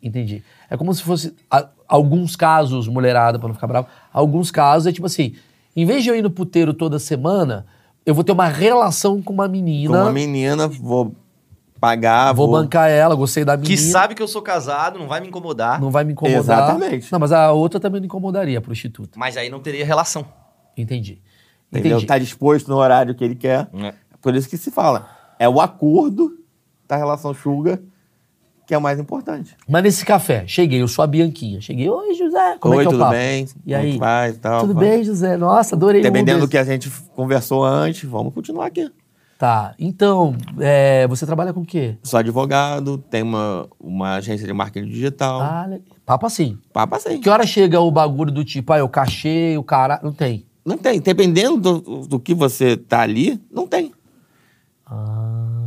Entendi. 0.05 0.43
É 0.69 0.77
como 0.77 0.93
se 0.93 1.01
fosse. 1.01 1.33
a- 1.49 1.67
alguns 1.87 2.35
casos, 2.35 2.87
mulherada, 2.87 3.37
pra 3.39 3.47
não 3.47 3.55
ficar 3.55 3.67
bravo, 3.67 3.87
alguns 4.13 4.51
casos 4.51 4.87
é 4.87 4.91
tipo 4.93 5.05
assim: 5.07 5.35
em 5.75 5.85
vez 5.85 6.03
de 6.03 6.09
eu 6.09 6.15
ir 6.15 6.21
no 6.21 6.29
puteiro 6.29 6.73
toda 6.73 6.99
semana, 6.99 7.65
eu 8.05 8.13
vou 8.13 8.23
ter 8.23 8.31
uma 8.31 8.47
relação 8.47 9.21
com 9.21 9.33
uma 9.33 9.45
Com 9.47 9.51
menina. 9.51 10.03
uma 10.03 10.11
menina, 10.11 10.67
vou 10.67 11.15
pagar, 11.79 12.33
Vou 12.33 12.47
bancar 12.49 12.89
ela, 12.89 13.13
gostei 13.15 13.43
da 13.43 13.57
menina. 13.57 13.75
Que 13.75 13.81
sabe 13.81 14.15
que 14.15 14.21
eu 14.23 14.27
sou 14.27 14.41
casado, 14.41 14.97
não 14.97 15.07
vai 15.07 15.19
me 15.21 15.27
incomodar. 15.27 15.79
Não 15.81 15.91
vai 15.91 16.03
me 16.03 16.13
incomodar. 16.13 16.39
Exatamente. 16.39 17.11
Não, 17.11 17.19
mas 17.19 17.31
a 17.31 17.51
outra 17.51 17.79
também 17.79 17.99
não 17.99 18.05
incomodaria, 18.05 18.57
a 18.57 18.61
prostituta. 18.61 19.17
Mas 19.19 19.37
aí 19.37 19.49
não 19.49 19.59
teria 19.59 19.85
relação. 19.85 20.25
Entendi. 20.77 21.19
Entendeu? 21.71 21.91
Entendi. 21.97 22.05
Tá 22.07 22.17
disposto 22.17 22.67
no 22.69 22.77
horário 22.77 23.13
que 23.15 23.23
ele 23.23 23.35
quer. 23.35 23.67
É. 23.73 23.93
Por 24.21 24.33
isso 24.35 24.47
que 24.49 24.57
se 24.57 24.71
fala. 24.71 25.09
É 25.37 25.47
o 25.49 25.59
acordo 25.59 26.37
da 26.87 26.95
relação 26.95 27.33
sugar 27.33 27.79
que 28.65 28.73
é 28.73 28.77
o 28.77 28.81
mais 28.81 28.99
importante. 28.99 29.55
Mas 29.67 29.83
nesse 29.83 30.05
café, 30.05 30.43
cheguei, 30.47 30.81
eu 30.81 30.87
sou 30.87 31.03
a 31.03 31.07
Bianquinha. 31.07 31.61
Cheguei, 31.61 31.89
oi, 31.89 32.13
José, 32.15 32.57
como 32.59 32.75
Oi, 32.75 32.79
é 32.79 32.83
que 32.83 32.87
é 32.87 32.89
o 32.89 32.91
tudo 32.93 33.01
papo? 33.01 33.11
bem? 33.15 33.47
E 33.65 33.75
aí? 33.75 33.91
que 33.93 33.97
vai 33.99 34.33
tal? 34.33 34.61
Tudo 34.61 34.73
Vai. 34.73 34.85
bem, 34.89 35.03
José? 35.03 35.37
Nossa, 35.37 35.75
adorei 35.75 36.01
o 36.01 36.03
Dependendo 36.03 36.41
do 36.41 36.47
que 36.47 36.57
a 36.57 36.63
gente 36.63 36.89
conversou 37.15 37.63
antes, 37.63 38.09
vamos 38.09 38.33
continuar 38.33 38.65
aqui. 38.67 38.89
Tá, 39.37 39.75
então, 39.77 40.33
é, 40.59 41.05
você 41.09 41.25
trabalha 41.25 41.51
com 41.53 41.59
o 41.59 41.65
quê? 41.65 41.97
Sou 42.01 42.17
advogado, 42.17 42.97
tenho 42.97 43.25
uma, 43.25 43.67
uma 43.79 44.15
agência 44.15 44.47
de 44.47 44.53
marketing 44.53 44.87
digital. 44.87 45.41
Ah, 45.41 45.67
le- 45.67 45.83
papo 46.05 46.25
assim. 46.25 46.57
Papo 46.71 46.95
assim. 46.95 47.19
Que 47.19 47.29
hora 47.29 47.45
chega 47.45 47.79
o 47.81 47.91
bagulho 47.91 48.31
do 48.31 48.45
tipo, 48.45 48.71
ah, 48.71 48.77
eu 48.79 48.87
cachê, 48.87 49.55
o 49.57 49.63
cara... 49.63 49.99
Não 50.01 50.13
tem. 50.13 50.45
Não 50.65 50.77
tem. 50.77 51.01
Dependendo 51.01 51.57
do, 51.81 52.07
do 52.07 52.19
que 52.19 52.33
você 52.33 52.77
tá 52.77 53.01
ali, 53.01 53.39
não 53.51 53.67
tem. 53.67 53.91
Ah. 54.85 55.64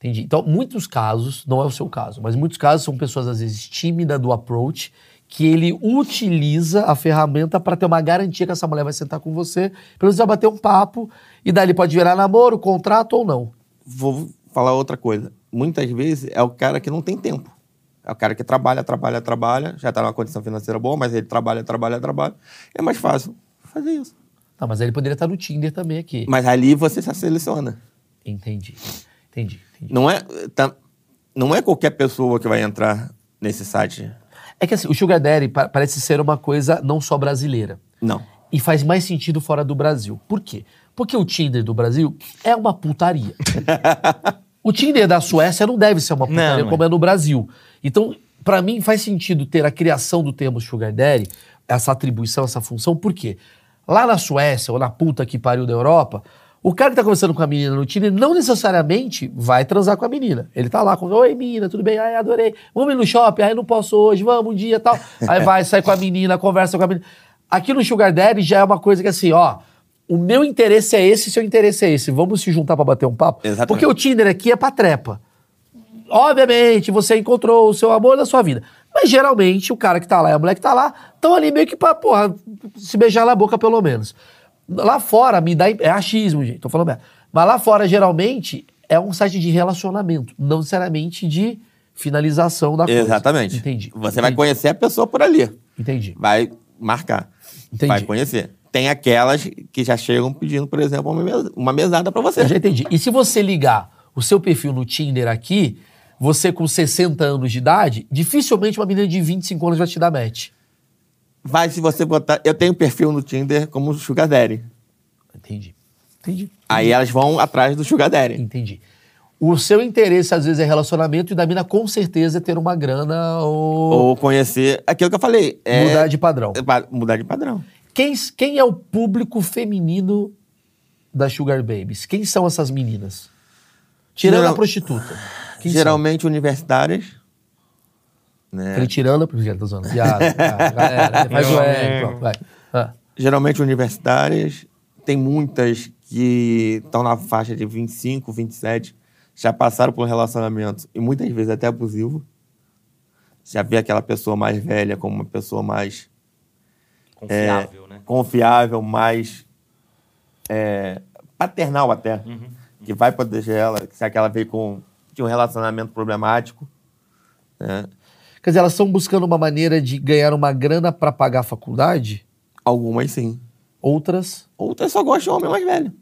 Entendi. 0.00 0.22
Então, 0.22 0.42
muitos 0.42 0.86
casos, 0.86 1.44
não 1.46 1.60
é 1.60 1.66
o 1.66 1.70
seu 1.70 1.86
caso, 1.86 2.22
mas 2.22 2.34
muitos 2.34 2.56
casos 2.56 2.84
são 2.84 2.96
pessoas, 2.96 3.28
às 3.28 3.40
vezes, 3.40 3.68
tímidas 3.68 4.18
do 4.18 4.32
approach, 4.32 4.90
que 5.28 5.46
ele 5.46 5.78
utiliza 5.82 6.86
a 6.86 6.94
ferramenta 6.96 7.60
para 7.60 7.76
ter 7.76 7.84
uma 7.84 8.00
garantia 8.00 8.46
que 8.46 8.52
essa 8.52 8.66
mulher 8.66 8.82
vai 8.82 8.94
sentar 8.94 9.20
com 9.20 9.34
você, 9.34 9.68
pelo 9.98 10.08
menos 10.08 10.16
vai 10.16 10.26
bater 10.26 10.46
um 10.46 10.56
papo, 10.56 11.10
e 11.44 11.52
daí 11.52 11.66
ele 11.66 11.74
pode 11.74 11.94
virar 11.94 12.16
namoro, 12.16 12.58
contrato 12.58 13.12
ou 13.12 13.26
não. 13.26 13.52
Vou 13.84 14.30
falar 14.52 14.72
outra 14.72 14.96
coisa. 14.96 15.30
Muitas 15.52 15.90
vezes 15.90 16.30
é 16.32 16.42
o 16.42 16.48
cara 16.48 16.80
que 16.80 16.90
não 16.90 17.02
tem 17.02 17.18
tempo. 17.18 17.50
É 18.02 18.10
o 18.10 18.16
cara 18.16 18.34
que 18.34 18.42
trabalha, 18.42 18.82
trabalha, 18.82 19.20
trabalha, 19.20 19.74
já 19.76 19.92
tá 19.92 20.00
numa 20.00 20.14
condição 20.14 20.42
financeira 20.42 20.78
boa, 20.78 20.96
mas 20.96 21.12
ele 21.12 21.26
trabalha, 21.26 21.62
trabalha, 21.62 22.00
trabalha. 22.00 22.34
É 22.74 22.80
mais 22.80 22.96
fácil 22.96 23.36
fazer 23.60 23.92
isso. 23.92 24.16
Não, 24.58 24.66
mas 24.66 24.80
aí 24.80 24.86
ele 24.86 24.92
poderia 24.92 25.12
estar 25.12 25.28
no 25.28 25.36
Tinder 25.36 25.70
também 25.70 25.98
aqui. 25.98 26.24
Mas 26.26 26.46
ali 26.46 26.74
você 26.74 27.02
se 27.02 27.14
seleciona. 27.14 27.78
Entendi. 28.24 28.74
Entendi. 29.30 29.60
entendi. 29.76 29.92
Não 29.92 30.10
é, 30.10 30.20
tá- 30.54 30.74
não 31.34 31.54
é 31.54 31.62
qualquer 31.62 31.90
pessoa 31.90 32.38
que 32.40 32.48
vai 32.48 32.62
entrar 32.62 33.10
nesse 33.40 33.64
site. 33.64 34.10
É 34.58 34.66
que 34.66 34.74
assim, 34.74 34.88
o 34.88 34.94
Sugar 34.94 35.20
Daddy 35.20 35.48
pa- 35.48 35.68
parece 35.68 36.00
ser 36.00 36.20
uma 36.20 36.36
coisa 36.36 36.80
não 36.82 37.00
só 37.00 37.16
brasileira. 37.16 37.80
Não. 38.00 38.22
E 38.52 38.58
faz 38.58 38.82
mais 38.82 39.04
sentido 39.04 39.40
fora 39.40 39.64
do 39.64 39.74
Brasil. 39.74 40.20
Por 40.28 40.40
quê? 40.40 40.64
Porque 40.94 41.16
o 41.16 41.24
Tinder 41.24 41.62
do 41.62 41.72
Brasil 41.72 42.16
é 42.44 42.54
uma 42.54 42.74
putaria. 42.74 43.34
o 44.62 44.72
Tinder 44.72 45.06
da 45.08 45.20
Suécia 45.20 45.66
não 45.66 45.78
deve 45.78 46.00
ser 46.00 46.12
uma 46.14 46.26
putaria 46.26 46.64
Não, 46.64 46.70
como 46.70 46.82
é 46.84 46.88
no 46.88 46.98
Brasil. 46.98 47.48
Então, 47.82 48.14
pra 48.44 48.60
mim, 48.60 48.80
faz 48.80 49.00
sentido 49.02 49.46
ter 49.46 49.64
a 49.64 49.70
criação 49.70 50.22
do 50.22 50.32
termo 50.32 50.60
Sugar 50.60 50.92
Daddy, 50.92 51.28
essa 51.68 51.92
atribuição, 51.92 52.44
essa 52.44 52.60
função. 52.60 52.96
Por 52.96 53.12
quê? 53.12 53.38
Lá 53.86 54.06
na 54.06 54.18
Suécia, 54.18 54.72
ou 54.72 54.78
na 54.78 54.90
puta 54.90 55.24
que 55.24 55.38
pariu 55.38 55.64
da 55.66 55.72
Europa, 55.72 56.22
o 56.62 56.74
cara 56.74 56.90
que 56.90 56.96
tá 56.96 57.02
conversando 57.02 57.32
com 57.32 57.42
a 57.42 57.46
menina 57.46 57.74
no 57.74 57.86
Tinder 57.86 58.12
não 58.12 58.34
necessariamente 58.34 59.32
vai 59.34 59.64
transar 59.64 59.96
com 59.96 60.04
a 60.04 60.08
menina. 60.08 60.50
Ele 60.54 60.68
tá 60.68 60.82
lá 60.82 60.96
com, 60.96 61.06
oi 61.06 61.34
menina, 61.34 61.68
tudo 61.68 61.82
bem? 61.82 61.98
Ai, 61.98 62.16
adorei. 62.16 62.54
Vamos 62.74 62.92
ir 62.92 62.96
no 62.96 63.06
shopping? 63.06 63.42
Ai, 63.42 63.54
não 63.54 63.64
posso 63.64 63.96
hoje, 63.96 64.22
vamos 64.22 64.52
um 64.52 64.54
dia 64.54 64.78
tal. 64.78 64.98
Aí 65.26 65.42
vai, 65.42 65.64
sai 65.64 65.80
com 65.80 65.90
a 65.90 65.96
menina, 65.96 66.36
conversa 66.36 66.76
com 66.76 66.84
a 66.84 66.86
menina. 66.86 67.06
Aqui 67.50 67.72
no 67.72 67.82
Sugar 67.82 68.12
Daddy 68.12 68.42
já 68.42 68.58
é 68.58 68.64
uma 68.64 68.78
coisa 68.78 69.02
que 69.02 69.08
assim, 69.08 69.32
ó, 69.32 69.58
o 70.06 70.18
meu 70.18 70.44
interesse 70.44 70.96
é 70.96 71.06
esse, 71.06 71.30
seu 71.30 71.42
interesse 71.42 71.84
é 71.84 71.90
esse. 71.92 72.10
Vamos 72.10 72.42
se 72.42 72.52
juntar 72.52 72.76
pra 72.76 72.84
bater 72.84 73.06
um 73.06 73.14
papo? 73.14 73.40
Exatamente. 73.42 73.68
Porque 73.68 73.86
o 73.86 73.94
Tinder 73.94 74.26
aqui 74.26 74.52
é 74.52 74.56
pra 74.56 74.70
trepa. 74.70 75.20
Obviamente, 76.10 76.90
você 76.90 77.16
encontrou 77.16 77.70
o 77.70 77.74
seu 77.74 77.90
amor 77.92 78.16
da 78.16 78.26
sua 78.26 78.42
vida. 78.42 78.62
Mas 78.92 79.08
geralmente 79.08 79.72
o 79.72 79.76
cara 79.76 80.00
que 80.00 80.08
tá 80.08 80.20
lá 80.20 80.30
e 80.30 80.32
a 80.32 80.38
mulher 80.38 80.54
que 80.56 80.60
tá 80.60 80.74
lá 80.74 80.92
estão 81.14 81.34
ali 81.34 81.52
meio 81.52 81.66
que 81.66 81.76
pra, 81.76 81.94
porra, 81.94 82.34
se 82.76 82.96
beijar 82.96 83.24
na 83.24 83.34
boca 83.34 83.56
pelo 83.56 83.80
menos. 83.80 84.14
Lá 84.70 85.00
fora 85.00 85.40
me 85.40 85.54
dá. 85.54 85.68
É 85.70 85.90
achismo, 85.90 86.44
gente, 86.44 86.60
tô 86.60 86.68
falando 86.68 86.86
merda. 86.86 87.02
Mas 87.32 87.46
lá 87.46 87.58
fora, 87.58 87.86
geralmente, 87.88 88.64
é 88.88 88.98
um 89.00 89.12
site 89.12 89.38
de 89.40 89.50
relacionamento, 89.50 90.32
não 90.38 90.58
necessariamente 90.58 91.26
de 91.28 91.58
finalização 91.94 92.76
da 92.76 92.84
coisa. 92.86 93.00
Exatamente. 93.00 93.56
Entendi. 93.56 93.90
Você 93.94 94.20
vai 94.20 94.30
Entendi. 94.30 94.36
conhecer 94.36 94.68
a 94.68 94.74
pessoa 94.74 95.06
por 95.06 95.22
ali. 95.22 95.48
Entendi. 95.78 96.14
Vai 96.18 96.50
marcar. 96.78 97.30
Entendi. 97.72 97.88
Vai 97.88 98.00
conhecer. 98.02 98.50
Tem 98.72 98.88
aquelas 98.88 99.48
que 99.72 99.84
já 99.84 99.96
chegam 99.96 100.32
pedindo, 100.32 100.66
por 100.66 100.80
exemplo, 100.80 101.10
uma 101.10 101.22
mes- 101.22 101.50
uma 101.56 101.72
mesada 101.72 102.10
pra 102.12 102.22
você. 102.22 102.40
Eu 102.42 102.48
já 102.48 102.56
entendi. 102.56 102.86
E 102.90 102.98
se 102.98 103.10
você 103.10 103.42
ligar 103.42 103.90
o 104.14 104.22
seu 104.22 104.40
perfil 104.40 104.72
no 104.72 104.84
Tinder 104.84 105.28
aqui, 105.28 105.78
você 106.18 106.52
com 106.52 106.66
60 106.66 107.24
anos 107.24 107.50
de 107.50 107.58
idade, 107.58 108.06
dificilmente 108.10 108.78
uma 108.78 108.86
menina 108.86 109.06
de 109.08 109.20
25 109.20 109.66
anos 109.66 109.78
vai 109.78 109.86
te 109.88 109.98
dar 109.98 110.10
match. 110.10 110.48
Vai 111.42 111.70
se 111.70 111.80
você 111.80 112.04
botar. 112.04 112.40
Eu 112.44 112.54
tenho 112.54 112.74
perfil 112.74 113.12
no 113.12 113.22
Tinder 113.22 113.66
como 113.68 113.94
Sugar 113.94 114.28
Daddy. 114.28 114.62
Entendi. 115.34 115.74
Entendi. 116.20 116.50
Aí 116.68 116.90
elas 116.92 117.10
vão 117.10 117.38
atrás 117.40 117.74
do 117.74 117.82
Sugar 117.84 118.10
Daddy. 118.10 118.34
Entendi. 118.40 118.80
O 119.38 119.56
seu 119.56 119.80
interesse, 119.80 120.34
às 120.34 120.44
vezes, 120.44 120.60
é 120.60 120.64
relacionamento 120.66 121.32
e 121.32 121.36
da 121.36 121.46
mina, 121.46 121.64
com 121.64 121.86
certeza, 121.86 122.36
é 122.36 122.40
ter 122.42 122.58
uma 122.58 122.76
grana 122.76 123.38
ou, 123.38 124.08
Ou 124.08 124.16
conhecer 124.16 124.82
aquilo 124.86 125.08
que 125.08 125.16
eu 125.16 125.20
falei. 125.20 125.58
É 125.64 125.82
mudar 125.86 126.06
de 126.08 126.18
padrão. 126.18 126.52
é 126.54 126.86
mudar 126.94 127.16
de 127.16 127.24
padrão. 127.24 127.64
Quem, 127.94 128.12
quem 128.36 128.58
é 128.58 128.64
o 128.64 128.70
público 128.72 129.40
feminino 129.40 130.30
das 131.12 131.32
Sugar 131.32 131.62
Babies? 131.62 132.04
Quem 132.04 132.22
são 132.26 132.46
essas 132.46 132.70
meninas? 132.70 133.30
Tirando 134.14 134.40
Geral- 134.40 134.52
a 134.52 134.56
prostituta. 134.56 135.18
Quem 135.62 135.72
Geralmente 135.72 136.26
universitárias. 136.26 137.04
Né? 138.52 138.74
Falei 138.74 138.88
tirando 138.88 139.22
a 139.22 139.26
prostituta. 139.26 139.58
Tô 139.58 139.66
zoando. 139.66 139.88
Piada. 139.88 140.32
Galera, 140.34 141.30
faz 141.30 141.50
o 141.50 141.60
é, 141.60 142.00
pronto, 142.00 142.18
vai. 142.18 142.34
Ah, 142.72 142.92
Geralmente 143.16 143.62
universitárias. 143.62 144.66
Tem 145.04 145.16
muitas 145.16 145.90
que 146.08 146.82
estão 146.84 147.02
na 147.02 147.16
faixa 147.16 147.54
de 147.54 147.64
25, 147.64 148.32
27. 148.32 148.96
Já 149.34 149.52
passaram 149.52 149.92
por 149.92 150.04
um 150.04 150.08
relacionamento. 150.08 150.88
E 150.94 151.00
muitas 151.00 151.28
vezes 151.30 151.50
até 151.50 151.66
abusivo. 151.66 152.24
Já 153.44 153.62
vê 153.62 153.78
aquela 153.78 154.02
pessoa 154.02 154.36
mais 154.36 154.62
velha 154.62 154.96
como 154.96 155.14
uma 155.14 155.24
pessoa 155.24 155.62
mais 155.62 156.10
Confiável, 157.20 157.86
né? 157.86 158.00
confiável, 158.04 158.82
mais 158.82 159.46
é, 160.48 161.02
paternal 161.36 161.90
até, 161.90 162.22
que 162.82 162.94
vai 162.94 163.12
proteger 163.12 163.56
ela, 163.56 163.78
se 163.90 164.02
aquela 164.02 164.28
veio 164.28 164.46
com 164.46 164.80
de 165.12 165.22
um 165.22 165.26
relacionamento 165.26 165.92
problemático, 165.92 166.66
né? 167.58 167.84
Quer 168.42 168.50
dizer, 168.50 168.60
elas 168.60 168.72
estão 168.72 168.90
buscando 168.90 169.24
uma 169.24 169.36
maneira 169.38 169.80
de 169.80 169.98
ganhar 169.98 170.32
uma 170.32 170.52
grana 170.52 170.90
pra 170.90 171.12
pagar 171.12 171.40
a 171.40 171.42
faculdade? 171.44 172.26
Algumas 172.64 173.10
sim. 173.10 173.38
Outras, 173.82 174.48
Outras 174.56 174.92
só 174.92 175.02
gostam 175.02 175.38
de 175.38 175.44
homem 175.44 175.50
mais 175.50 175.64
velho. 175.64 175.92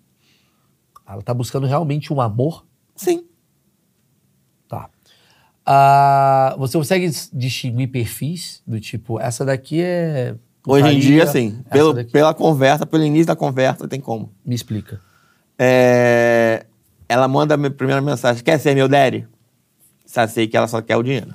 ela 1.07 1.22
tá 1.22 1.33
buscando 1.35 1.66
realmente 1.66 2.12
um 2.12 2.20
amor? 2.20 2.64
Sim. 2.94 3.24
Tá. 4.68 4.88
Ah, 5.64 6.55
você 6.59 6.77
consegue 6.79 7.11
distinguir 7.33 7.88
perfis 7.88 8.62
do 8.66 8.81
tipo, 8.81 9.18
essa 9.20 9.44
daqui 9.44 9.81
é. 9.83 10.35
Hoje 10.66 10.88
em 10.88 10.98
dia, 10.98 11.27
sim. 11.27 11.62
Pelo, 11.70 11.92
daqui- 11.94 12.11
pela 12.12 12.35
conversa, 12.35 12.85
pelo 12.85 13.05
início 13.05 13.27
da 13.27 13.37
conversa, 13.37 13.87
tem 13.88 14.01
como. 14.01 14.33
Me 14.44 14.55
explica. 14.55 15.01
É, 15.59 16.66
ela 17.09 17.27
manda 17.27 17.55
a 17.55 17.70
primeira 17.70 18.01
mensagem: 18.03 18.42
Quer 18.42 18.59
ser 18.59 18.74
meu 18.74 18.88
daddy? 18.88 19.27
Já 20.07 20.27
sei 20.29 20.46
que 20.46 20.57
ela 20.57 20.66
só 20.68 20.81
quer 20.83 20.96
o 20.96 21.03
dinheiro. 21.03 21.35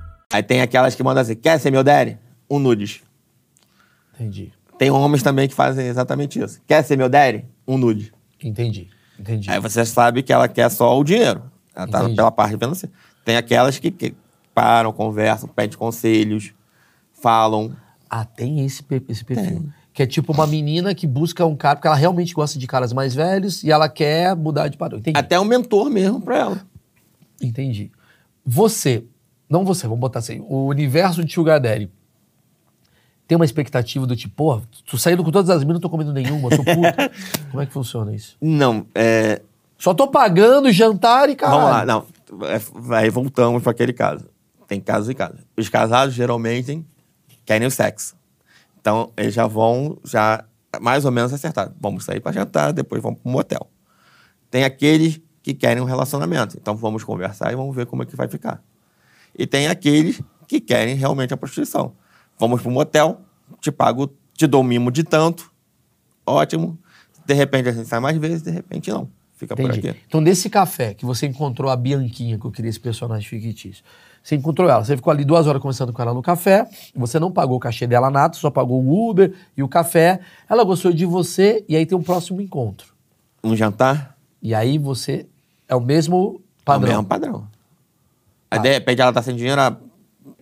Aí 0.31 0.41
tem 0.41 0.61
aquelas 0.61 0.95
que 0.95 1.03
mandam 1.03 1.21
assim: 1.21 1.35
Quer 1.35 1.59
ser 1.59 1.71
meu 1.71 1.83
daddy? 1.83 2.17
Um 2.49 2.59
nudes. 2.59 3.01
Entendi. 4.13 4.53
Tem 4.77 4.89
homens 4.89 5.21
também 5.21 5.47
que 5.47 5.53
fazem 5.53 5.85
exatamente 5.85 6.39
isso. 6.39 6.59
Quer 6.65 6.83
ser 6.83 6.97
meu 6.97 7.07
daddy? 7.07 7.45
Um 7.67 7.77
nude. 7.77 8.11
Entendi. 8.43 8.89
Entendi. 9.19 9.49
Aí 9.49 9.59
você 9.59 9.85
sabe 9.85 10.23
que 10.23 10.33
ela 10.33 10.47
quer 10.47 10.69
só 10.69 10.97
o 10.97 11.03
dinheiro. 11.03 11.43
Ela 11.75 11.87
tá 11.87 11.99
Entendi. 11.99 12.15
pela 12.15 12.31
parte 12.31 12.57
financeira. 12.57 12.93
Tem 13.23 13.37
aquelas 13.37 13.77
que, 13.77 13.91
que 13.91 14.15
param, 14.55 14.91
conversam, 14.91 15.47
pedem 15.47 15.77
conselhos, 15.77 16.51
falam. 17.13 17.75
Ah, 18.09 18.25
tem 18.25 18.65
esse, 18.65 18.83
esse 19.07 19.23
perfil. 19.23 19.69
Que 19.93 20.03
é 20.03 20.07
tipo 20.07 20.33
uma 20.33 20.47
menina 20.47 20.95
que 20.95 21.05
busca 21.05 21.45
um 21.45 21.55
cara, 21.55 21.75
porque 21.75 21.87
ela 21.87 21.95
realmente 21.95 22.33
gosta 22.33 22.57
de 22.57 22.65
caras 22.65 22.91
mais 22.91 23.13
velhos 23.13 23.63
e 23.63 23.71
ela 23.71 23.87
quer 23.87 24.35
mudar 24.35 24.67
de 24.67 24.77
padrão. 24.77 24.99
Entendi. 24.99 25.17
Até 25.17 25.39
um 25.39 25.45
mentor 25.45 25.89
mesmo 25.89 26.19
pra 26.19 26.37
ela. 26.39 26.61
Entendi. 27.41 27.91
Você, 28.43 29.05
não 29.51 29.65
você, 29.65 29.83
vamos 29.83 29.99
botar 29.99 30.19
assim, 30.19 30.43
o 30.47 30.67
universo 30.67 31.23
de 31.23 31.33
Sugar 31.33 31.59
Daddy 31.59 31.91
tem 33.27 33.35
uma 33.37 33.45
expectativa 33.45 34.05
do 34.05 34.13
tipo, 34.13 34.35
pô, 34.35 34.61
tô 34.89 34.97
saindo 34.97 35.23
com 35.23 35.31
todas 35.31 35.49
as 35.49 35.61
minas, 35.61 35.75
não 35.75 35.79
tô 35.79 35.89
comendo 35.89 36.11
nenhuma, 36.11 36.49
tô 36.49 36.57
puta. 36.57 37.11
Como 37.49 37.61
é 37.61 37.65
que 37.65 37.71
funciona 37.71 38.13
isso? 38.13 38.35
Não, 38.41 38.85
é. 38.93 39.41
Só 39.77 39.93
tô 39.93 40.07
pagando 40.09 40.69
jantar 40.69 41.29
e 41.29 41.35
caralho. 41.35 41.61
Vamos 41.61 41.77
lá, 41.77 41.85
não. 41.85 42.05
É, 42.47 42.97
Aí 42.97 43.09
voltamos 43.09 43.63
para 43.63 43.71
aquele 43.71 43.93
caso. 43.93 44.25
Tem 44.67 44.81
casos 44.81 45.09
e 45.09 45.13
casos. 45.13 45.39
Os 45.55 45.69
casados 45.69 46.13
geralmente 46.13 46.85
querem 47.45 47.65
o 47.65 47.71
sexo. 47.71 48.15
Então, 48.79 49.11
eles 49.15 49.33
já 49.33 49.47
vão, 49.47 49.97
já 50.03 50.43
mais 50.81 51.05
ou 51.05 51.11
menos 51.11 51.33
acertar. 51.33 51.71
Vamos 51.79 52.03
sair 52.03 52.19
para 52.19 52.33
jantar, 52.33 52.73
depois 52.73 53.01
vamos 53.01 53.19
para 53.21 53.29
um 53.29 53.31
motel. 53.31 53.69
Tem 54.49 54.65
aqueles 54.65 55.21
que 55.41 55.53
querem 55.53 55.81
um 55.81 55.85
relacionamento. 55.85 56.57
Então, 56.57 56.75
vamos 56.75 57.03
conversar 57.03 57.51
e 57.53 57.55
vamos 57.55 57.73
ver 57.73 57.85
como 57.85 58.03
é 58.03 58.05
que 58.05 58.15
vai 58.15 58.27
ficar. 58.27 58.61
E 59.37 59.47
tem 59.47 59.67
aqueles 59.67 60.21
que 60.47 60.59
querem 60.59 60.95
realmente 60.95 61.33
a 61.33 61.37
prostituição. 61.37 61.93
Vamos 62.39 62.61
para 62.61 62.69
um 62.69 62.73
motel, 62.73 63.21
te 63.59 63.71
pago, 63.71 64.11
te 64.35 64.47
dou 64.47 64.61
um 64.61 64.63
mimo 64.63 64.91
de 64.91 65.03
tanto, 65.03 65.51
ótimo. 66.25 66.77
De 67.25 67.33
repente 67.33 67.69
a 67.69 67.71
gente 67.71 67.87
sai 67.87 67.99
mais 67.99 68.17
vezes, 68.17 68.41
de 68.41 68.51
repente 68.51 68.89
não. 68.91 69.09
Fica 69.35 69.55
por 69.55 69.65
Entendi. 69.65 69.89
aqui. 69.89 69.99
Então, 70.07 70.23
desse 70.23 70.51
café 70.51 70.93
que 70.93 71.03
você 71.03 71.25
encontrou 71.25 71.71
a 71.71 71.75
Bianquinha, 71.75 72.37
que 72.37 72.45
eu 72.45 72.51
queria 72.51 72.69
esse 72.69 72.79
personagem 72.79 73.27
fictício, 73.27 73.83
você 74.23 74.35
encontrou 74.35 74.69
ela, 74.69 74.83
você 74.83 74.95
ficou 74.95 75.09
ali 75.09 75.25
duas 75.25 75.47
horas 75.47 75.59
conversando 75.59 75.91
com 75.91 75.99
ela 75.99 76.13
no 76.13 76.21
café, 76.21 76.69
você 76.95 77.19
não 77.19 77.31
pagou 77.31 77.57
o 77.57 77.59
cachê 77.59 77.87
dela 77.87 78.11
nada, 78.11 78.35
só 78.35 78.51
pagou 78.51 78.83
o 78.83 79.09
Uber 79.09 79.33
e 79.57 79.63
o 79.63 79.67
café, 79.67 80.19
ela 80.47 80.63
gostou 80.63 80.93
de 80.93 81.07
você, 81.07 81.65
e 81.67 81.75
aí 81.75 81.87
tem 81.87 81.97
um 81.97 82.03
próximo 82.03 82.39
encontro. 82.39 82.93
Um 83.43 83.55
jantar, 83.55 84.15
E 84.43 84.53
aí 84.53 84.77
você 84.77 85.25
é 85.67 85.75
o 85.75 85.81
mesmo 85.81 86.39
padrão. 86.63 86.87
É 86.87 86.93
o 86.93 86.97
mesmo 86.97 87.07
padrão. 87.07 87.47
Aí, 88.51 88.59
de 88.59 88.69
repente, 88.69 89.01
ela 89.01 89.13
tá 89.13 89.21
sem 89.21 89.35
dinheiro, 89.35 89.59
ela 89.61 89.81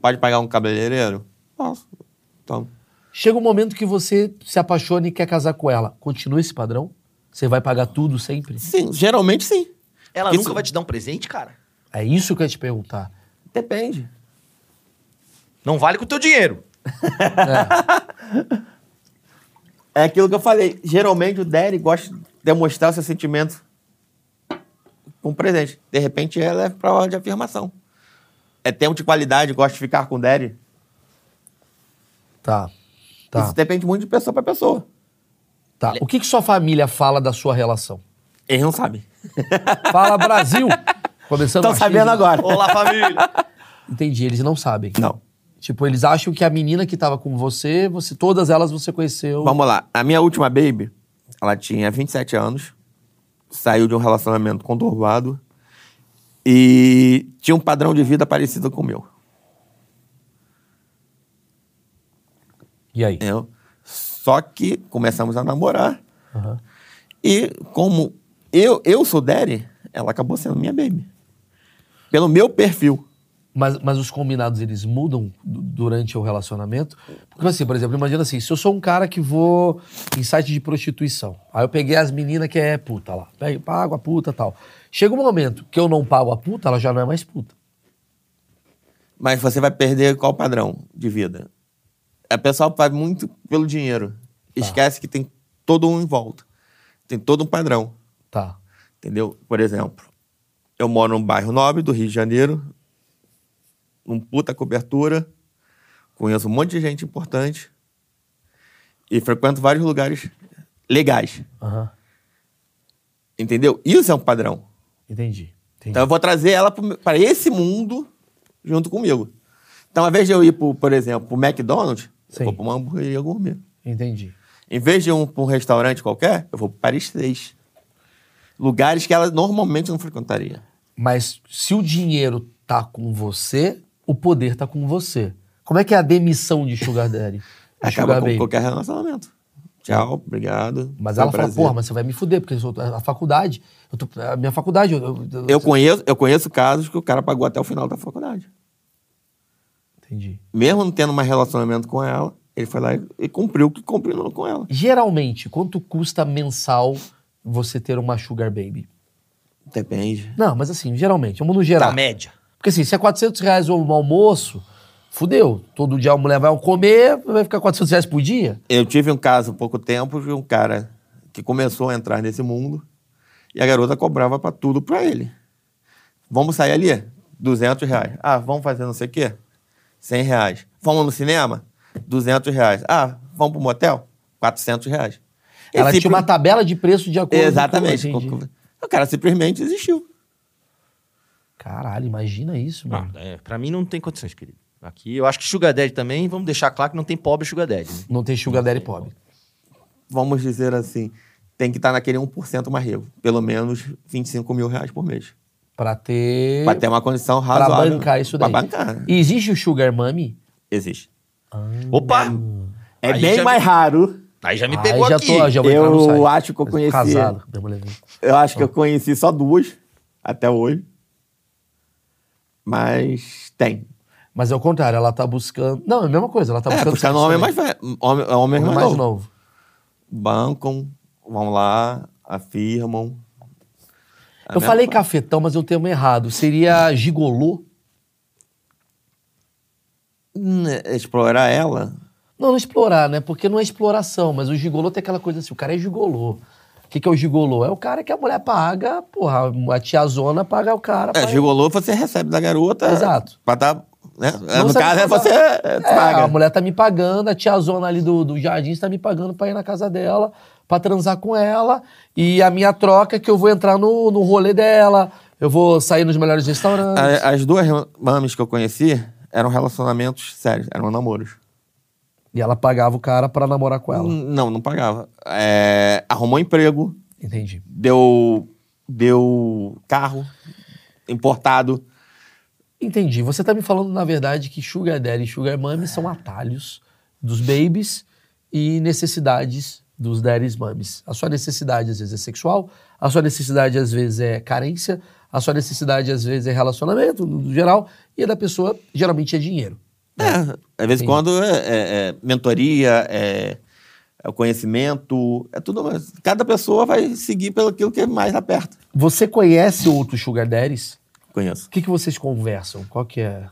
pode 0.01 0.17
pagar 0.17 0.39
um 0.39 0.47
cabeleireiro? 0.47 1.25
Posso. 1.55 1.87
Então, 2.43 2.67
Chega 3.11 3.37
um 3.37 3.41
momento 3.41 3.75
que 3.75 3.85
você 3.85 4.33
se 4.45 4.59
apaixona 4.59 5.07
e 5.07 5.11
quer 5.11 5.25
casar 5.25 5.53
com 5.53 5.69
ela. 5.69 5.95
Continua 5.99 6.39
esse 6.39 6.53
padrão? 6.53 6.91
Você 7.31 7.47
vai 7.47 7.59
pagar 7.61 7.85
tudo 7.87 8.17
sempre? 8.19 8.57
sim, 8.59 8.91
geralmente 8.93 9.43
sim. 9.43 9.67
Ela 10.13 10.29
Isso- 10.31 10.39
nunca 10.39 10.53
vai 10.53 10.63
te 10.63 10.73
dar 10.73 10.79
um 10.79 10.85
presente, 10.85 11.27
cara? 11.27 11.55
É 11.91 12.03
isso 12.03 12.35
que 12.35 12.41
eu 12.41 12.45
ia 12.45 12.49
te 12.49 12.57
perguntar. 12.57 13.11
Depende. 13.53 14.07
Não 15.65 15.77
vale 15.77 15.97
com 15.97 16.03
o 16.03 16.07
teu 16.07 16.19
dinheiro. 16.19 16.63
É 19.93 20.03
aquilo 20.03 20.29
que 20.29 20.35
eu 20.35 20.39
falei. 20.39 20.79
Geralmente, 20.83 21.41
o 21.41 21.45
Daddy 21.45 21.77
gosta 21.77 22.13
de 22.13 22.21
demonstrar 22.43 22.91
o 22.91 22.93
seu 22.93 23.03
sentimento 23.03 23.61
com 25.21 25.33
presente. 25.33 25.79
De 25.91 25.99
repente, 25.99 26.39
ela 26.39 26.65
é 26.65 26.69
prova 26.69 27.07
de 27.09 27.15
afirmação. 27.15 27.71
É 28.63 28.71
tempo 28.71 28.95
de 28.95 29.03
qualidade, 29.03 29.53
gosta 29.53 29.73
de 29.73 29.79
ficar 29.79 30.05
com 30.07 30.15
o 30.15 30.19
Daddy. 30.19 30.55
Tá. 32.41 32.69
Tá. 33.29 33.43
Isso 33.43 33.53
depende 33.53 33.85
muito 33.85 34.01
de 34.01 34.07
pessoa 34.07 34.33
pra 34.33 34.41
pessoa. 34.43 34.85
tá. 35.77 35.93
O 36.01 36.07
que, 36.07 36.19
que 36.19 36.25
sua 36.25 36.41
família 36.41 36.87
fala 36.87 37.21
da 37.21 37.31
sua 37.31 37.53
relação? 37.53 37.99
Eles 38.47 38.63
não 38.63 38.71
sabem. 38.71 39.03
Fala 39.91 40.17
Brasil! 40.17 40.67
Começando 41.27 41.65
Estão 41.65 41.75
sabendo 41.77 42.07
machismo. 42.07 42.25
agora. 42.25 42.41
Olá, 42.43 42.69
família! 42.69 43.15
Entendi, 43.87 44.25
eles 44.25 44.39
não 44.39 44.55
sabem. 44.55 44.91
Não. 44.97 45.21
Tipo, 45.59 45.85
eles 45.85 46.03
acham 46.03 46.33
que 46.33 46.43
a 46.43 46.49
menina 46.49 46.85
que 46.85 46.97
tava 46.97 47.17
com 47.17 47.37
você, 47.37 47.87
você 47.87 48.15
todas 48.15 48.49
elas 48.49 48.71
você 48.71 48.91
conheceu. 48.91 49.43
Vamos 49.43 49.67
lá. 49.67 49.85
A 49.93 50.03
minha 50.03 50.19
última 50.21 50.49
baby, 50.49 50.89
Ela 51.39 51.55
tinha 51.55 51.91
27 51.91 52.35
anos, 52.35 52.73
saiu 53.51 53.87
de 53.87 53.93
um 53.93 53.99
relacionamento 53.99 54.63
conturbado 54.63 55.39
e 56.45 57.29
tinha 57.39 57.55
um 57.55 57.59
padrão 57.59 57.93
de 57.93 58.03
vida 58.03 58.25
parecido 58.25 58.71
com 58.71 58.81
o 58.81 58.85
meu. 58.85 59.07
E 62.93 63.03
aí? 63.05 63.15
entendeu? 63.15 63.49
Só 63.83 64.41
que 64.41 64.77
começamos 64.89 65.37
a 65.37 65.43
namorar 65.43 66.01
Aham. 66.35 66.57
e 67.23 67.49
como 67.73 68.13
eu, 68.51 68.81
eu 68.83 69.05
sou 69.05 69.21
Daddy, 69.21 69.67
ela 69.93 70.11
acabou 70.11 70.37
sendo 70.37 70.55
minha 70.55 70.73
baby. 70.73 71.07
Pelo 72.11 72.27
meu 72.27 72.49
perfil. 72.49 73.07
Mas, 73.59 73.77
mas 73.79 73.97
os 73.97 74.09
combinados, 74.09 74.61
eles 74.61 74.85
mudam 74.85 75.31
du- 75.43 75.61
durante 75.61 76.17
o 76.17 76.21
relacionamento? 76.21 76.97
Porque 77.29 77.45
assim, 77.47 77.65
por 77.65 77.75
exemplo, 77.75 77.97
imagina 77.97 78.21
assim, 78.21 78.39
se 78.39 78.49
eu 78.49 78.55
sou 78.55 78.73
um 78.73 78.79
cara 78.79 79.05
que 79.07 79.19
vou 79.19 79.81
em 80.17 80.23
site 80.23 80.53
de 80.53 80.59
prostituição, 80.61 81.35
aí 81.53 81.65
eu 81.65 81.69
peguei 81.69 81.97
as 81.97 82.09
meninas 82.09 82.47
que 82.47 82.57
é 82.57 82.77
puta 82.77 83.13
lá, 83.13 83.27
pego, 83.37 83.59
pago 83.59 83.95
a 83.95 83.99
puta 83.99 84.29
e 84.29 84.33
tal. 84.33 84.55
Chega 84.89 85.13
um 85.13 85.17
momento 85.17 85.65
que 85.69 85.77
eu 85.79 85.89
não 85.89 86.05
pago 86.05 86.31
a 86.31 86.37
puta, 86.37 86.69
ela 86.69 86.79
já 86.79 86.93
não 86.93 87.01
é 87.01 87.05
mais 87.05 87.21
puta. 87.23 87.53
Mas 89.19 89.41
você 89.41 89.59
vai 89.59 89.71
perder 89.71 90.15
qual 90.15 90.33
padrão 90.33 90.77
de 90.95 91.09
vida? 91.09 91.51
A 92.29 92.37
pessoa 92.37 92.73
faz 92.75 92.91
muito 92.93 93.27
pelo 93.49 93.67
dinheiro. 93.67 94.15
Esquece 94.55 95.01
que 95.01 95.07
tem 95.07 95.29
todo 95.65 95.89
um 95.89 96.01
em 96.01 96.05
volta. 96.05 96.43
Tem 97.07 97.19
todo 97.19 97.43
um 97.43 97.47
padrão. 97.47 97.93
Tá. 98.31 98.57
Entendeu? 98.97 99.37
Por 99.47 99.59
exemplo, 99.59 100.05
eu 100.77 100.87
moro 100.87 101.17
num 101.17 101.23
bairro 101.25 101.51
nobre 101.51 101.81
do 101.81 101.91
Rio 101.91 102.07
de 102.07 102.13
Janeiro, 102.13 102.63
num 104.09 104.19
puta 104.19 104.55
cobertura, 104.55 105.29
conheço 106.15 106.47
um 106.47 106.51
monte 106.51 106.71
de 106.71 106.81
gente 106.81 107.05
importante 107.05 107.71
e 109.09 109.21
frequento 109.21 109.61
vários 109.61 109.85
lugares 109.85 110.29
legais. 110.89 111.43
Aham. 111.61 111.91
Entendeu? 113.37 113.79
Isso 113.85 114.11
é 114.11 114.15
um 114.15 114.19
padrão. 114.19 114.63
Entendi. 115.07 115.53
Entendi. 115.77 115.91
Então 115.91 116.01
eu 116.01 116.07
vou 116.07 116.19
trazer 116.19 116.51
ela 116.51 116.71
para 116.71 117.17
esse 117.17 117.51
mundo 117.51 118.07
junto 118.65 118.89
comigo. 118.89 119.29
Então, 119.91 120.03
ao 120.03 120.09
invés 120.09 120.27
de 120.27 120.33
eu 120.33 120.43
ir, 120.43 120.51
pro, 120.51 120.73
por 120.73 120.91
exemplo, 120.91 121.27
para 121.27 121.37
o 121.37 121.45
McDonald's, 121.45 122.09
Sim. 122.27 122.39
eu 122.41 122.45
vou 122.45 122.53
para 122.53 122.63
uma 122.63 122.73
hamburgueria 122.73 123.21
gourmet. 123.21 123.57
Entendi. 123.85 124.33
Em 124.69 124.79
vez 124.79 125.03
de 125.03 125.09
ir 125.09 125.27
para 125.27 125.43
um 125.43 125.45
restaurante 125.45 126.03
qualquer, 126.03 126.47
eu 126.51 126.57
vou 126.57 126.69
para 126.69 126.79
Paris 126.79 127.09
3. 127.11 127.55
Lugares 128.59 129.07
que 129.07 129.13
ela 129.13 129.31
normalmente 129.31 129.89
não 129.89 129.97
frequentaria. 129.97 130.61
Mas 130.95 131.41
se 131.49 131.73
o 131.73 131.81
dinheiro 131.81 132.49
tá 132.67 132.83
com 132.83 133.13
você, 133.13 133.81
o 134.09 134.15
poder 134.15 134.55
tá 134.55 134.65
com 134.65 134.87
você. 134.87 135.35
Como 135.63 135.79
é 135.79 135.83
que 135.83 135.93
é 135.93 135.97
a 135.97 136.01
demissão 136.01 136.65
de 136.65 136.75
Sugar 136.75 137.07
Daddy? 137.07 137.43
Acaba 137.79 137.91
Sugar 137.91 138.19
com 138.19 138.25
Baby? 138.25 138.37
qualquer 138.37 138.61
relacionamento. 138.63 139.31
Tchau, 139.83 140.13
obrigado. 140.13 140.95
Mas 140.99 141.19
ela 141.19 141.31
fala, 141.31 141.43
prazer. 141.43 141.55
porra, 141.55 141.75
mas 141.75 141.85
você 141.85 141.93
vai 141.93 142.01
me 142.01 142.11
fuder, 142.11 142.41
porque 142.41 142.55
eu 142.55 142.59
sou 142.59 142.73
a 142.75 142.99
faculdade. 142.99 143.61
Eu 143.91 143.99
tô, 143.99 144.09
a 144.19 144.35
minha 144.35 144.51
faculdade. 144.51 144.93
Eu, 144.93 144.99
eu, 145.31 145.45
Eu 145.47 145.61
conheço, 145.61 146.03
eu 146.07 146.15
conheço 146.15 146.49
casos 146.49 146.89
que 146.89 146.97
o 146.97 147.03
cara 147.03 147.21
pagou 147.21 147.45
até 147.45 147.59
o 147.59 147.63
final 147.63 147.87
da 147.87 147.97
faculdade. 147.97 148.51
Entendi. 149.99 150.39
Mesmo 150.51 150.83
não 150.83 150.91
tendo 150.91 151.13
mais 151.13 151.27
relacionamento 151.27 151.87
com 151.87 152.03
ela, 152.03 152.33
ele 152.55 152.65
foi 152.65 152.81
lá 152.81 152.95
e, 152.95 153.01
e 153.19 153.29
cumpriu 153.29 153.67
o 153.67 153.71
que 153.71 153.83
combinou 153.83 154.31
com 154.31 154.47
ela. 154.47 154.65
Geralmente, 154.71 155.47
quanto 155.49 155.79
custa 155.79 156.25
mensal 156.25 156.97
você 157.45 157.79
ter 157.79 157.99
uma 157.99 158.17
Sugar 158.17 158.49
Baby? 158.49 158.89
Depende. 159.71 160.33
Não, 160.35 160.55
mas 160.55 160.71
assim, 160.71 160.95
geralmente, 160.95 161.39
vamos 161.39 161.55
no 161.55 161.63
geral. 161.63 161.89
Da 161.89 161.95
média. 161.95 162.38
Porque 162.59 162.69
assim, 162.69 162.83
se 162.83 162.93
é 162.93 162.97
400 162.97 163.39
reais 163.39 163.69
o 163.69 163.73
almoço, 163.73 164.61
fudeu. 165.09 165.63
Todo 165.73 165.97
dia 165.97 166.11
a 166.11 166.17
mulher 166.17 166.39
vai 166.39 166.55
comer, 166.59 167.17
vai 167.25 167.43
ficar 167.43 167.61
400 167.61 167.89
reais 167.89 168.05
por 168.05 168.21
dia? 168.21 168.59
Eu 168.67 168.85
tive 168.85 169.09
um 169.09 169.17
caso 169.17 169.51
há 169.51 169.53
pouco 169.53 169.79
tempo 169.79 170.21
de 170.21 170.29
um 170.31 170.41
cara 170.41 170.91
que 171.31 171.41
começou 171.41 171.89
a 171.89 171.95
entrar 171.95 172.21
nesse 172.21 172.43
mundo 172.43 172.85
e 173.55 173.61
a 173.61 173.65
garota 173.65 173.95
cobrava 173.95 174.37
pra 174.37 174.51
tudo 174.51 174.81
pra 174.81 175.01
ele. 175.03 175.31
Vamos 176.29 176.57
sair 176.57 176.73
ali? 176.73 177.03
200 177.39 177.87
reais. 177.87 178.17
Ah, 178.21 178.37
vamos 178.37 178.61
fazer 178.61 178.83
não 178.83 178.93
sei 178.93 179.07
o 179.07 179.09
quê? 179.09 179.33
100 180.01 180.23
reais. 180.23 180.67
Vamos 180.81 181.05
no 181.05 181.11
cinema? 181.13 181.63
200 182.05 182.53
reais. 182.53 182.83
Ah, 182.89 183.15
vamos 183.33 183.53
pro 183.53 183.61
motel? 183.61 184.05
400 184.41 184.87
reais. 184.87 185.21
Ela 185.73 185.93
tinha 185.93 186.09
uma 186.09 186.23
tabela 186.23 186.65
de 186.65 186.75
preço 186.75 187.09
de 187.09 187.19
acordo 187.19 187.41
Exatamente. 187.41 188.11
com... 188.11 188.17
Entendi. 188.17 188.49
O 188.83 188.87
cara 188.87 189.05
simplesmente 189.05 189.61
existiu. 189.63 190.08
Caralho, 191.59 192.07
imagina 192.07 192.57
isso, 192.57 192.87
mano. 192.87 193.11
Ah, 193.13 193.19
é, 193.19 193.37
pra 193.37 193.57
mim 193.59 193.69
não 193.69 193.85
tem 193.85 193.99
condições, 194.01 194.33
querido. 194.33 194.57
Aqui 194.81 195.15
eu 195.17 195.25
acho 195.25 195.37
que 195.37 195.45
Sugar 195.47 195.73
Daddy 195.73 195.91
também, 195.91 196.27
vamos 196.27 196.45
deixar 196.45 196.71
claro 196.71 196.89
que 196.91 196.97
não 196.97 197.03
tem 197.03 197.17
pobre 197.17 197.45
Sugar 197.45 197.67
Daddy. 197.67 197.91
né? 197.91 197.99
Não 198.09 198.23
tem 198.23 198.35
Sugar 198.37 198.63
Daddy 198.63 198.79
pobre. 198.79 199.11
Vamos 200.09 200.41
dizer 200.41 200.73
assim, 200.73 201.11
tem 201.57 201.69
que 201.71 201.77
estar 201.77 201.91
naquele 201.91 202.17
1% 202.17 202.69
mais 202.71 202.85
rico. 202.85 203.05
Pelo 203.21 203.41
menos 203.41 203.83
25 204.07 204.53
mil 204.53 204.67
reais 204.67 204.89
por 204.89 205.03
mês. 205.03 205.33
Pra 205.75 205.95
ter... 205.95 206.63
Pra 206.65 206.75
ter 206.75 206.87
uma 206.87 207.01
condição 207.01 207.43
Pra 207.43 207.57
razoável. 207.59 207.91
bancar 207.97 208.19
isso 208.19 208.37
daí. 208.37 208.49
Pra 208.51 208.61
bancar. 208.61 209.03
E 209.07 209.19
existe 209.19 209.51
o 209.51 209.55
Sugar 209.57 209.91
Mommy? 209.93 210.37
Existe. 210.71 211.09
Opa! 211.91 212.25
É 213.01 213.11
Aí 213.11 213.21
bem 213.21 213.35
já 213.35 213.43
mais 213.43 213.61
raro. 213.63 214.19
Aí 214.43 214.55
já 214.57 214.67
me 214.67 214.77
Aí 214.77 214.83
pegou 214.83 215.09
já 215.09 215.17
aqui. 215.17 215.27
tô, 215.27 215.49
já 215.49 215.61
vou 215.61 215.71
entrar 215.71 215.89
no 215.89 216.11
Eu 216.15 216.27
acho 216.27 216.53
que 216.53 216.59
eu 216.61 216.65
conheci- 216.65 216.91
Casado. 216.91 217.43
Eu 218.21 218.35
acho 218.37 218.55
que 218.55 218.63
eu 218.63 218.69
conheci 218.69 219.13
só 219.15 219.31
duas 219.31 219.77
até 220.23 220.49
hoje. 220.49 220.83
Mas 222.65 223.51
tem. 223.57 223.87
Mas 224.33 224.51
é 224.51 224.55
o 224.55 224.59
contrário, 224.59 224.97
ela 224.97 225.11
tá 225.11 225.25
buscando... 225.27 225.83
Não, 225.85 226.03
é 226.03 226.05
a 226.05 226.09
mesma 226.09 226.29
coisa, 226.29 226.53
ela 226.53 226.61
tá 226.61 226.69
É, 226.69 226.75
buscando... 226.75 226.91
buscando 226.91 227.17
um 227.19 227.21
homem 227.23 227.37
mais 227.37 227.55
velho. 227.55 227.75
Homem, 227.99 228.25
homem 228.27 228.61
Homem 228.61 228.75
mais, 228.75 228.85
novo. 228.87 228.95
novo. 228.97 229.31
Bancam, 230.09 230.87
vão 231.27 231.49
lá, 231.49 232.07
afirmam. 232.23 233.17
É 234.47 234.55
Eu 234.55 234.61
falei 234.61 234.85
coisa. 234.87 234.99
cafetão, 234.99 235.39
mas 235.41 235.55
eu 235.55 235.63
tenho 235.63 235.85
errado. 235.87 236.31
Seria 236.31 236.93
gigolô? 236.95 237.63
Hum, 240.35 240.63
Explorar 240.85 241.49
ela. 241.49 241.93
Não, 242.37 242.49
não 242.49 242.57
explorar, 242.57 243.09
né? 243.09 243.19
Porque 243.19 243.49
não 243.49 243.59
é 243.59 243.63
exploração, 243.63 244.31
mas 244.31 244.47
o 244.47 244.55
gigolô 244.55 244.89
tem 244.89 245.01
aquela 245.01 245.19
coisa 245.19 245.39
assim, 245.39 245.51
o 245.51 245.55
cara 245.55 245.75
é 245.75 245.77
gigolô. 245.77 246.37
O 246.89 246.91
que, 246.91 246.99
que 246.99 247.07
é 247.07 247.11
o 247.11 247.15
gigolô? 247.15 247.63
É 247.63 247.69
o 247.69 247.77
cara 247.77 248.03
que 248.03 248.11
a 248.11 248.17
mulher 248.17 248.39
paga, 248.39 249.03
porra, 249.11 249.51
a 249.71 249.79
tiazona 249.79 250.43
paga 250.43 250.73
o 250.73 250.79
cara. 250.79 251.11
É, 251.13 251.27
gigolô 251.27 251.69
você 251.69 251.93
recebe 251.93 252.31
da 252.31 252.39
garota. 252.39 252.91
Exato. 252.91 253.39
Pra 253.45 253.53
dar. 253.53 253.75
Né? 254.17 254.33
Não 254.41 254.67
no 254.67 254.73
caso 254.73 254.99
é 255.01 255.05
você 255.05 255.29
é, 255.29 255.61
É, 255.63 255.79
paga. 255.81 256.23
a 256.23 256.27
mulher 256.27 256.49
tá 256.49 256.59
me 256.59 256.71
pagando, 256.71 257.29
a 257.29 257.35
tiazona 257.35 257.85
ali 257.85 258.01
do, 258.01 258.25
do 258.25 258.39
jardim 258.39 258.71
está 258.71 258.89
me 258.89 258.97
pagando 258.97 259.35
pra 259.35 259.47
ir 259.47 259.53
na 259.53 259.63
casa 259.63 259.87
dela, 259.87 260.31
pra 260.67 260.79
transar 260.79 261.17
com 261.17 261.35
ela. 261.35 261.83
E 262.17 262.41
a 262.41 262.49
minha 262.49 262.73
troca 262.73 263.17
é 263.17 263.19
que 263.19 263.29
eu 263.29 263.37
vou 263.37 263.49
entrar 263.49 263.77
no, 263.77 264.09
no 264.09 264.23
rolê 264.23 264.51
dela, 264.51 265.11
eu 265.39 265.47
vou 265.47 265.79
sair 265.79 266.03
nos 266.05 266.17
melhores 266.17 266.47
restaurantes. 266.47 267.03
As 267.23 267.45
duas 267.45 267.67
mames 267.99 268.33
que 268.33 268.41
eu 268.41 268.47
conheci 268.47 268.99
eram 269.31 269.49
relacionamentos 269.51 270.33
sérios, 270.35 270.67
eram 270.73 270.89
namoros. 270.89 271.37
E 272.33 272.41
ela 272.41 272.55
pagava 272.55 272.95
o 272.95 272.99
cara 272.99 273.27
pra 273.27 273.47
namorar 273.47 273.79
com 273.79 273.93
ela. 273.93 274.07
Não, 274.07 274.49
não 274.49 274.61
pagava. 274.61 275.09
É, 275.25 276.05
arrumou 276.07 276.39
emprego, 276.39 276.95
Entendi. 277.21 277.61
deu, 277.65 278.47
deu 278.87 279.77
carro 279.87 280.25
importado. 281.07 281.83
Entendi. 282.79 283.21
Você 283.21 283.43
tá 283.43 283.53
me 283.53 283.61
falando, 283.61 283.89
na 283.91 284.05
verdade, 284.05 284.49
que 284.49 284.61
Sugar 284.61 284.99
Daddy 284.99 285.23
e 285.23 285.27
Sugar 285.27 285.57
Mommy 285.57 285.87
são 285.87 286.07
atalhos 286.07 286.81
dos 287.21 287.41
babies 287.41 288.05
e 288.53 288.79
necessidades 288.79 289.83
dos 289.97 290.21
daddies 290.21 290.55
mummies. 290.55 291.03
A 291.05 291.13
sua 291.13 291.27
necessidade, 291.27 291.91
às 291.91 291.99
vezes, 291.99 292.13
é 292.13 292.17
sexual, 292.17 292.69
a 292.99 293.09
sua 293.09 293.21
necessidade, 293.21 293.77
às 293.77 293.91
vezes, 293.91 294.21
é 294.21 294.39
carência, 294.39 295.01
a 295.31 295.41
sua 295.41 295.53
necessidade, 295.53 296.09
às 296.09 296.23
vezes, 296.23 296.47
é 296.47 296.53
relacionamento, 296.53 297.25
no 297.25 297.39
no 297.39 297.53
geral, 297.53 297.87
e 298.17 298.23
a 298.23 298.27
da 298.27 298.35
pessoa, 298.35 298.79
geralmente, 298.93 299.35
é 299.35 299.39
dinheiro. 299.39 299.77
É, 300.19 300.83
às 300.83 300.87
vezes 300.87 301.05
quando 301.05 301.41
é, 301.43 301.49
é- 301.49 302.09
é 302.09 302.15
mentoria, 302.21 303.05
é, 303.09 303.57
é 304.23 304.29
o 304.29 304.33
conhecimento, 304.33 305.49
é 305.53 305.59
tudo 305.59 305.83
mais. 305.83 306.11
Cada 306.21 306.43
pessoa 306.43 306.85
vai 306.85 307.15
seguir 307.15 307.51
pelo 307.51 307.69
aquilo 307.69 307.91
que 307.91 308.01
é 308.01 308.07
mais 308.07 308.35
aperta. 308.35 308.77
Você 308.93 309.27
conhece 309.27 309.87
outros 309.87 310.21
Sugar 310.21 310.47
Daddies? 310.47 310.99
Conheço. 311.33 311.67
O 311.67 311.69
que, 311.69 311.81
que 311.81 311.89
vocês 311.89 312.17
conversam? 312.17 312.83
Qual 312.85 313.05
que 313.05 313.21
é? 313.21 313.45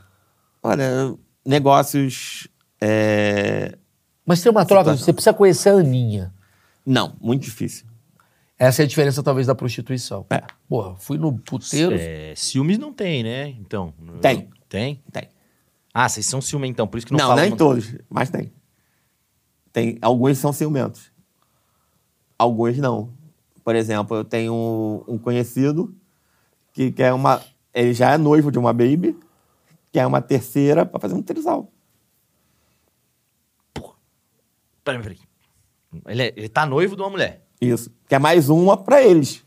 Olha, 0.62 1.14
negócios. 1.46 2.48
é, 2.82 3.78
Mas 4.26 4.42
tem 4.42 4.52
uma 4.52 4.66
troca, 4.66 4.84
Situação. 4.92 5.06
você 5.06 5.14
precisa 5.14 5.34
conhecer 5.34 5.70
a 5.70 5.74
Aninha. 5.74 6.34
Não, 6.86 7.16
muito 7.22 7.44
difícil. 7.44 7.86
Essa 8.60 8.82
é 8.82 8.86
a 8.86 8.88
diferença, 8.88 9.22
talvez, 9.22 9.46
da 9.46 9.54
prostituição. 9.54 10.26
É. 10.32 10.42
Porra, 10.68 10.96
fui 10.98 11.18
no 11.18 11.38
puteiro. 11.38 11.96
É, 11.98 12.34
ciúmes 12.36 12.78
não 12.80 12.92
tem, 12.92 13.22
né? 13.24 13.50
Então. 13.50 13.94
Tem. 14.22 14.50
Tem? 14.68 15.02
Tem. 15.12 15.30
Ah, 16.00 16.08
vocês 16.08 16.28
são 16.28 16.40
ciúmes 16.40 16.70
então, 16.70 16.88
por 16.88 17.00
isso 17.00 17.08
que 17.08 17.14
não, 17.14 17.18
Não, 17.18 17.28
falam. 17.30 17.44
nem 17.44 17.56
todos, 17.58 17.96
mas 18.08 18.30
tem. 18.30 18.54
Tem. 19.74 19.98
Alguns 20.00 20.38
são 20.38 20.54
ciumentos. 20.54 21.12
Alguns 22.38 22.78
não. 22.78 23.12
Por 23.64 23.76
exemplo, 23.76 24.16
eu 24.16 24.24
tenho 24.24 24.54
um, 24.54 25.14
um 25.16 25.18
conhecido 25.18 25.96
que 26.72 26.92
quer 26.92 27.14
uma. 27.14 27.42
Ele 27.74 27.96
já 27.96 28.12
é 28.12 28.18
noivo 28.18 28.52
de 28.52 28.60
uma 28.60 28.72
baby, 28.74 29.18
quer 29.92 30.06
uma 30.06 30.22
terceira 30.22 30.86
pra 30.86 31.00
fazer 31.00 31.16
um 31.16 31.24
trisal. 31.24 31.72
Peraí, 34.84 35.02
peraí. 35.02 35.20
Ele, 36.06 36.22
é- 36.22 36.34
ele 36.38 36.50
tá 36.50 36.64
noivo 36.66 36.96
de 36.96 37.02
uma 37.02 37.10
mulher. 37.10 37.44
Isso. 37.60 37.92
Que 38.08 38.14
é 38.14 38.20
mais 38.20 38.50
uma 38.50 38.78
pra 38.78 39.02
eles. 39.02 39.44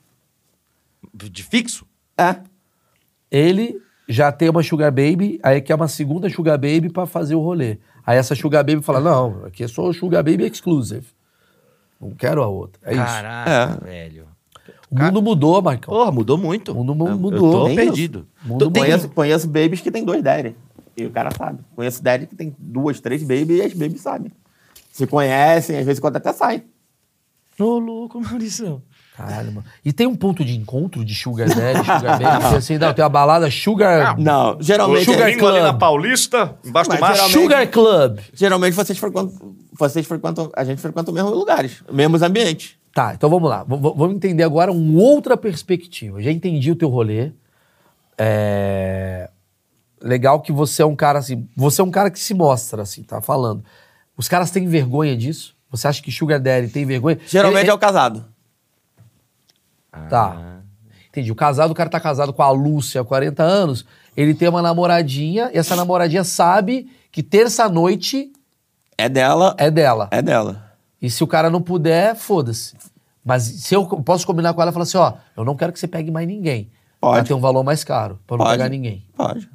De 1.14 1.44
fixo? 1.44 1.86
É. 2.18 2.42
Ele 3.30 3.80
já 4.10 4.32
tem 4.32 4.48
uma 4.50 4.62
Sugar 4.62 4.90
Baby, 4.90 5.38
aí 5.42 5.60
quer 5.60 5.74
uma 5.74 5.88
segunda 5.88 6.28
Sugar 6.28 6.56
Baby 6.58 6.88
pra 6.90 7.06
fazer 7.06 7.34
o 7.34 7.40
rolê. 7.40 7.78
Aí 8.04 8.18
essa 8.18 8.34
Sugar 8.34 8.64
Baby 8.64 8.82
fala: 8.82 9.00
Não, 9.00 9.44
aqui 9.46 9.62
é 9.64 9.68
só 9.68 9.92
Sugar 9.92 10.22
Baby 10.24 10.44
Exclusive. 10.46 11.06
Não 12.00 12.10
quero 12.12 12.42
a 12.42 12.46
outra. 12.48 12.80
É 12.84 12.92
isso. 12.94 13.02
Caraca, 13.04 13.50
É. 13.50 13.84
velho. 13.84 14.24
O 14.90 14.98
mundo 15.00 15.22
mudou, 15.22 15.62
Marcão. 15.62 15.94
Porra, 15.94 16.10
mudou 16.10 16.36
muito. 16.36 16.72
O 16.72 16.74
mundo 16.74 16.94
mu- 16.94 17.08
Eu 17.08 17.18
mudou. 17.18 17.68
tô 17.68 17.74
perdido. 17.74 18.26
Mundo 18.44 18.70
Tem- 18.70 18.82
Conheço, 18.82 19.08
conheço 19.10 19.46
babies 19.46 19.80
que 19.80 19.90
tem 19.90 20.04
dois 20.04 20.22
daddy. 20.22 20.56
E 20.96 21.04
o 21.06 21.10
cara 21.10 21.30
sabe. 21.30 21.60
Conheço 21.76 22.02
daddy 22.02 22.26
que 22.26 22.34
tem 22.34 22.54
duas, 22.58 22.98
três 23.00 23.22
babies 23.22 23.58
e 23.58 23.62
as 23.62 23.72
babies 23.72 24.00
sabem. 24.00 24.32
Se 24.90 25.06
conhecem, 25.06 25.76
às 25.78 25.86
vezes 25.86 26.00
quando 26.00 26.16
até 26.16 26.32
saem. 26.32 26.64
Ô, 27.58 27.78
louco, 27.78 28.20
Maurício. 28.20 28.82
Caralho, 29.26 29.52
mano. 29.52 29.66
E 29.84 29.92
tem 29.92 30.06
um 30.06 30.14
ponto 30.16 30.44
de 30.44 30.56
encontro 30.56 31.04
de 31.04 31.14
Sugar 31.14 31.48
Daddy, 31.48 31.78
Sugar 31.78 32.18
Baby? 32.20 32.40
Porque, 32.42 32.56
assim, 32.56 32.78
não, 32.78 32.92
tem 32.94 33.02
uma 33.04 33.08
balada 33.08 33.50
Sugar... 33.50 34.18
Não, 34.18 34.56
geralmente. 34.60 35.04
Sugar 35.04 35.20
é- 35.20 35.24
Domingo 35.32 35.46
ali 35.46 35.58
Club. 35.58 35.72
na 35.72 35.74
Paulista, 35.78 36.54
embaixo 36.64 36.90
Mas 36.90 36.98
do 36.98 37.00
mar. 37.00 37.14
geralmente- 37.14 37.38
Sugar 37.42 37.68
Club. 37.70 38.18
Geralmente 38.32 38.72
vocês 38.74 38.98
frequentam, 38.98 39.54
vocês 39.78 40.06
frequentam. 40.06 40.50
A 40.56 40.64
gente 40.64 40.80
frequenta 40.80 41.10
os 41.10 41.14
mesmos 41.14 41.32
lugares, 41.32 41.82
os 41.88 41.94
mesmos 41.94 42.22
ambientes. 42.22 42.74
Tá, 42.94 43.14
então 43.14 43.30
vamos 43.30 43.48
lá. 43.48 43.62
V- 43.62 43.76
vamos 43.76 44.16
entender 44.16 44.42
agora 44.42 44.72
uma 44.72 45.00
outra 45.00 45.36
perspectiva. 45.36 46.20
Já 46.22 46.30
entendi 46.30 46.70
o 46.72 46.76
teu 46.76 46.88
rolê. 46.88 47.30
É... 48.18 49.30
Legal 50.02 50.40
que 50.40 50.50
você 50.50 50.82
é 50.82 50.86
um 50.86 50.96
cara 50.96 51.18
assim. 51.18 51.46
Você 51.56 51.80
é 51.80 51.84
um 51.84 51.90
cara 51.90 52.10
que 52.10 52.18
se 52.18 52.32
mostra, 52.34 52.82
assim, 52.82 53.02
tá 53.02 53.20
falando. 53.20 53.62
Os 54.16 54.28
caras 54.28 54.50
têm 54.50 54.66
vergonha 54.66 55.16
disso? 55.16 55.54
Você 55.70 55.86
acha 55.86 56.02
que 56.02 56.10
Sugar 56.10 56.40
Daddy 56.40 56.68
tem 56.68 56.84
vergonha? 56.84 57.18
Geralmente 57.26 57.62
Ele- 57.64 57.70
é 57.70 57.74
o 57.74 57.78
casado. 57.78 58.24
Tá. 60.08 60.60
Entendi. 61.08 61.32
O 61.32 61.34
casado, 61.34 61.70
o 61.70 61.74
cara 61.74 61.90
tá 61.90 61.98
casado 61.98 62.32
com 62.32 62.42
a 62.42 62.50
Lúcia 62.50 63.00
há 63.00 63.04
40 63.04 63.42
anos, 63.42 63.84
ele 64.16 64.34
tem 64.34 64.48
uma 64.48 64.62
namoradinha, 64.62 65.50
e 65.52 65.58
essa 65.58 65.74
namoradinha 65.74 66.22
sabe 66.24 66.90
que 67.10 67.22
terça-noite 67.22 68.32
É 68.96 69.08
dela. 69.08 69.54
é 69.58 69.70
dela. 69.70 70.08
É 70.12 70.22
dela. 70.22 70.70
E 71.02 71.10
se 71.10 71.24
o 71.24 71.26
cara 71.26 71.50
não 71.50 71.60
puder, 71.62 72.14
foda-se. 72.14 72.74
Mas 73.24 73.42
se 73.42 73.74
eu 73.74 73.84
posso 73.86 74.26
combinar 74.26 74.54
com 74.54 74.62
ela 74.62 74.70
e 74.70 74.72
falar 74.72 74.84
assim, 74.84 74.98
ó, 74.98 75.14
eu 75.36 75.44
não 75.44 75.56
quero 75.56 75.72
que 75.72 75.80
você 75.80 75.88
pegue 75.88 76.10
mais 76.10 76.26
ninguém. 76.28 76.70
Pode. 77.00 77.18
Ela 77.18 77.26
tem 77.26 77.36
um 77.36 77.40
valor 77.40 77.62
mais 77.64 77.82
caro, 77.82 78.18
pra 78.26 78.36
não 78.36 78.44
Pode. 78.44 78.56
pegar 78.58 78.68
ninguém. 78.68 79.04
Pode. 79.16 79.48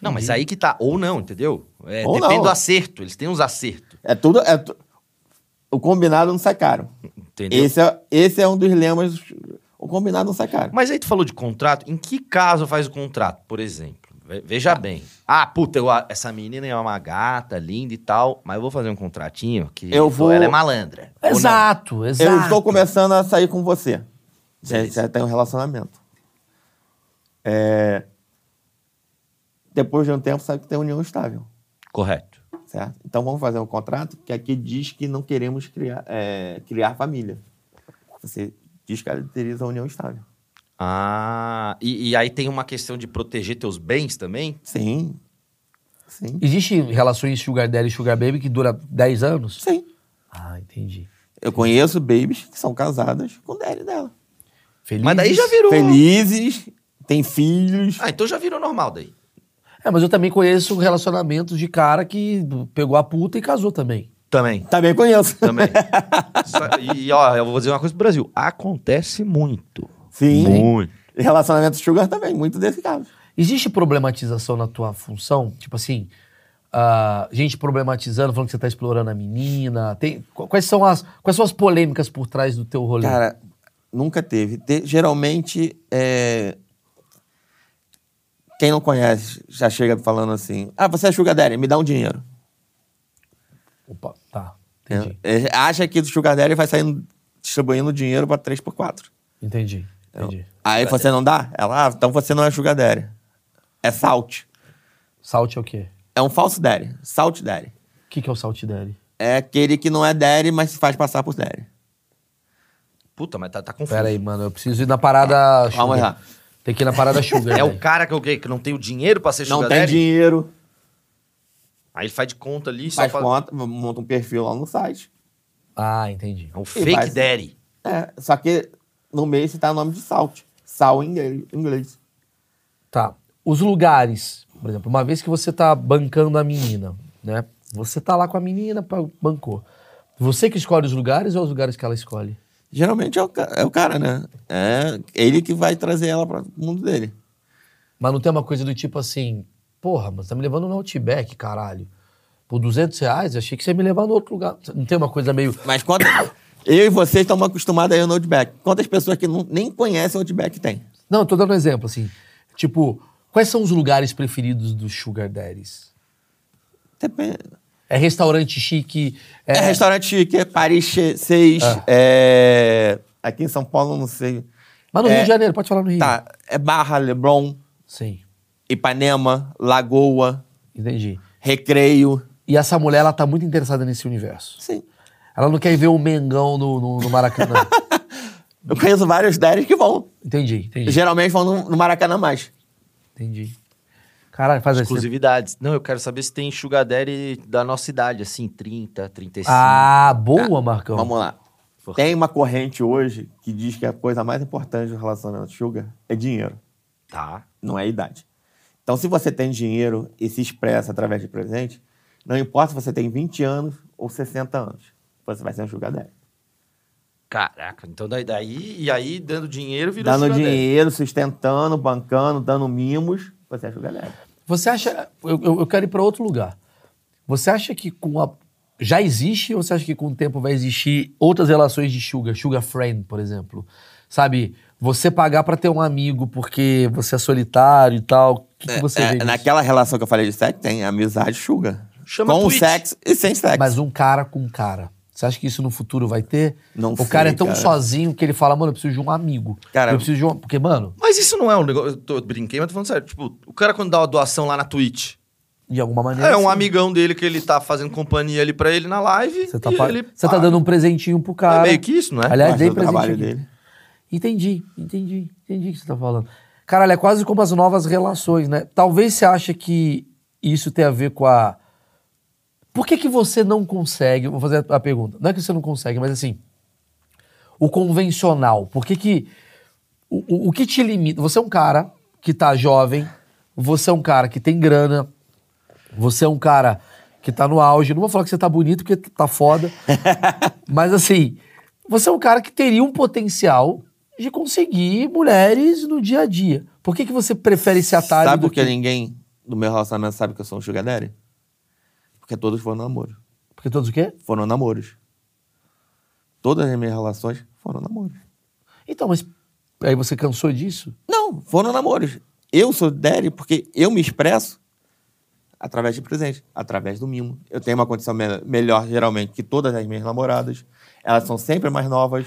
Não, 0.00 0.12
mas 0.12 0.28
aí 0.28 0.44
que 0.44 0.56
tá. 0.56 0.76
Ou 0.80 0.98
não, 0.98 1.20
entendeu? 1.20 1.66
É, 1.86 2.06
Ou 2.06 2.14
depende 2.14 2.34
não. 2.36 2.42
do 2.42 2.48
acerto. 2.48 3.02
Eles 3.02 3.16
têm 3.16 3.28
uns 3.28 3.40
acertos. 3.40 3.98
É 4.02 4.14
tudo. 4.14 4.40
É 4.40 4.56
tu- 4.58 4.76
O 5.70 5.80
combinado 5.80 6.30
não 6.30 6.38
sai 6.38 6.54
caro. 6.54 6.88
Entendeu? 7.16 7.64
Esse 7.64 7.80
é, 7.80 7.98
esse 8.10 8.40
é 8.42 8.46
um 8.48 8.56
dos 8.56 8.70
lemas. 8.72 9.14
Combinado 9.98 10.26
não 10.26 10.34
sai 10.34 10.48
caro. 10.48 10.70
Mas 10.74 10.90
aí 10.90 10.98
tu 10.98 11.06
falou 11.06 11.24
de 11.24 11.32
contrato. 11.32 11.88
Em 11.88 11.96
que 11.96 12.18
caso 12.18 12.66
faz 12.66 12.86
o 12.88 12.90
contrato, 12.90 13.44
por 13.46 13.60
exemplo? 13.60 14.12
Ve- 14.26 14.42
Veja 14.44 14.74
bem. 14.74 15.04
Ah, 15.24 15.46
puta, 15.46 15.78
eu, 15.78 15.86
essa 16.08 16.32
menina 16.32 16.66
é 16.66 16.74
uma 16.74 16.98
gata, 16.98 17.58
linda 17.58 17.94
e 17.94 17.98
tal, 17.98 18.40
mas 18.42 18.56
eu 18.56 18.60
vou 18.62 18.72
fazer 18.72 18.88
um 18.90 18.96
contratinho 18.96 19.70
que 19.72 19.94
Eu 19.94 20.10
vou- 20.10 20.32
ela 20.32 20.46
é 20.46 20.48
malandra. 20.48 21.12
Exato, 21.22 22.04
exato. 22.04 22.28
Eu 22.28 22.40
estou 22.40 22.60
começando 22.60 23.12
a 23.12 23.22
sair 23.22 23.46
com 23.46 23.62
você. 23.62 24.00
Já, 24.62 24.84
já 24.86 25.08
tem 25.08 25.22
um 25.22 25.26
relacionamento. 25.26 26.00
É, 27.44 28.04
Depois 29.72 30.06
de 30.06 30.12
um 30.12 30.18
tempo, 30.20 30.42
sabe 30.42 30.62
que 30.62 30.68
tem 30.68 30.78
união 30.78 31.00
estável. 31.00 31.42
Correto. 31.92 32.40
Certo? 32.66 32.94
Então 33.04 33.22
vamos 33.22 33.40
fazer 33.40 33.58
um 33.60 33.66
contrato 33.66 34.16
que 34.16 34.32
aqui 34.32 34.56
diz 34.56 34.90
que 34.90 35.06
não 35.06 35.22
queremos 35.22 35.66
criar, 35.68 36.02
é, 36.08 36.60
criar 36.66 36.94
família. 36.96 37.38
Você 38.22 38.52
descaracteriza 38.86 39.64
a 39.64 39.68
união 39.68 39.86
estável. 39.86 40.22
Ah, 40.78 41.76
e, 41.80 42.10
e 42.10 42.16
aí 42.16 42.28
tem 42.28 42.48
uma 42.48 42.64
questão 42.64 42.96
de 42.96 43.06
proteger 43.06 43.56
teus 43.56 43.78
bens 43.78 44.16
também? 44.16 44.58
Sim. 44.62 45.18
Sim. 46.06 46.38
Existe 46.40 46.80
relações 46.80 47.40
Sugar 47.40 47.68
Daddy 47.68 47.88
e 47.88 47.90
Sugar 47.90 48.16
Baby 48.16 48.38
que 48.38 48.48
dura 48.48 48.72
10 48.72 49.22
anos? 49.22 49.62
Sim. 49.62 49.84
Ah, 50.30 50.58
entendi. 50.58 51.08
Eu 51.40 51.52
conheço 51.52 52.00
babies 52.00 52.44
que 52.44 52.58
são 52.58 52.74
casadas 52.74 53.38
com 53.44 53.52
o 53.52 53.58
daddy 53.58 53.84
dela. 53.84 54.10
Felizes. 54.82 55.04
Mas 55.04 55.16
daí 55.16 55.34
já 55.34 55.46
virou. 55.46 55.70
Felizes, 55.70 56.68
têm 57.06 57.22
filhos. 57.22 57.98
Ah, 58.00 58.08
então 58.10 58.26
já 58.26 58.38
virou 58.38 58.58
normal 58.58 58.90
daí. 58.90 59.12
É, 59.84 59.90
mas 59.90 60.02
eu 60.02 60.08
também 60.08 60.30
conheço 60.30 60.76
relacionamentos 60.76 61.58
de 61.58 61.68
cara 61.68 62.04
que 62.04 62.42
pegou 62.72 62.96
a 62.96 63.04
puta 63.04 63.36
e 63.36 63.42
casou 63.42 63.70
também. 63.70 64.10
Também. 64.38 64.64
Também 64.64 64.94
conheço. 64.94 65.36
Também. 65.38 65.68
E, 66.94 67.10
ó, 67.12 67.36
eu 67.36 67.44
vou 67.44 67.58
dizer 67.58 67.70
uma 67.70 67.78
coisa 67.78 67.94
pro 67.94 67.98
Brasil. 68.04 68.30
Acontece 68.34 69.22
muito. 69.24 69.88
Sim. 70.10 70.42
Muito. 70.42 70.92
E 71.16 71.22
relacionamento 71.22 71.76
sugar 71.76 72.08
também, 72.08 72.34
muito 72.34 72.58
desse 72.58 72.82
caso. 72.82 73.06
Existe 73.36 73.68
problematização 73.70 74.56
na 74.56 74.66
tua 74.66 74.92
função? 74.92 75.52
Tipo 75.58 75.76
assim, 75.76 76.08
ah, 76.72 77.28
gente 77.32 77.56
problematizando, 77.56 78.32
falando 78.32 78.46
que 78.48 78.52
você 78.52 78.58
tá 78.58 78.66
explorando 78.68 79.10
a 79.10 79.14
menina. 79.14 79.94
Tem, 79.96 80.24
qu- 80.34 80.46
quais, 80.48 80.64
são 80.64 80.84
as, 80.84 81.04
quais 81.22 81.36
são 81.36 81.44
as 81.44 81.52
polêmicas 81.52 82.08
por 82.08 82.26
trás 82.26 82.56
do 82.56 82.64
teu 82.64 82.84
rolê? 82.84 83.06
Cara, 83.06 83.36
nunca 83.92 84.22
teve. 84.22 84.58
Te- 84.58 84.84
geralmente, 84.84 85.76
é, 85.90 86.56
quem 88.58 88.70
não 88.70 88.80
conhece 88.80 89.44
já 89.48 89.68
chega 89.70 89.96
falando 89.96 90.32
assim: 90.32 90.70
Ah, 90.76 90.88
você 90.88 91.08
é 91.08 91.12
sugar 91.12 91.34
daddy, 91.34 91.56
me 91.56 91.66
dá 91.66 91.78
um 91.78 91.84
dinheiro. 91.84 92.22
Opa, 93.86 94.14
tá. 94.30 94.54
Entendi. 94.84 95.18
É, 95.22 95.42
é, 95.42 95.56
acha 95.56 95.86
que 95.88 96.00
do 96.00 96.06
sugar 96.08 96.36
daddy 96.36 96.54
vai 96.54 96.66
saindo 96.66 97.04
distribuindo 97.40 97.92
dinheiro 97.92 98.26
pra 98.26 98.38
3x4. 98.38 99.04
Entendi. 99.42 99.86
Entendi. 100.14 100.46
Aí 100.62 100.86
você 100.86 101.10
não 101.10 101.22
dá? 101.22 101.50
Ela, 101.58 101.86
ah, 101.86 101.92
então 101.94 102.10
você 102.12 102.34
não 102.34 102.44
é 102.44 102.50
sugar 102.50 102.74
daddy. 102.74 103.08
É 103.82 103.90
salt. 103.90 104.42
Salt 105.20 105.56
é 105.56 105.60
o 105.60 105.64
quê? 105.64 105.86
É 106.14 106.22
um 106.22 106.30
falso 106.30 106.60
daddy. 106.60 106.94
Salt 107.02 107.40
daddy. 107.42 107.68
O 107.68 108.10
que, 108.14 108.22
que 108.22 108.30
é 108.30 108.32
o 108.32 108.36
Salt 108.36 108.62
Daddy? 108.64 108.96
É 109.18 109.36
aquele 109.38 109.76
que 109.76 109.90
não 109.90 110.06
é 110.06 110.14
daddy, 110.14 110.52
mas 110.52 110.70
se 110.70 110.78
faz 110.78 110.94
passar 110.94 111.24
por 111.24 111.34
daddy. 111.34 111.66
Puta, 113.16 113.38
mas 113.38 113.50
tá, 113.50 113.62
tá 113.62 113.72
confuso. 113.72 113.94
Pera 113.96 114.08
aí, 114.08 114.18
mano, 114.18 114.44
eu 114.44 114.50
preciso 114.50 114.82
ir 114.82 114.86
na 114.86 114.96
parada 114.98 115.64
Sugar. 115.70 115.86
Vamos 115.86 116.00
lá. 116.00 116.16
Tem 116.62 116.74
que 116.74 116.82
ir 116.82 116.86
na 116.86 116.92
parada 116.92 117.20
Sugar. 117.24 117.58
É 117.58 117.64
o 117.64 117.76
cara 117.78 118.06
que, 118.06 118.14
o 118.14 118.20
quê? 118.20 118.36
que 118.36 118.46
não 118.48 118.58
tem 118.58 118.72
o 118.72 118.78
dinheiro 118.78 119.20
pra 119.20 119.32
ser 119.32 119.48
Não 119.48 119.56
sugar 119.56 119.68
tem 119.68 119.78
daddy? 119.80 119.92
dinheiro, 119.92 120.52
Aí 121.94 122.06
ele 122.06 122.12
faz 122.12 122.28
de 122.28 122.34
conta 122.34 122.70
ali, 122.70 122.90
faz 122.90 123.12
só 123.12 123.18
pra... 123.18 123.26
conta, 123.26 123.54
monta 123.54 124.00
um 124.00 124.04
perfil 124.04 124.44
lá 124.44 124.54
no 124.54 124.66
site. 124.66 125.10
Ah, 125.76 126.10
entendi. 126.10 126.50
É 126.52 126.58
um 126.58 126.64
fake 126.64 126.90
vai- 126.90 127.08
daddy. 127.08 127.56
É, 127.84 128.12
só 128.18 128.36
que 128.36 128.68
no 129.12 129.24
meio 129.24 129.48
você 129.48 129.58
tá 129.58 129.70
o 129.70 129.74
nome 129.74 129.92
de 129.92 130.00
salt. 130.00 130.42
Sal 130.64 131.04
em 131.04 131.46
inglês-. 131.52 131.98
Tá. 132.90 133.14
Os 133.44 133.60
lugares, 133.60 134.46
por 134.60 134.70
exemplo, 134.70 134.88
uma 134.88 135.04
vez 135.04 135.22
que 135.22 135.28
você 135.28 135.52
tá 135.52 135.74
bancando 135.74 136.36
a 136.38 136.42
menina, 136.42 136.96
né? 137.22 137.44
Você 137.72 138.00
tá 138.00 138.16
lá 138.16 138.26
com 138.26 138.36
a 138.36 138.40
menina, 138.40 138.84
bancou. 139.20 139.62
Você 140.18 140.48
que 140.48 140.58
escolhe 140.58 140.86
os 140.86 140.92
lugares 140.92 141.34
ou 141.34 141.42
os 141.42 141.48
lugares 141.48 141.76
que 141.76 141.84
ela 141.84 141.94
escolhe? 141.94 142.36
Geralmente 142.72 143.18
é 143.18 143.22
o, 143.22 143.30
é 143.54 143.64
o 143.64 143.70
cara, 143.70 143.98
né? 143.98 144.24
É 144.48 144.98
ele 145.14 145.42
que 145.42 145.52
vai 145.54 145.76
trazer 145.76 146.08
ela 146.08 146.26
para 146.26 146.42
o 146.42 146.46
mundo 146.56 146.82
dele. 146.82 147.12
Mas 147.98 148.12
não 148.12 148.20
tem 148.20 148.32
uma 148.32 148.42
coisa 148.42 148.64
do 148.64 148.74
tipo 148.74 148.98
assim, 148.98 149.44
porra, 149.84 150.10
mas 150.10 150.28
tá 150.28 150.34
me 150.34 150.40
levando 150.40 150.66
no 150.66 150.72
Outback, 150.72 151.36
caralho. 151.36 151.86
Por 152.48 152.58
200 152.58 152.98
reais, 153.00 153.36
achei 153.36 153.58
que 153.58 153.62
você 153.62 153.72
ia 153.72 153.74
me 153.74 153.82
levar 153.82 154.06
no 154.06 154.14
outro 154.14 154.32
lugar. 154.32 154.56
Não 154.74 154.86
tem 154.86 154.96
uma 154.96 155.10
coisa 155.10 155.30
meio... 155.34 155.54
Mas 155.66 155.82
quanto... 155.82 156.06
eu 156.64 156.86
e 156.86 156.88
vocês 156.88 157.20
estamos 157.20 157.46
acostumados 157.46 157.94
a 157.94 158.00
ir 158.00 158.06
no 158.06 158.14
Outback. 158.14 158.54
Quantas 158.62 158.86
pessoas 158.86 159.18
que 159.18 159.28
não, 159.28 159.46
nem 159.50 159.70
conhecem 159.70 160.18
o 160.18 160.22
Outback 160.22 160.58
tem? 160.58 160.80
Não, 161.10 161.20
eu 161.20 161.26
tô 161.26 161.36
dando 161.36 161.50
um 161.50 161.54
exemplo, 161.54 161.84
assim. 161.84 162.10
Tipo, 162.56 162.98
quais 163.30 163.48
são 163.50 163.62
os 163.62 163.70
lugares 163.70 164.14
preferidos 164.14 164.72
dos 164.72 164.94
Sugar 164.94 165.28
Daddies? 165.28 165.92
Depende. 166.98 167.38
É 167.86 167.98
restaurante 167.98 168.58
chique? 168.58 169.18
É, 169.46 169.60
restaurante 169.60 170.06
chique, 170.06 170.38
é 170.38 170.46
Paris 170.46 170.94
6, 171.18 171.62
é... 171.86 172.98
Aqui 173.22 173.44
em 173.44 173.48
São 173.48 173.66
Paulo, 173.66 173.98
não 173.98 174.06
sei. 174.06 174.42
Mas 174.90 175.02
no 175.02 175.10
é- 175.10 175.16
Rio 175.16 175.22
de 175.24 175.28
Janeiro, 175.28 175.52
pode 175.52 175.68
falar 175.68 175.82
no 175.82 175.90
Rio. 175.90 175.98
Tá, 175.98 176.24
é 176.48 176.56
Barra, 176.56 176.96
Leblon, 176.96 177.54
Sim, 177.86 178.23
Ipanema, 178.74 179.52
Lagoa, 179.58 180.44
entendi. 180.74 181.18
Recreio. 181.40 182.22
E 182.46 182.56
essa 182.56 182.78
mulher, 182.78 182.98
ela 182.98 183.12
tá 183.12 183.26
muito 183.26 183.44
interessada 183.44 183.84
nesse 183.84 184.06
universo. 184.06 184.60
Sim. 184.60 184.82
Ela 185.36 185.48
não 185.48 185.58
quer 185.58 185.76
ver 185.76 185.88
o 185.88 185.98
Mengão 185.98 186.56
no, 186.58 186.80
no, 186.80 187.00
no 187.00 187.10
Maracanã. 187.10 187.54
Eu 188.68 188.76
conheço 188.76 189.06
vários 189.06 189.36
daddies 189.36 189.66
que 189.66 189.76
vão. 189.76 190.08
entendi, 190.24 190.66
entendi. 190.66 190.90
Geralmente 190.90 191.30
vão 191.30 191.44
no, 191.44 191.68
no 191.70 191.76
Maracanã 191.76 192.16
mais. 192.16 192.50
Entendi. 193.14 193.54
Caralho, 194.32 194.62
faz 194.62 194.76
assim. 194.78 194.84
Exclusividades. 194.84 195.56
Não, 195.60 195.74
eu 195.74 195.80
quero 195.80 196.00
saber 196.00 196.22
se 196.22 196.32
tem 196.32 196.50
sugar 196.50 196.84
daddy 196.84 197.40
da 197.46 197.62
nossa 197.62 197.88
idade, 197.90 198.22
assim, 198.22 198.48
30, 198.48 199.08
35. 199.10 199.48
Ah, 199.54 200.12
boa, 200.14 200.60
Marcão. 200.62 200.96
Vamos 200.96 201.18
lá. 201.18 201.34
Tem 201.94 202.14
uma 202.14 202.26
corrente 202.26 202.82
hoje 202.82 203.28
que 203.42 203.52
diz 203.52 203.76
que 203.76 203.84
a 203.84 203.92
coisa 203.92 204.24
mais 204.24 204.40
importante 204.42 204.90
do 204.90 204.96
relacionamento 204.96 205.52
sugar 205.52 205.86
é 206.08 206.16
dinheiro, 206.16 206.58
Tá. 207.08 207.44
não 207.62 207.78
é 207.78 207.86
idade. 207.86 208.26
Então, 208.84 208.96
se 208.96 209.08
você 209.08 209.32
tem 209.32 209.50
dinheiro 209.50 210.10
e 210.20 210.28
se 210.28 210.40
expressa 210.40 210.92
através 210.92 211.20
de 211.20 211.26
presente, 211.26 211.82
não 212.24 212.36
importa 212.36 212.68
se 212.68 212.74
você 212.74 212.92
tem 212.92 213.08
20 213.10 213.42
anos 213.42 213.74
ou 213.96 214.08
60 214.08 214.56
anos, 214.58 214.84
você 215.26 215.42
vai 215.42 215.52
ser 215.52 215.62
um 215.62 215.68
sugar 215.68 215.90
daddy. 215.90 216.10
Caraca, 217.28 217.86
então 217.88 218.08
daí, 218.08 218.22
daí 218.22 218.76
e 218.78 218.90
aí 218.90 219.18
dando 219.18 219.48
dinheiro 219.48 219.90
virou 219.90 220.12
Dando 220.12 220.24
sugar 220.24 220.38
daddy. 220.38 220.50
dinheiro, 220.50 220.90
sustentando, 220.90 221.76
bancando, 221.76 222.40
dando 222.40 222.68
mimos, 222.68 223.32
você 223.50 223.66
é 223.66 223.72
sugar 223.72 223.92
daddy. 223.92 224.12
Você 224.46 224.68
acha. 224.68 225.08
Eu, 225.22 225.40
eu, 225.42 225.60
eu 225.60 225.66
quero 225.66 225.86
ir 225.86 225.88
para 225.88 226.02
outro 226.02 226.22
lugar. 226.22 226.56
Você 227.26 227.50
acha 227.50 227.74
que 227.74 227.90
com 227.90 228.20
a. 228.20 228.30
Já 228.78 229.00
existe 229.00 229.54
ou 229.54 229.62
você 229.62 229.74
acha 229.74 229.84
que 229.84 229.94
com 229.94 230.08
o 230.08 230.14
tempo 230.14 230.40
vai 230.40 230.52
existir 230.52 231.14
outras 231.18 231.48
relações 231.48 231.90
de 231.90 232.00
sugar? 232.00 232.36
Sugar 232.36 232.60
friend, 232.62 233.04
por 233.04 233.18
exemplo. 233.18 233.66
Sabe, 234.08 234.54
você 234.78 235.10
pagar 235.10 235.42
para 235.44 235.56
ter 235.56 235.68
um 235.68 235.80
amigo 235.80 236.26
porque 236.26 236.90
você 236.92 237.14
é 237.14 237.18
solitário 237.18 237.96
e 237.96 238.02
tal. 238.02 238.46
Que, 238.66 238.74
que 238.74 238.80
você 238.80 239.02
É, 239.02 239.12
vê 239.16 239.24
naquela 239.24 239.60
relação 239.60 239.98
que 239.98 240.02
eu 240.02 240.06
falei 240.06 240.26
de 240.26 240.32
sexo, 240.32 240.60
tem 240.60 240.84
amizade 240.84 241.36
sugar. 241.38 241.86
Chama 242.04 242.34
Com 242.34 242.42
Twitch. 242.48 242.58
sexo 242.58 242.96
e 243.04 243.14
sem 243.14 243.34
sexo. 243.34 243.58
Mas 243.58 243.78
um 243.78 243.90
cara 243.90 244.24
com 244.24 244.48
cara. 244.48 244.90
Você 245.14 245.26
acha 245.26 245.38
que 245.38 245.46
isso 245.46 245.62
no 245.62 245.70
futuro 245.70 246.08
vai 246.08 246.22
ter? 246.22 246.56
Não 246.74 246.92
o 246.94 246.96
sei, 246.96 247.06
cara 247.06 247.28
é 247.28 247.32
tão 247.32 247.46
cara. 247.46 247.58
sozinho 247.58 248.12
que 248.12 248.24
ele 248.24 248.32
fala, 248.32 248.56
mano, 248.56 248.70
eu 248.70 248.72
preciso 248.72 248.94
de 248.94 249.00
um 249.00 249.08
amigo. 249.10 249.56
Cara- 249.72 249.92
eu 249.92 249.96
preciso 249.96 250.16
de 250.18 250.24
um. 250.24 250.34
Porque, 250.34 250.58
mano, 250.58 250.92
Mas 251.00 251.16
isso 251.16 251.36
não 251.36 251.50
é 251.50 251.56
um 251.56 251.64
negócio. 251.64 251.90
Eu 251.90 251.96
tô, 251.96 252.20
brinquei, 252.20 252.58
mas 252.58 252.66
tô 252.66 252.72
falando 252.74 252.86
sério. 252.88 253.06
Tipo, 253.06 253.38
o 253.46 253.52
cara 253.52 253.72
quando 253.72 253.90
dá 253.90 254.00
uma 254.00 254.06
doação 254.08 254.44
lá 254.46 254.56
na 254.56 254.64
Twitch. 254.64 255.14
de 255.70 255.80
alguma 255.80 256.02
maneira. 256.02 256.30
É 256.30 256.36
um 256.36 256.40
sim. 256.42 256.46
amigão 256.48 256.92
dele 256.92 257.14
que 257.14 257.24
ele 257.24 257.40
tá 257.40 257.60
fazendo 257.60 257.90
companhia 257.90 258.42
ali 258.42 258.52
pra 258.52 258.70
ele 258.72 258.86
na 258.88 259.00
live. 259.00 259.46
Você 259.46 259.58
tá, 259.60 259.70
pa- 259.72 259.88
ele 259.88 260.04
você 260.14 260.28
tá 260.28 260.36
dando 260.36 260.58
um 260.58 260.64
presentinho 260.64 261.18
pro 261.20 261.32
É 261.32 261.36
cara. 261.36 261.62
meio 261.62 261.78
que 261.78 261.92
isso, 261.92 262.12
não 262.14 262.22
é? 262.22 262.30
Aliás, 262.32 262.56
dei 262.56 262.70
trabalho 262.70 263.16
dele. 263.16 263.46
Entendi, 264.12 264.62
entendi, 264.76 265.28
entendi 265.44 265.68
o 265.70 265.72
que 265.72 265.78
você 265.78 265.86
tá 265.86 265.96
falando. 265.96 266.28
Caralho, 266.66 266.92
é 266.92 266.96
quase 266.96 267.24
como 267.24 267.42
as 267.42 267.52
novas 267.52 267.84
relações, 267.84 268.48
né? 268.48 268.66
Talvez 268.74 269.14
você 269.14 269.24
ache 269.24 269.52
que 269.52 270.06
isso 270.42 270.70
tem 270.70 270.84
a 270.84 270.90
ver 270.90 271.10
com 271.10 271.26
a. 271.26 271.56
Por 272.72 272.86
que, 272.86 272.96
que 272.96 273.08
você 273.08 273.44
não 273.44 273.64
consegue? 273.64 274.28
Vou 274.28 274.40
fazer 274.40 274.64
a 274.68 274.80
pergunta. 274.80 275.18
Não 275.20 275.30
é 275.30 275.32
que 275.32 275.42
você 275.42 275.52
não 275.52 275.60
consegue, 275.60 276.00
mas 276.00 276.10
assim. 276.10 276.38
O 277.58 277.68
convencional. 277.68 278.66
Por 278.66 278.84
que 278.84 278.96
que. 278.96 279.28
O, 280.08 280.24
o, 280.28 280.48
o 280.48 280.52
que 280.52 280.66
te 280.66 280.82
limita? 280.82 281.20
Você 281.20 281.38
é 281.38 281.42
um 281.42 281.48
cara 281.48 281.90
que 282.20 282.32
tá 282.32 282.56
jovem, 282.56 283.06
você 283.54 283.90
é 283.90 283.92
um 283.92 284.02
cara 284.02 284.28
que 284.28 284.40
tem 284.40 284.58
grana, 284.58 285.06
você 285.96 286.24
é 286.24 286.28
um 286.28 286.38
cara 286.38 286.80
que 287.20 287.30
tá 287.30 287.46
no 287.46 287.60
auge. 287.60 287.92
Não 287.92 288.00
vou 288.00 288.08
falar 288.08 288.24
que 288.24 288.30
você 288.30 288.38
tá 288.38 288.48
bonito, 288.48 288.84
porque 288.84 288.96
tá 288.96 289.26
foda. 289.26 289.70
Mas 290.68 290.92
assim, 290.92 291.36
você 291.88 292.08
é 292.08 292.12
um 292.12 292.18
cara 292.18 292.40
que 292.40 292.50
teria 292.50 292.82
um 292.82 292.92
potencial 292.92 293.82
de 294.18 294.30
conseguir 294.30 295.08
mulheres 295.08 295.86
no 295.88 296.00
dia 296.00 296.20
a 296.20 296.26
dia. 296.26 296.64
Por 296.82 296.94
que, 296.94 297.04
que 297.06 297.12
você 297.12 297.34
prefere 297.34 297.80
esse 297.80 297.96
atalho 297.96 298.28
Sabe 298.30 298.40
do 298.42 298.48
por 298.48 298.54
que 298.54 298.64
ninguém 298.64 299.16
do 299.46 299.56
meu 299.56 299.70
relacionamento 299.70 300.14
sabe 300.16 300.34
que 300.34 300.40
eu 300.40 300.44
sou 300.44 300.58
um 300.58 300.60
sugar 300.60 300.82
daddy? 300.84 301.12
Porque 302.20 302.36
todos 302.36 302.60
foram 302.60 302.76
namoro. 302.76 303.16
Porque 303.54 303.68
todos 303.70 303.88
o 303.88 303.92
quê? 303.92 304.12
Foram 304.24 304.46
namoros. 304.46 304.96
Todas 306.40 306.68
as 306.70 306.78
minhas 306.78 306.94
relações 306.94 307.44
foram 307.62 307.80
namoros. 307.80 308.16
Então, 308.86 309.08
mas 309.08 309.24
aí 309.82 309.94
você 309.94 310.14
cansou 310.14 310.52
disso? 310.52 310.94
Não, 311.08 311.40
foram 311.40 311.72
namoros. 311.72 312.18
Eu 312.52 312.72
sou 312.72 312.90
daddy 312.90 313.30
porque 313.30 313.68
eu 313.74 313.90
me 313.90 314.00
expresso 314.00 314.60
através 315.58 315.94
de 315.94 316.02
presente, 316.02 316.44
através 316.54 317.00
do 317.00 317.06
mimo. 317.08 317.40
Eu 317.50 317.60
tenho 317.60 317.76
uma 317.76 317.86
condição 317.86 318.12
me- 318.12 318.40
melhor, 318.44 318.86
geralmente, 318.86 319.32
que 319.32 319.42
todas 319.42 319.74
as 319.74 319.86
minhas 319.86 320.04
namoradas. 320.04 320.64
Elas 321.02 321.24
são 321.24 321.38
sempre 321.38 321.70
mais 321.70 321.88
novas, 321.88 322.26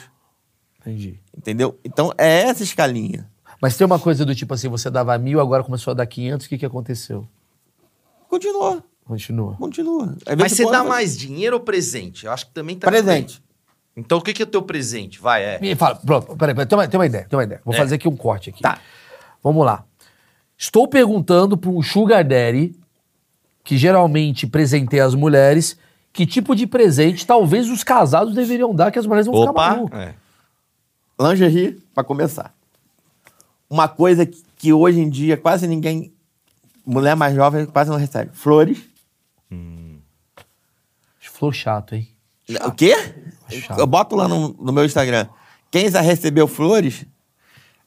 Entendi. 0.87 1.19
entendeu? 1.37 1.77
Então, 1.83 2.11
é 2.17 2.43
essa 2.43 2.63
escalinha. 2.63 3.29
Mas 3.61 3.75
tem 3.75 3.85
uma 3.85 3.99
coisa 3.99 4.23
do 4.25 4.33
tipo 4.35 4.53
assim, 4.53 4.69
você 4.69 4.89
dava 4.89 5.17
mil, 5.17 5.39
agora 5.41 5.63
começou 5.63 5.91
a 5.91 5.93
dar 5.95 6.05
500, 6.05 6.45
o 6.45 6.49
que, 6.49 6.57
que 6.59 6.65
aconteceu? 6.65 7.27
Continua, 8.29 8.83
Continua. 9.05 9.55
continua. 9.55 10.15
Às 10.25 10.35
Mas 10.35 10.51
você 10.51 10.69
dá 10.69 10.83
mais 10.83 11.17
dinheiro 11.17 11.55
ou 11.55 11.61
presente? 11.61 12.25
Eu 12.25 12.31
acho 12.31 12.45
que 12.47 12.51
também 12.53 12.75
tá. 12.77 12.87
Presente. 12.87 13.41
Então 13.95 14.17
o 14.17 14.21
que, 14.21 14.33
que 14.33 14.43
é 14.43 14.45
o 14.45 14.47
teu 14.47 14.61
presente? 14.61 15.19
Vai, 15.19 15.43
é. 15.43 15.59
Me 15.59 15.75
fala, 15.75 15.95
pronto, 15.95 16.35
peraí, 16.35 16.53
peraí, 16.53 16.67
tem 16.67 16.77
uma, 16.77 16.87
tem 16.87 16.99
uma 16.99 17.05
ideia, 17.05 17.25
tem 17.27 17.37
uma 17.37 17.43
ideia. 17.43 17.61
Vou 17.65 17.73
É. 17.73 17.77
fazer 17.77 17.95
aqui 17.95 18.07
um 18.07 18.15
corte 18.17 18.49
aqui. 18.49 18.61
Tá. 18.61 18.79
Vamos 19.41 19.65
lá. 19.65 19.83
Estou 20.57 20.87
perguntando 20.87 21.57
para 21.57 21.69
um 21.69 21.81
sugar 21.81 22.23
daddy, 22.23 22.75
que 23.63 23.77
geralmente 23.77 24.45
presenteia 24.45 25.05
as 25.05 25.15
mulheres, 25.15 25.77
que 26.13 26.25
tipo 26.25 26.53
de 26.55 26.67
presente 26.67 27.25
talvez 27.25 27.69
os 27.69 27.83
casados 27.83 28.35
deveriam 28.35 28.75
dar, 28.75 28.91
que 28.91 28.99
as 28.99 29.05
mulheres 29.05 29.25
vão 29.25 29.35
ficar 29.39 29.51
Opa! 29.51 29.69
malucas. 29.69 29.99
É. 29.99 30.15
Lingerie, 31.19 31.81
pra 31.93 32.03
começar. 32.03 32.53
Uma 33.69 33.87
coisa 33.87 34.25
que, 34.25 34.43
que 34.55 34.73
hoje 34.73 34.99
em 34.99 35.09
dia 35.09 35.35
quase 35.35 35.67
ninguém, 35.67 36.13
mulher 36.85 37.15
mais 37.15 37.35
jovem, 37.35 37.65
quase 37.65 37.89
não 37.89 37.97
recebe. 37.97 38.31
Flores. 38.33 38.77
Flor 41.37 41.53
chato, 41.53 41.93
hein? 41.93 42.07
O 42.65 42.71
quê? 42.71 42.95
Chato. 43.49 43.79
Eu 43.79 43.85
boto 43.85 44.15
lá 44.15 44.27
no, 44.27 44.55
no 44.59 44.73
meu 44.73 44.83
Instagram. 44.83 45.27
Quem 45.69 45.87
já 45.87 46.01
recebeu 46.01 46.47
flores, 46.47 47.05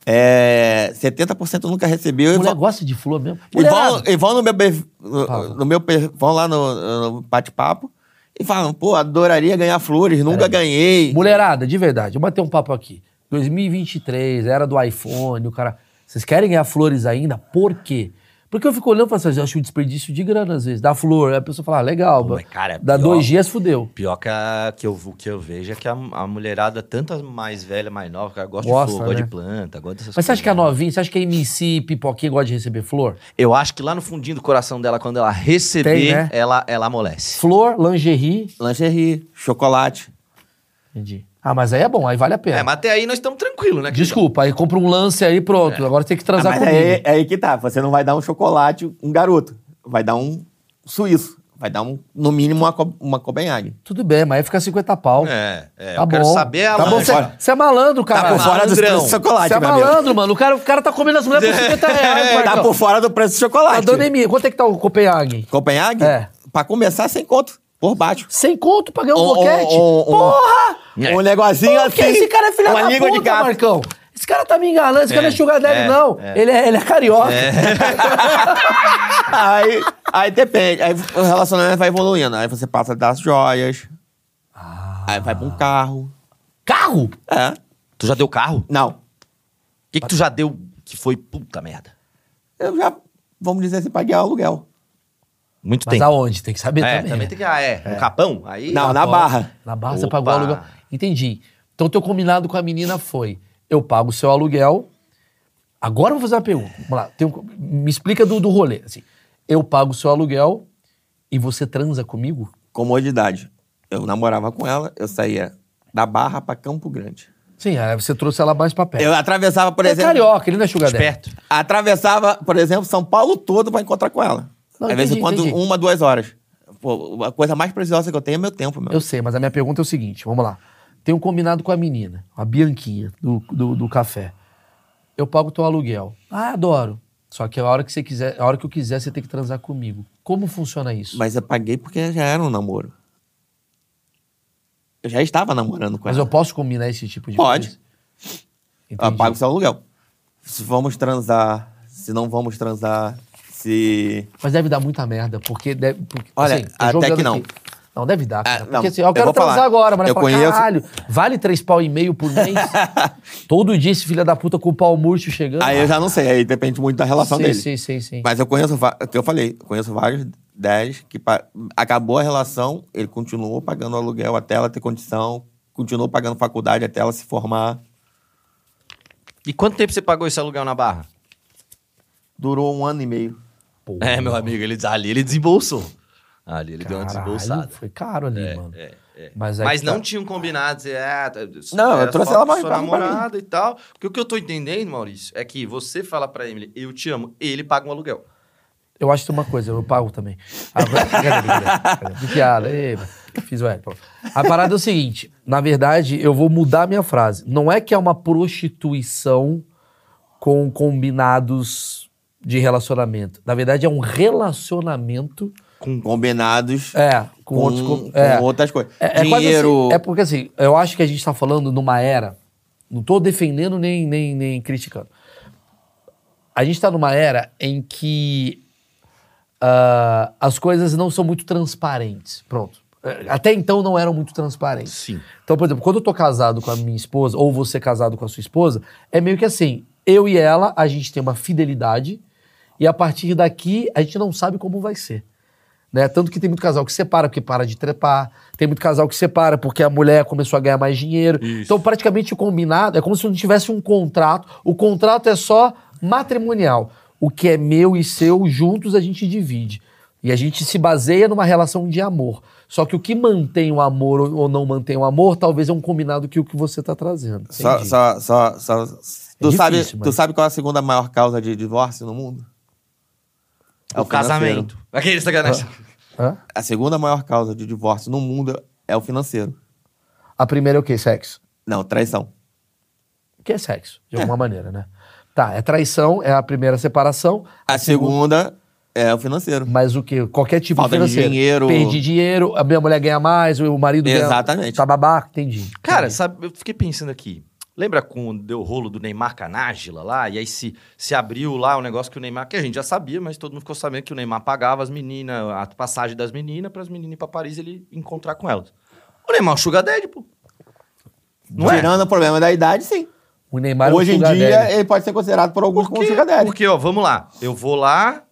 é, 0.07 0.93
70% 0.95 1.64
nunca 1.64 1.85
recebeu. 1.87 2.37
Mulher 2.39 2.51
vão, 2.51 2.61
gosta 2.61 2.85
de 2.85 2.95
flor 2.95 3.20
mesmo. 3.20 3.41
e 3.53 3.62
vão, 3.64 4.03
e 4.07 4.16
vão 4.16 4.35
no 4.35 4.43
meu, 4.43 4.55
no, 5.01 5.55
no 5.57 5.66
meu 5.66 5.83
vão 6.14 6.33
lá 6.33 6.47
no, 6.47 7.11
no 7.11 7.22
bate-papo 7.22 7.91
e 8.39 8.45
falam, 8.45 8.72
pô, 8.72 8.95
adoraria 8.95 9.57
ganhar 9.57 9.78
flores, 9.81 10.22
nunca 10.22 10.47
ganhei. 10.47 11.12
Mulherada, 11.12 11.66
de 11.66 11.76
verdade, 11.76 12.16
eu 12.16 12.20
bater 12.20 12.41
um 12.41 12.49
papo 12.49 12.72
aqui. 12.72 13.03
2023, 13.31 14.47
era 14.47 14.66
do 14.66 14.81
iPhone, 14.83 15.47
o 15.47 15.53
cara. 15.53 15.78
Vocês 16.07 16.24
querem 16.24 16.51
ganhar 16.51 16.64
flores 16.64 17.07
ainda? 17.07 17.39
Por 17.39 17.74
quê? 17.74 18.12
Porque 18.51 18.66
eu 18.66 18.72
fico 18.72 18.91
olhando 18.91 19.07
e 19.07 19.11
falo 19.11 19.28
assim, 19.28 19.39
eu 19.39 19.45
acho 19.45 19.59
um 19.59 19.62
desperdício 19.62 20.12
de 20.12 20.24
grana 20.24 20.55
às 20.57 20.64
vezes. 20.64 20.81
Dá 20.81 20.93
flor, 20.93 21.31
aí 21.31 21.39
a 21.39 21.41
pessoa 21.41 21.64
fala, 21.64 21.78
ah, 21.78 21.83
legal, 21.83 22.24
Pô, 22.24 22.35
mas 22.35 22.43
mas, 22.43 22.53
cara, 22.53 22.81
dá 22.83 22.99
pior. 22.99 23.05
dois 23.05 23.24
dias, 23.24 23.47
fudeu. 23.47 23.89
Pior 23.95 24.16
que, 24.16 24.28
a, 24.28 24.74
que, 24.76 24.89
eu, 24.89 24.99
o 25.05 25.12
que 25.12 25.31
eu 25.31 25.39
vejo 25.39 25.70
é 25.70 25.76
que 25.76 25.87
a, 25.87 25.93
a 25.93 26.26
mulherada, 26.26 26.83
tanto 26.83 27.14
a 27.14 27.22
mais 27.22 27.62
velha, 27.62 27.93
mais 27.93 28.11
nova, 28.11 28.35
cara, 28.35 28.49
gosta 28.49 28.68
Gosta, 28.68 28.87
de 28.91 28.93
flor, 28.99 29.07
gosta 29.07 29.20
né? 29.20 29.24
de 29.24 29.31
planta, 29.31 29.78
gosta 29.78 29.95
dessas 29.99 30.16
Mas 30.16 30.24
você 30.26 30.33
acha 30.33 30.43
coisas. 30.43 30.43
que 30.43 30.49
a 30.49 30.55
novinha, 30.55 30.91
você 30.91 30.99
acha 30.99 31.11
que 31.12 31.18
a 31.20 31.22
MC 31.22 31.81
Pipoquinha 31.83 32.33
gosta 32.33 32.47
de 32.47 32.55
receber 32.55 32.83
flor? 32.83 33.14
Eu 33.39 33.55
acho 33.55 33.72
que 33.72 33.85
lá 33.85 33.95
no 33.95 34.03
fundinho 34.03 34.35
do 34.35 34.43
coração 34.43 34.81
dela, 34.81 34.99
quando 34.99 35.18
ela 35.18 35.31
receber, 35.31 35.95
Tem, 35.95 36.12
né? 36.12 36.28
ela, 36.33 36.64
ela 36.66 36.87
amolece. 36.87 37.39
Flor, 37.39 37.76
lingerie. 37.78 38.53
Lingerie, 38.61 39.31
chocolate. 39.33 40.12
Entendi. 40.91 41.24
Ah, 41.43 41.55
mas 41.55 41.72
aí 41.72 41.82
é 41.82 41.88
bom, 41.88 42.07
aí 42.07 42.16
vale 42.16 42.34
a 42.34 42.38
pena. 42.38 42.59
É, 42.59 42.62
mas 42.62 42.74
até 42.74 42.91
aí 42.91 43.07
nós 43.07 43.14
estamos 43.14 43.38
tranquilos, 43.38 43.82
né? 43.82 43.91
Desculpa, 43.91 44.43
aí 44.43 44.53
compra 44.53 44.78
um 44.78 44.86
lance 44.88 45.24
aí, 45.24 45.41
pronto. 45.41 45.84
Agora 45.84 46.05
tem 46.05 46.16
que 46.16 46.22
Ah, 46.22 46.26
transar 46.26 46.53
mas 46.53 46.59
comigo. 46.68 46.76
é, 46.76 47.01
é 47.03 47.11
aí 47.12 47.24
que 47.24 47.38
tá. 47.38 47.57
Você 47.57 47.80
não 47.80 47.91
vai 47.91 48.05
dar 48.05 48.14
um 48.14 48.20
chocolate, 48.20 48.91
um 49.03 49.11
garoto. 49.11 49.57
Vai 49.84 50.05
dar 50.05 50.16
um 50.16 50.45
suíço. 50.84 51.38
Vai 51.57 51.68
dar, 51.68 51.82
um, 51.82 51.99
no 52.14 52.32
mínimo, 52.32 52.61
uma, 52.64 52.72
co- 52.72 52.95
uma 52.99 53.20
Copenhague. 53.20 53.74
Tudo 53.84 54.03
bem, 54.03 54.24
mas 54.24 54.38
aí 54.38 54.43
fica 54.45 54.59
50 54.59 54.97
pau. 54.97 55.26
É, 55.26 55.66
é. 55.76 55.95
Tá 55.95 56.03
eu 56.03 56.09
quero 56.09 56.24
bom. 56.24 56.32
saber 56.32 56.64
a 56.66 56.74
tá 56.76 56.84
bom, 56.86 57.01
você- 57.05 57.28
Você 57.38 57.51
é 57.51 57.55
malandro, 57.55 58.03
cara. 58.03 58.22
Tá 58.22 58.28
por 58.34 58.41
fora 58.41 58.66
do 58.66 58.74
preço 58.74 59.05
do 59.05 59.09
chocolate, 59.11 59.49
Você 59.49 59.55
é 59.55 59.61
malandro, 59.61 60.14
mano. 60.14 60.32
O 60.32 60.36
cara, 60.36 60.57
o 60.57 60.61
cara 60.61 60.80
tá 60.80 60.91
comendo 60.91 61.18
as 61.18 61.26
mulheres 61.26 61.51
por 61.55 61.62
50 61.62 61.86
reais, 61.88 62.28
Tá 62.30 62.34
Marcão. 62.47 62.62
por 62.62 62.74
fora 62.74 62.99
do 63.01 63.11
preço 63.11 63.34
do 63.34 63.41
Tá 63.41 63.47
chocolate. 63.47 63.84
dando 63.86 64.03
em 64.03 64.09
mim. 64.11 64.26
Quanto 64.26 64.47
é 64.47 64.51
que 64.51 64.57
tá 64.57 64.64
o 64.64 64.78
Copenhague? 64.78 65.47
Copenhague? 65.51 66.03
É. 66.03 66.28
Pra 66.51 66.64
começar, 66.64 67.09
sem 67.09 67.26
conto. 67.26 67.61
Por 67.81 67.95
baixo. 67.95 68.26
Sem 68.28 68.57
conto 68.57 68.93
pra 68.93 69.05
ganhar 69.05 69.16
um 69.16 69.31
Um- 69.31 69.35
boquete? 69.35 69.74
um- 69.74 70.01
um- 70.01 70.05
Porra! 70.05 70.76
É. 71.01 71.16
Um 71.16 71.20
negocinho 71.20 71.81
assim. 71.81 72.03
esse 72.03 72.26
cara 72.28 72.49
é 72.49 72.53
filho 72.53 72.70
uma 72.70 72.83
da 72.83 72.89
língua 72.91 73.09
puta, 73.09 73.18
de 73.20 73.24
gato. 73.24 73.45
Marcão. 73.45 73.81
Esse 74.14 74.26
cara 74.26 74.45
tá 74.45 74.59
me 74.59 74.68
enganando. 74.70 75.05
Esse 75.05 75.14
cara 75.14 75.22
não 75.22 75.28
é 75.28 75.33
sugar 75.37 75.61
daddy, 75.61 75.78
é, 75.81 75.89
não. 75.89 76.18
é. 76.20 76.39
Ele, 76.39 76.51
é, 76.51 76.68
ele 76.68 76.76
é 76.76 76.81
carioca. 76.83 77.31
Aí, 79.33 79.83
aí 80.12 80.31
depende. 80.31 80.83
Aí 80.83 80.93
o 80.93 81.22
relacionamento 81.22 81.78
vai 81.78 81.89
evoluindo. 81.89 82.35
Aí 82.37 82.49
você 82.49 82.66
passa 82.66 82.95
das 82.97 83.20
joias. 83.20 83.89
Aí 85.07 85.20
vai 85.20 85.35
pra 85.35 85.45
um 85.47 85.57
carro. 85.57 86.11
Carro? 86.64 87.11
É. 87.31 87.55
Tu 87.97 88.07
já 88.07 88.14
deu 88.14 88.28
carro? 88.28 88.64
Não. 88.68 88.89
O 88.91 88.95
que, 89.93 90.01
que 90.01 90.09
tu 90.09 90.16
já 90.16 90.28
deu 90.28 90.59
que 90.85 90.97
foi 90.97 91.16
puta 91.16 91.61
merda? 91.61 91.93
Eu 92.59 92.76
já, 92.76 92.93
vamos 93.41 93.62
dizer 93.62 93.78
assim, 93.78 93.91
paguei 93.91 94.14
o 94.14 94.18
aluguel. 94.18 94.66
Muito 95.63 95.85
Mas 95.87 95.93
tempo. 95.99 96.05
aonde? 96.05 96.43
Tem 96.43 96.55
que 96.55 96.61
saber 96.61 96.83
É, 96.83 96.97
também. 96.97 97.11
também 97.11 97.19
né? 97.19 97.27
tem 97.27 97.39
que. 97.39 97.45
Ah, 97.45 97.61
é. 97.61 97.83
No 97.93 97.97
capão? 97.99 98.43
Aí. 98.47 98.73
Não, 98.73 98.93
na 98.93 99.07
barra. 99.07 99.51
Na 99.65 99.77
barra 99.77 99.99
você 99.99 100.07
Opa. 100.07 100.17
pagou 100.19 100.33
o 100.33 100.37
aluguel. 100.37 100.59
Entendi. 100.91 101.43
Então 101.75 101.89
teu 101.89 102.01
combinado 102.01 102.49
com 102.49 102.57
a 102.57 102.63
menina 102.63 102.99
foi: 102.99 103.39
eu 103.69 103.83
pago 103.83 104.09
o 104.11 104.13
seu 104.13 104.31
aluguel. 104.31 104.89
Agora 105.81 106.11
eu 106.11 106.15
vou 106.19 106.23
fazer 106.23 106.35
uma 106.37 106.41
pergunta. 106.43 106.71
Vamos 106.79 106.91
lá. 106.91 107.11
tem 107.17 107.27
um- 107.27 107.45
me 107.59 107.91
explica 107.91 108.25
do, 108.27 108.39
do 108.41 108.49
rolê. 108.51 108.83
Assim, 108.85 109.03
eu 109.49 109.63
pago 109.65 109.91
o 109.93 109.95
seu 109.95 110.11
aluguel 110.11 110.67
e 111.31 111.39
você 111.39 111.67
transa 111.67 112.05
comigo? 112.05 112.51
Comodidade. 112.73 113.51
Eu 113.91 114.07
namorava 114.07 114.53
com 114.53 114.67
ela, 114.67 114.93
eu 114.97 115.09
saía 115.09 115.53
da 115.93 116.07
Barra 116.07 116.41
pra 116.41 116.55
Campo 116.55 116.89
Grande. 116.89 117.29
Sim, 117.57 117.77
aí 117.77 117.95
você 117.95 118.15
trouxe 118.15 118.41
ela 118.41 118.55
mais 118.55 118.73
pra 118.73 118.87
perto. 118.87 119.03
Eu 119.05 119.13
atravessava, 119.15 119.73
por 119.73 119.85
é 119.85 119.91
exemplo. 119.91 120.07
carioca, 120.09 120.49
ele 120.49 120.57
não 120.57 120.65
é 120.65 120.69
sugar. 120.69 120.91
Atravessava, 121.49 122.37
por 122.37 122.57
exemplo, 122.57 122.85
São 122.85 123.05
Paulo 123.05 123.37
todo 123.37 123.71
pra 123.73 123.81
encontrar 123.81 124.09
com 124.11 124.23
ela. 124.23 124.51
Não, 124.81 124.89
Às 124.89 124.97
vezes, 124.97 125.18
quando 125.20 125.43
entendi. 125.47 125.55
uma, 125.55 125.76
duas 125.76 126.01
horas. 126.01 126.35
Pô, 126.81 127.22
a 127.24 127.31
coisa 127.31 127.55
mais 127.55 127.70
preciosa 127.72 128.11
que 128.11 128.16
eu 128.16 128.22
tenho 128.22 128.37
é 128.37 128.39
meu 128.39 128.51
tempo, 128.51 128.81
meu. 128.81 128.91
Eu 128.93 129.01
sei, 129.01 129.20
mas 129.20 129.35
a 129.35 129.39
minha 129.39 129.51
pergunta 129.51 129.81
é 129.81 129.83
o 129.83 129.85
seguinte: 129.85 130.24
vamos 130.24 130.43
lá. 130.43 130.59
Tem 131.05 131.14
um 131.14 131.18
combinado 131.18 131.62
com 131.62 131.70
a 131.70 131.76
menina, 131.76 132.24
a 132.37 132.45
Bianquinha, 132.45 133.12
do, 133.20 133.41
do, 133.53 133.76
do 133.76 133.89
café. 133.89 134.33
Eu 135.16 135.26
pago 135.26 135.51
teu 135.51 135.64
aluguel. 135.64 136.14
Ah, 136.31 136.53
adoro. 136.53 136.99
Só 137.28 137.47
que 137.47 137.61
a 137.61 137.64
hora 137.64 137.85
que 137.85 137.93
você 137.93 138.03
quiser, 138.03 138.41
a 138.41 138.45
hora 138.47 138.57
que 138.57 138.64
eu 138.66 138.70
quiser, 138.70 138.99
você 139.01 139.11
tem 139.11 139.22
que 139.22 139.28
transar 139.28 139.59
comigo. 139.59 140.05
Como 140.24 140.47
funciona 140.47 140.93
isso? 140.95 141.16
Mas 141.18 141.37
eu 141.37 141.43
paguei 141.43 141.76
porque 141.76 142.11
já 142.12 142.24
era 142.24 142.43
um 142.43 142.51
namoro. 142.51 142.93
Eu 145.03 145.09
já 145.11 145.22
estava 145.22 145.55
namorando 145.55 145.99
com 145.99 146.07
Mas 146.09 146.16
ela. 146.16 146.26
eu 146.26 146.28
posso 146.31 146.55
combinar 146.55 146.89
esse 146.89 147.07
tipo 147.09 147.31
de 147.31 147.37
Pode. 147.37 147.68
coisa? 147.68 147.78
Eu 148.91 148.95
Entendi. 148.97 149.16
pago 149.16 149.35
seu 149.37 149.47
aluguel. 149.49 149.83
Se 150.43 150.62
vamos 150.64 150.97
transar, 150.97 151.72
se 151.87 152.12
não 152.12 152.28
vamos 152.28 152.59
transar, 152.59 153.18
se. 153.63 154.29
Mas 154.43 154.53
deve 154.53 154.69
dar 154.69 154.81
muita 154.81 155.07
merda, 155.07 155.39
porque 155.41 155.75
deve. 155.75 156.01
Porque, 156.09 156.31
Olha, 156.35 156.55
assim, 156.57 156.65
até 156.79 157.15
que 157.15 157.23
não. 157.23 157.37
aqui. 157.37 157.47
Não, 157.95 158.07
deve 158.07 158.25
dar, 158.25 158.45
cara. 158.45 158.57
Ah, 158.57 158.59
porque 158.61 158.73
não, 158.73 158.87
assim, 158.87 159.01
eu 159.03 159.07
eu 159.09 159.13
quero 159.13 159.25
vou 159.27 159.35
transar 159.35 159.55
falar. 159.55 159.67
agora, 159.67 159.97
mas 159.97 160.09
Eu 160.09 160.15
fala, 160.15 160.25
conheço- 160.27 160.53
caralho, 160.53 160.85
vale 161.09 161.39
três 161.39 161.61
pau 161.61 161.83
e 161.83 161.89
meio 161.89 162.15
por 162.15 162.31
mês? 162.33 162.47
Todo 163.49 163.77
dia 163.77 163.91
esse 163.91 164.05
filho 164.07 164.25
da 164.25 164.37
puta 164.37 164.59
com 164.61 164.69
o 164.71 164.73
pau 164.73 164.97
murcho 164.97 165.31
chegando. 165.31 165.63
Aí 165.63 165.77
eu 165.79 165.89
já 165.89 165.99
não 165.99 166.09
sei, 166.09 166.29
aí 166.31 166.45
depende 166.45 166.81
muito 166.81 166.97
da 166.97 167.05
relação 167.05 167.37
sim, 167.37 167.43
dele. 167.43 167.55
Sim, 167.55 167.77
sim, 167.77 168.01
sim. 168.01 168.23
Mas 168.25 168.39
eu 168.39 168.47
conheço, 168.47 168.77
va- 168.77 168.97
o 169.03 169.09
que 169.09 169.19
eu 169.19 169.23
falei, 169.25 169.57
eu 169.61 169.67
conheço 169.67 169.93
vários 169.93 170.25
10 170.55 171.05
que 171.09 171.19
pa- 171.19 171.45
acabou 171.77 172.19
a 172.19 172.23
relação, 172.23 172.85
ele 172.95 173.09
continuou 173.09 173.61
pagando 173.61 173.97
aluguel 173.97 174.37
até 174.37 174.55
ela 174.55 174.71
ter 174.71 174.79
condição, 174.81 175.45
continuou 175.75 176.09
pagando 176.09 176.37
faculdade 176.39 176.85
até 176.85 177.01
ela 177.01 177.13
se 177.13 177.25
formar. 177.25 177.81
E 179.45 179.53
quanto 179.53 179.77
tempo 179.77 179.93
você 179.93 180.01
pagou 180.01 180.29
esse 180.29 180.39
aluguel 180.39 180.65
na 180.65 180.77
barra? 180.77 181.05
Durou 182.39 182.75
um 182.75 182.87
ano 182.87 183.03
e 183.03 183.07
meio. 183.07 183.37
É, 184.01 184.20
meu 184.20 184.34
amigo, 184.34 184.62
ele, 184.62 184.78
ali 184.86 185.11
ele 185.11 185.22
desembolsou. 185.22 185.84
Ali 186.47 186.72
ele 186.74 186.84
deu 186.84 186.99
uma 186.99 187.07
caralho, 187.07 187.36
desembolsada. 187.36 187.68
Foi 187.68 187.88
caro 187.88 188.26
ali, 188.26 188.41
É, 188.45 188.55
mano. 188.57 188.72
é, 188.74 188.95
é. 189.16 189.32
Mas, 189.36 189.59
Mas 189.61 189.82
não 189.82 189.95
tá. 189.95 190.01
tinham 190.01 190.24
combinado. 190.24 190.76
dizer, 190.78 190.97
É, 190.97 191.30
tá- 191.30 191.41
Não, 191.74 191.93
eu 191.93 192.01
era 192.01 192.11
trouxe 192.11 192.32
ela 192.32 192.45
mais 192.47 192.61
sua 192.61 192.70
namorada 192.70 193.38
e 193.38 193.43
tal. 193.43 193.76
Porque 193.93 194.07
o 194.07 194.11
que 194.11 194.18
eu 194.18 194.24
tô 194.24 194.36
entendendo, 194.36 194.88
Maurício, 194.91 195.32
é 195.36 195.45
que 195.45 195.64
você 195.66 196.03
fala 196.03 196.26
pra 196.26 196.49
Emily, 196.49 196.72
eu 196.74 196.93
te 196.93 197.09
amo, 197.11 197.34
ele 197.38 197.62
paga 197.62 197.86
um 197.88 197.93
aluguel. 197.93 198.24
Eu 198.99 199.11
acho 199.11 199.22
que 199.22 199.28
tem 199.28 199.38
uma 199.38 199.47
coisa, 199.47 199.70
eu 199.70 199.82
pago 199.82 200.11
também. 200.11 200.36
Ah, 200.74 200.82
piada. 202.32 202.68
Ê, 202.68 202.99
fiz 203.47 203.62
o. 203.62 203.66
A 204.34 204.45
parada 204.45 204.74
é 204.74 204.76
o 204.76 204.78
seguinte: 204.78 205.32
na 205.47 205.59
verdade, 205.61 206.20
eu 206.20 206.34
vou 206.34 206.51
mudar 206.51 206.82
a 206.82 206.86
minha 206.86 207.03
frase. 207.03 207.45
Não 207.47 207.72
é 207.72 207.80
que 207.80 207.95
é 207.95 207.99
uma 207.99 208.14
prostituição 208.14 209.64
com 210.38 210.70
combinados 210.70 212.10
de 212.45 212.59
relacionamento. 212.59 213.41
Na 213.45 213.55
verdade, 213.55 213.84
é 213.86 213.88
um 213.88 213.99
relacionamento. 214.01 215.53
Com 215.78 216.01
combinados 216.01 216.95
É, 216.95 217.26
com, 217.45 217.55
com, 217.55 217.61
outros. 217.62 217.80
com- 217.86 218.11
com 218.12 218.18
é. 218.18 218.38
outras 218.41 218.70
coisas. 218.70 218.93
É, 219.01 219.07
é 219.22 219.28
quase 219.28 219.45
Dinheiro. 219.47 219.86
assim, 219.86 219.95
é 219.95 219.99
porque 219.99 220.20
assim, 220.22 220.51
eu 220.59 220.76
acho 220.76 220.97
que 220.97 221.03
a 221.03 221.07
gente 221.07 221.24
tá 221.24 221.32
falando 221.34 221.72
numa 221.72 222.01
era. 222.01 222.36
Não 222.91 223.03
tô 223.03 223.18
defendendo 223.20 223.78
nem, 223.78 224.07
nem, 224.07 224.34
nem 224.34 224.61
criticando. 224.61 225.09
A 226.55 226.64
gente 226.64 226.80
tá 226.80 226.91
numa 226.91 227.14
era 227.14 227.51
em 227.59 227.80
que 227.80 228.62
ah, 229.61 230.32
as 230.41 230.59
coisas 230.59 230.95
não 230.97 231.11
são 231.11 231.24
muito 231.24 231.45
transparentes. 231.45 232.45
Pronto. 232.49 232.80
É, 233.03 233.24
Até 233.28 233.53
então 233.53 233.82
não 233.82 233.99
eram 233.99 234.12
muito 234.12 234.34
transparentes. 234.34 234.93
Sim. 234.93 235.20
Então, 235.45 235.57
por 235.57 235.64
exemplo, 235.66 235.82
quando 235.82 235.97
eu 235.97 236.03
tô 236.03 236.12
casado 236.12 236.61
com 236.61 236.70
a 236.70 236.76
minha 236.76 236.97
esposa, 236.97 237.36
ou 237.38 237.51
você 237.53 237.80
casado 237.80 238.16
com 238.16 238.24
a 238.24 238.28
sua 238.28 238.41
esposa, 238.41 238.82
é 239.11 239.20
meio 239.20 239.38
que 239.38 239.45
assim: 239.45 239.84
eu 240.05 240.28
e 240.28 240.36
ela, 240.36 240.72
a 240.76 240.86
gente 240.86 241.12
tem 241.12 241.22
uma 241.22 241.34
fidelidade, 241.34 242.20
e 242.81 242.87
a 242.87 242.93
partir 242.93 243.35
daqui 243.35 243.89
a 243.95 244.01
gente 244.03 244.18
não 244.18 244.33
sabe 244.33 244.57
como 244.59 244.81
vai 244.81 244.95
ser. 244.97 245.22
Né? 245.93 246.07
Tanto 246.09 246.31
que 246.31 246.39
tem 246.41 246.49
muito 246.49 246.62
casal 246.62 246.85
que 246.85 246.93
separa 246.93 247.28
porque 247.28 247.41
para 247.41 247.66
de 247.66 247.76
trepar, 247.76 248.31
tem 248.57 248.66
muito 248.68 248.81
casal 248.81 249.07
que 249.09 249.14
separa 249.14 249.59
porque 249.59 249.83
a 249.83 249.91
mulher 249.91 250.24
começou 250.24 250.57
a 250.57 250.61
ganhar 250.61 250.78
mais 250.78 250.97
dinheiro. 250.97 251.39
Então, 251.43 251.81
praticamente 251.81 252.33
o 252.33 252.37
combinado 252.37 252.97
é 252.97 253.03
como 253.03 253.16
se 253.16 253.24
não 253.26 253.33
tivesse 253.35 253.70
um 253.72 253.81
contrato. 253.81 254.49
O 254.64 254.72
contrato 254.74 255.28
é 255.28 255.35
só 255.37 255.72
matrimonial. 256.01 256.91
O 257.18 257.28
que 257.28 257.49
é 257.49 257.57
meu 257.59 257.97
e 257.97 258.05
seu, 258.05 258.47
juntos 258.47 258.95
a 258.95 259.01
gente 259.01 259.26
divide. 259.28 259.83
E 260.22 260.31
a 260.31 260.37
gente 260.37 260.64
se 260.64 260.78
baseia 260.78 261.26
numa 261.26 261.45
relação 261.45 261.89
de 261.89 262.01
amor. 262.01 262.41
Só 262.68 262.87
que 262.87 262.95
o 262.95 263.01
que 263.01 263.14
mantém 263.14 263.72
o 263.72 263.81
amor 263.81 264.20
ou 264.20 264.49
não 264.49 264.64
mantém 264.64 264.97
o 264.97 265.05
amor, 265.05 265.35
talvez 265.37 265.68
é 265.68 265.72
um 265.72 265.81
combinado 265.81 266.28
que 266.28 266.39
o 266.39 266.45
que 266.45 266.57
você 266.57 266.81
está 266.81 266.95
trazendo. 266.95 267.47
Só, 267.51 267.85
só, 267.85 268.20
só, 268.20 268.59
só- 268.59 268.87
tu, 268.87 269.51
difícil, 269.51 269.57
sabe, 269.57 269.76
mas- 269.76 270.01
tu 270.03 270.12
sabe 270.12 270.33
qual 270.35 270.45
é 270.45 270.47
a 270.47 270.51
segunda 270.51 270.81
maior 270.81 271.09
causa 271.09 271.41
de 271.43 271.57
divórcio 271.57 272.07
no 272.07 272.14
mundo? 272.14 272.45
É 273.95 274.01
o 274.01 274.05
casamento. 274.05 274.78
Aquele 274.93 275.20
sacanagem. 275.20 275.66
Hã? 276.18 276.36
A 276.55 276.62
segunda 276.62 276.99
maior 276.99 277.22
causa 277.24 277.55
de 277.55 277.66
divórcio 277.66 278.11
no 278.11 278.20
mundo 278.20 278.61
é 278.86 278.97
o 278.97 279.01
financeiro. 279.01 279.55
A 280.36 280.47
primeira 280.47 280.78
é 280.78 280.80
o 280.80 280.82
quê? 280.82 280.97
Sexo. 280.97 281.41
Não, 281.66 281.82
traição. 281.84 282.28
Que 283.43 283.53
é 283.55 283.59
sexo, 283.59 284.01
de 284.09 284.16
alguma 284.16 284.36
maneira, 284.36 284.70
né? 284.70 284.84
Tá, 285.34 285.55
é 285.55 285.62
traição, 285.62 286.22
é 286.22 286.32
a 286.32 286.43
primeira 286.43 286.76
separação. 286.76 287.45
A 287.66 287.78
segunda 287.78 288.55
é 288.95 289.14
o 289.14 289.18
financeiro. 289.18 289.66
Mas 289.66 289.97
o 289.97 290.03
quê? 290.03 290.26
Qualquer 290.26 290.61
tipo 290.61 290.80
Falta 290.80 290.97
de 290.99 291.05
de 291.05 291.09
financeiro. 291.09 291.30
dinheiro. 291.30 291.66
Perdi 291.68 292.01
dinheiro, 292.01 292.57
a 292.57 292.64
minha 292.64 292.80
mulher 292.80 292.99
ganha 293.01 293.18
mais, 293.20 293.61
o 293.61 293.78
marido 293.78 294.05
ganha... 294.05 294.18
Exatamente. 294.18 294.76
Tá 294.76 294.84
babaca, 294.84 295.28
entendi. 295.30 295.70
Cara, 295.82 296.01
Entendi. 296.07 296.14
sabe, 296.14 296.47
eu 296.47 296.51
fiquei 296.55 296.74
pensando 296.74 297.11
aqui. 297.11 297.45
Lembra 297.81 298.03
quando 298.03 298.43
deu 298.43 298.61
o 298.61 298.62
rolo 298.62 298.91
do 298.91 299.01
Neymar 299.01 299.35
com 299.35 299.45
a 299.45 299.49
Nájila 299.49 300.03
lá? 300.03 300.28
E 300.28 300.37
aí 300.37 300.47
se, 300.47 300.76
se 300.99 301.14
abriu 301.14 301.57
lá 301.57 301.78
o 301.78 301.81
negócio 301.81 302.12
que 302.12 302.18
o 302.18 302.20
Neymar... 302.20 302.47
Que 302.47 302.59
a 302.59 302.61
gente 302.61 302.74
já 302.74 302.83
sabia, 302.83 303.22
mas 303.22 303.39
todo 303.39 303.53
mundo 303.53 303.61
ficou 303.61 303.74
sabendo 303.74 304.03
que 304.03 304.12
o 304.12 304.16
Neymar 304.16 304.43
pagava 304.43 304.83
as 304.83 304.91
meninas, 304.91 305.49
a 305.51 305.66
passagem 305.74 306.14
das 306.14 306.31
meninas, 306.31 306.70
para 306.70 306.83
as 306.83 306.91
meninas 306.91 307.14
ir 307.14 307.16
pra 307.16 307.26
Paris 307.26 307.57
e 307.57 307.61
ele 307.61 307.89
encontrar 307.91 308.35
com 308.35 308.51
elas. 308.51 308.70
O 309.26 309.33
Neymar 309.33 309.53
é 309.53 309.55
um 309.55 309.57
sugar 309.57 309.83
daddy, 309.83 310.09
pô. 310.09 310.22
Não 311.51 311.70
é? 311.70 311.76
Tirando 311.76 312.03
o 312.03 312.07
problema 312.07 312.39
da 312.39 312.53
idade, 312.53 312.85
sim. 312.85 313.09
O 313.51 313.59
Neymar 313.59 313.89
é 313.89 313.93
um 313.95 313.97
Hoje 313.97 314.12
em 314.12 314.18
dia, 314.18 314.51
daddy. 314.51 314.72
ele 314.74 314.85
pode 314.85 315.03
ser 315.03 315.14
considerado 315.14 315.55
por 315.55 315.64
alguns 315.64 315.89
como 315.89 316.05
sugar 316.05 316.26
daddy. 316.26 316.45
porque, 316.45 316.66
ó, 316.66 316.76
vamos 316.76 317.03
lá. 317.03 317.31
Eu 317.41 317.55
vou 317.55 317.76
lá, 317.76 318.24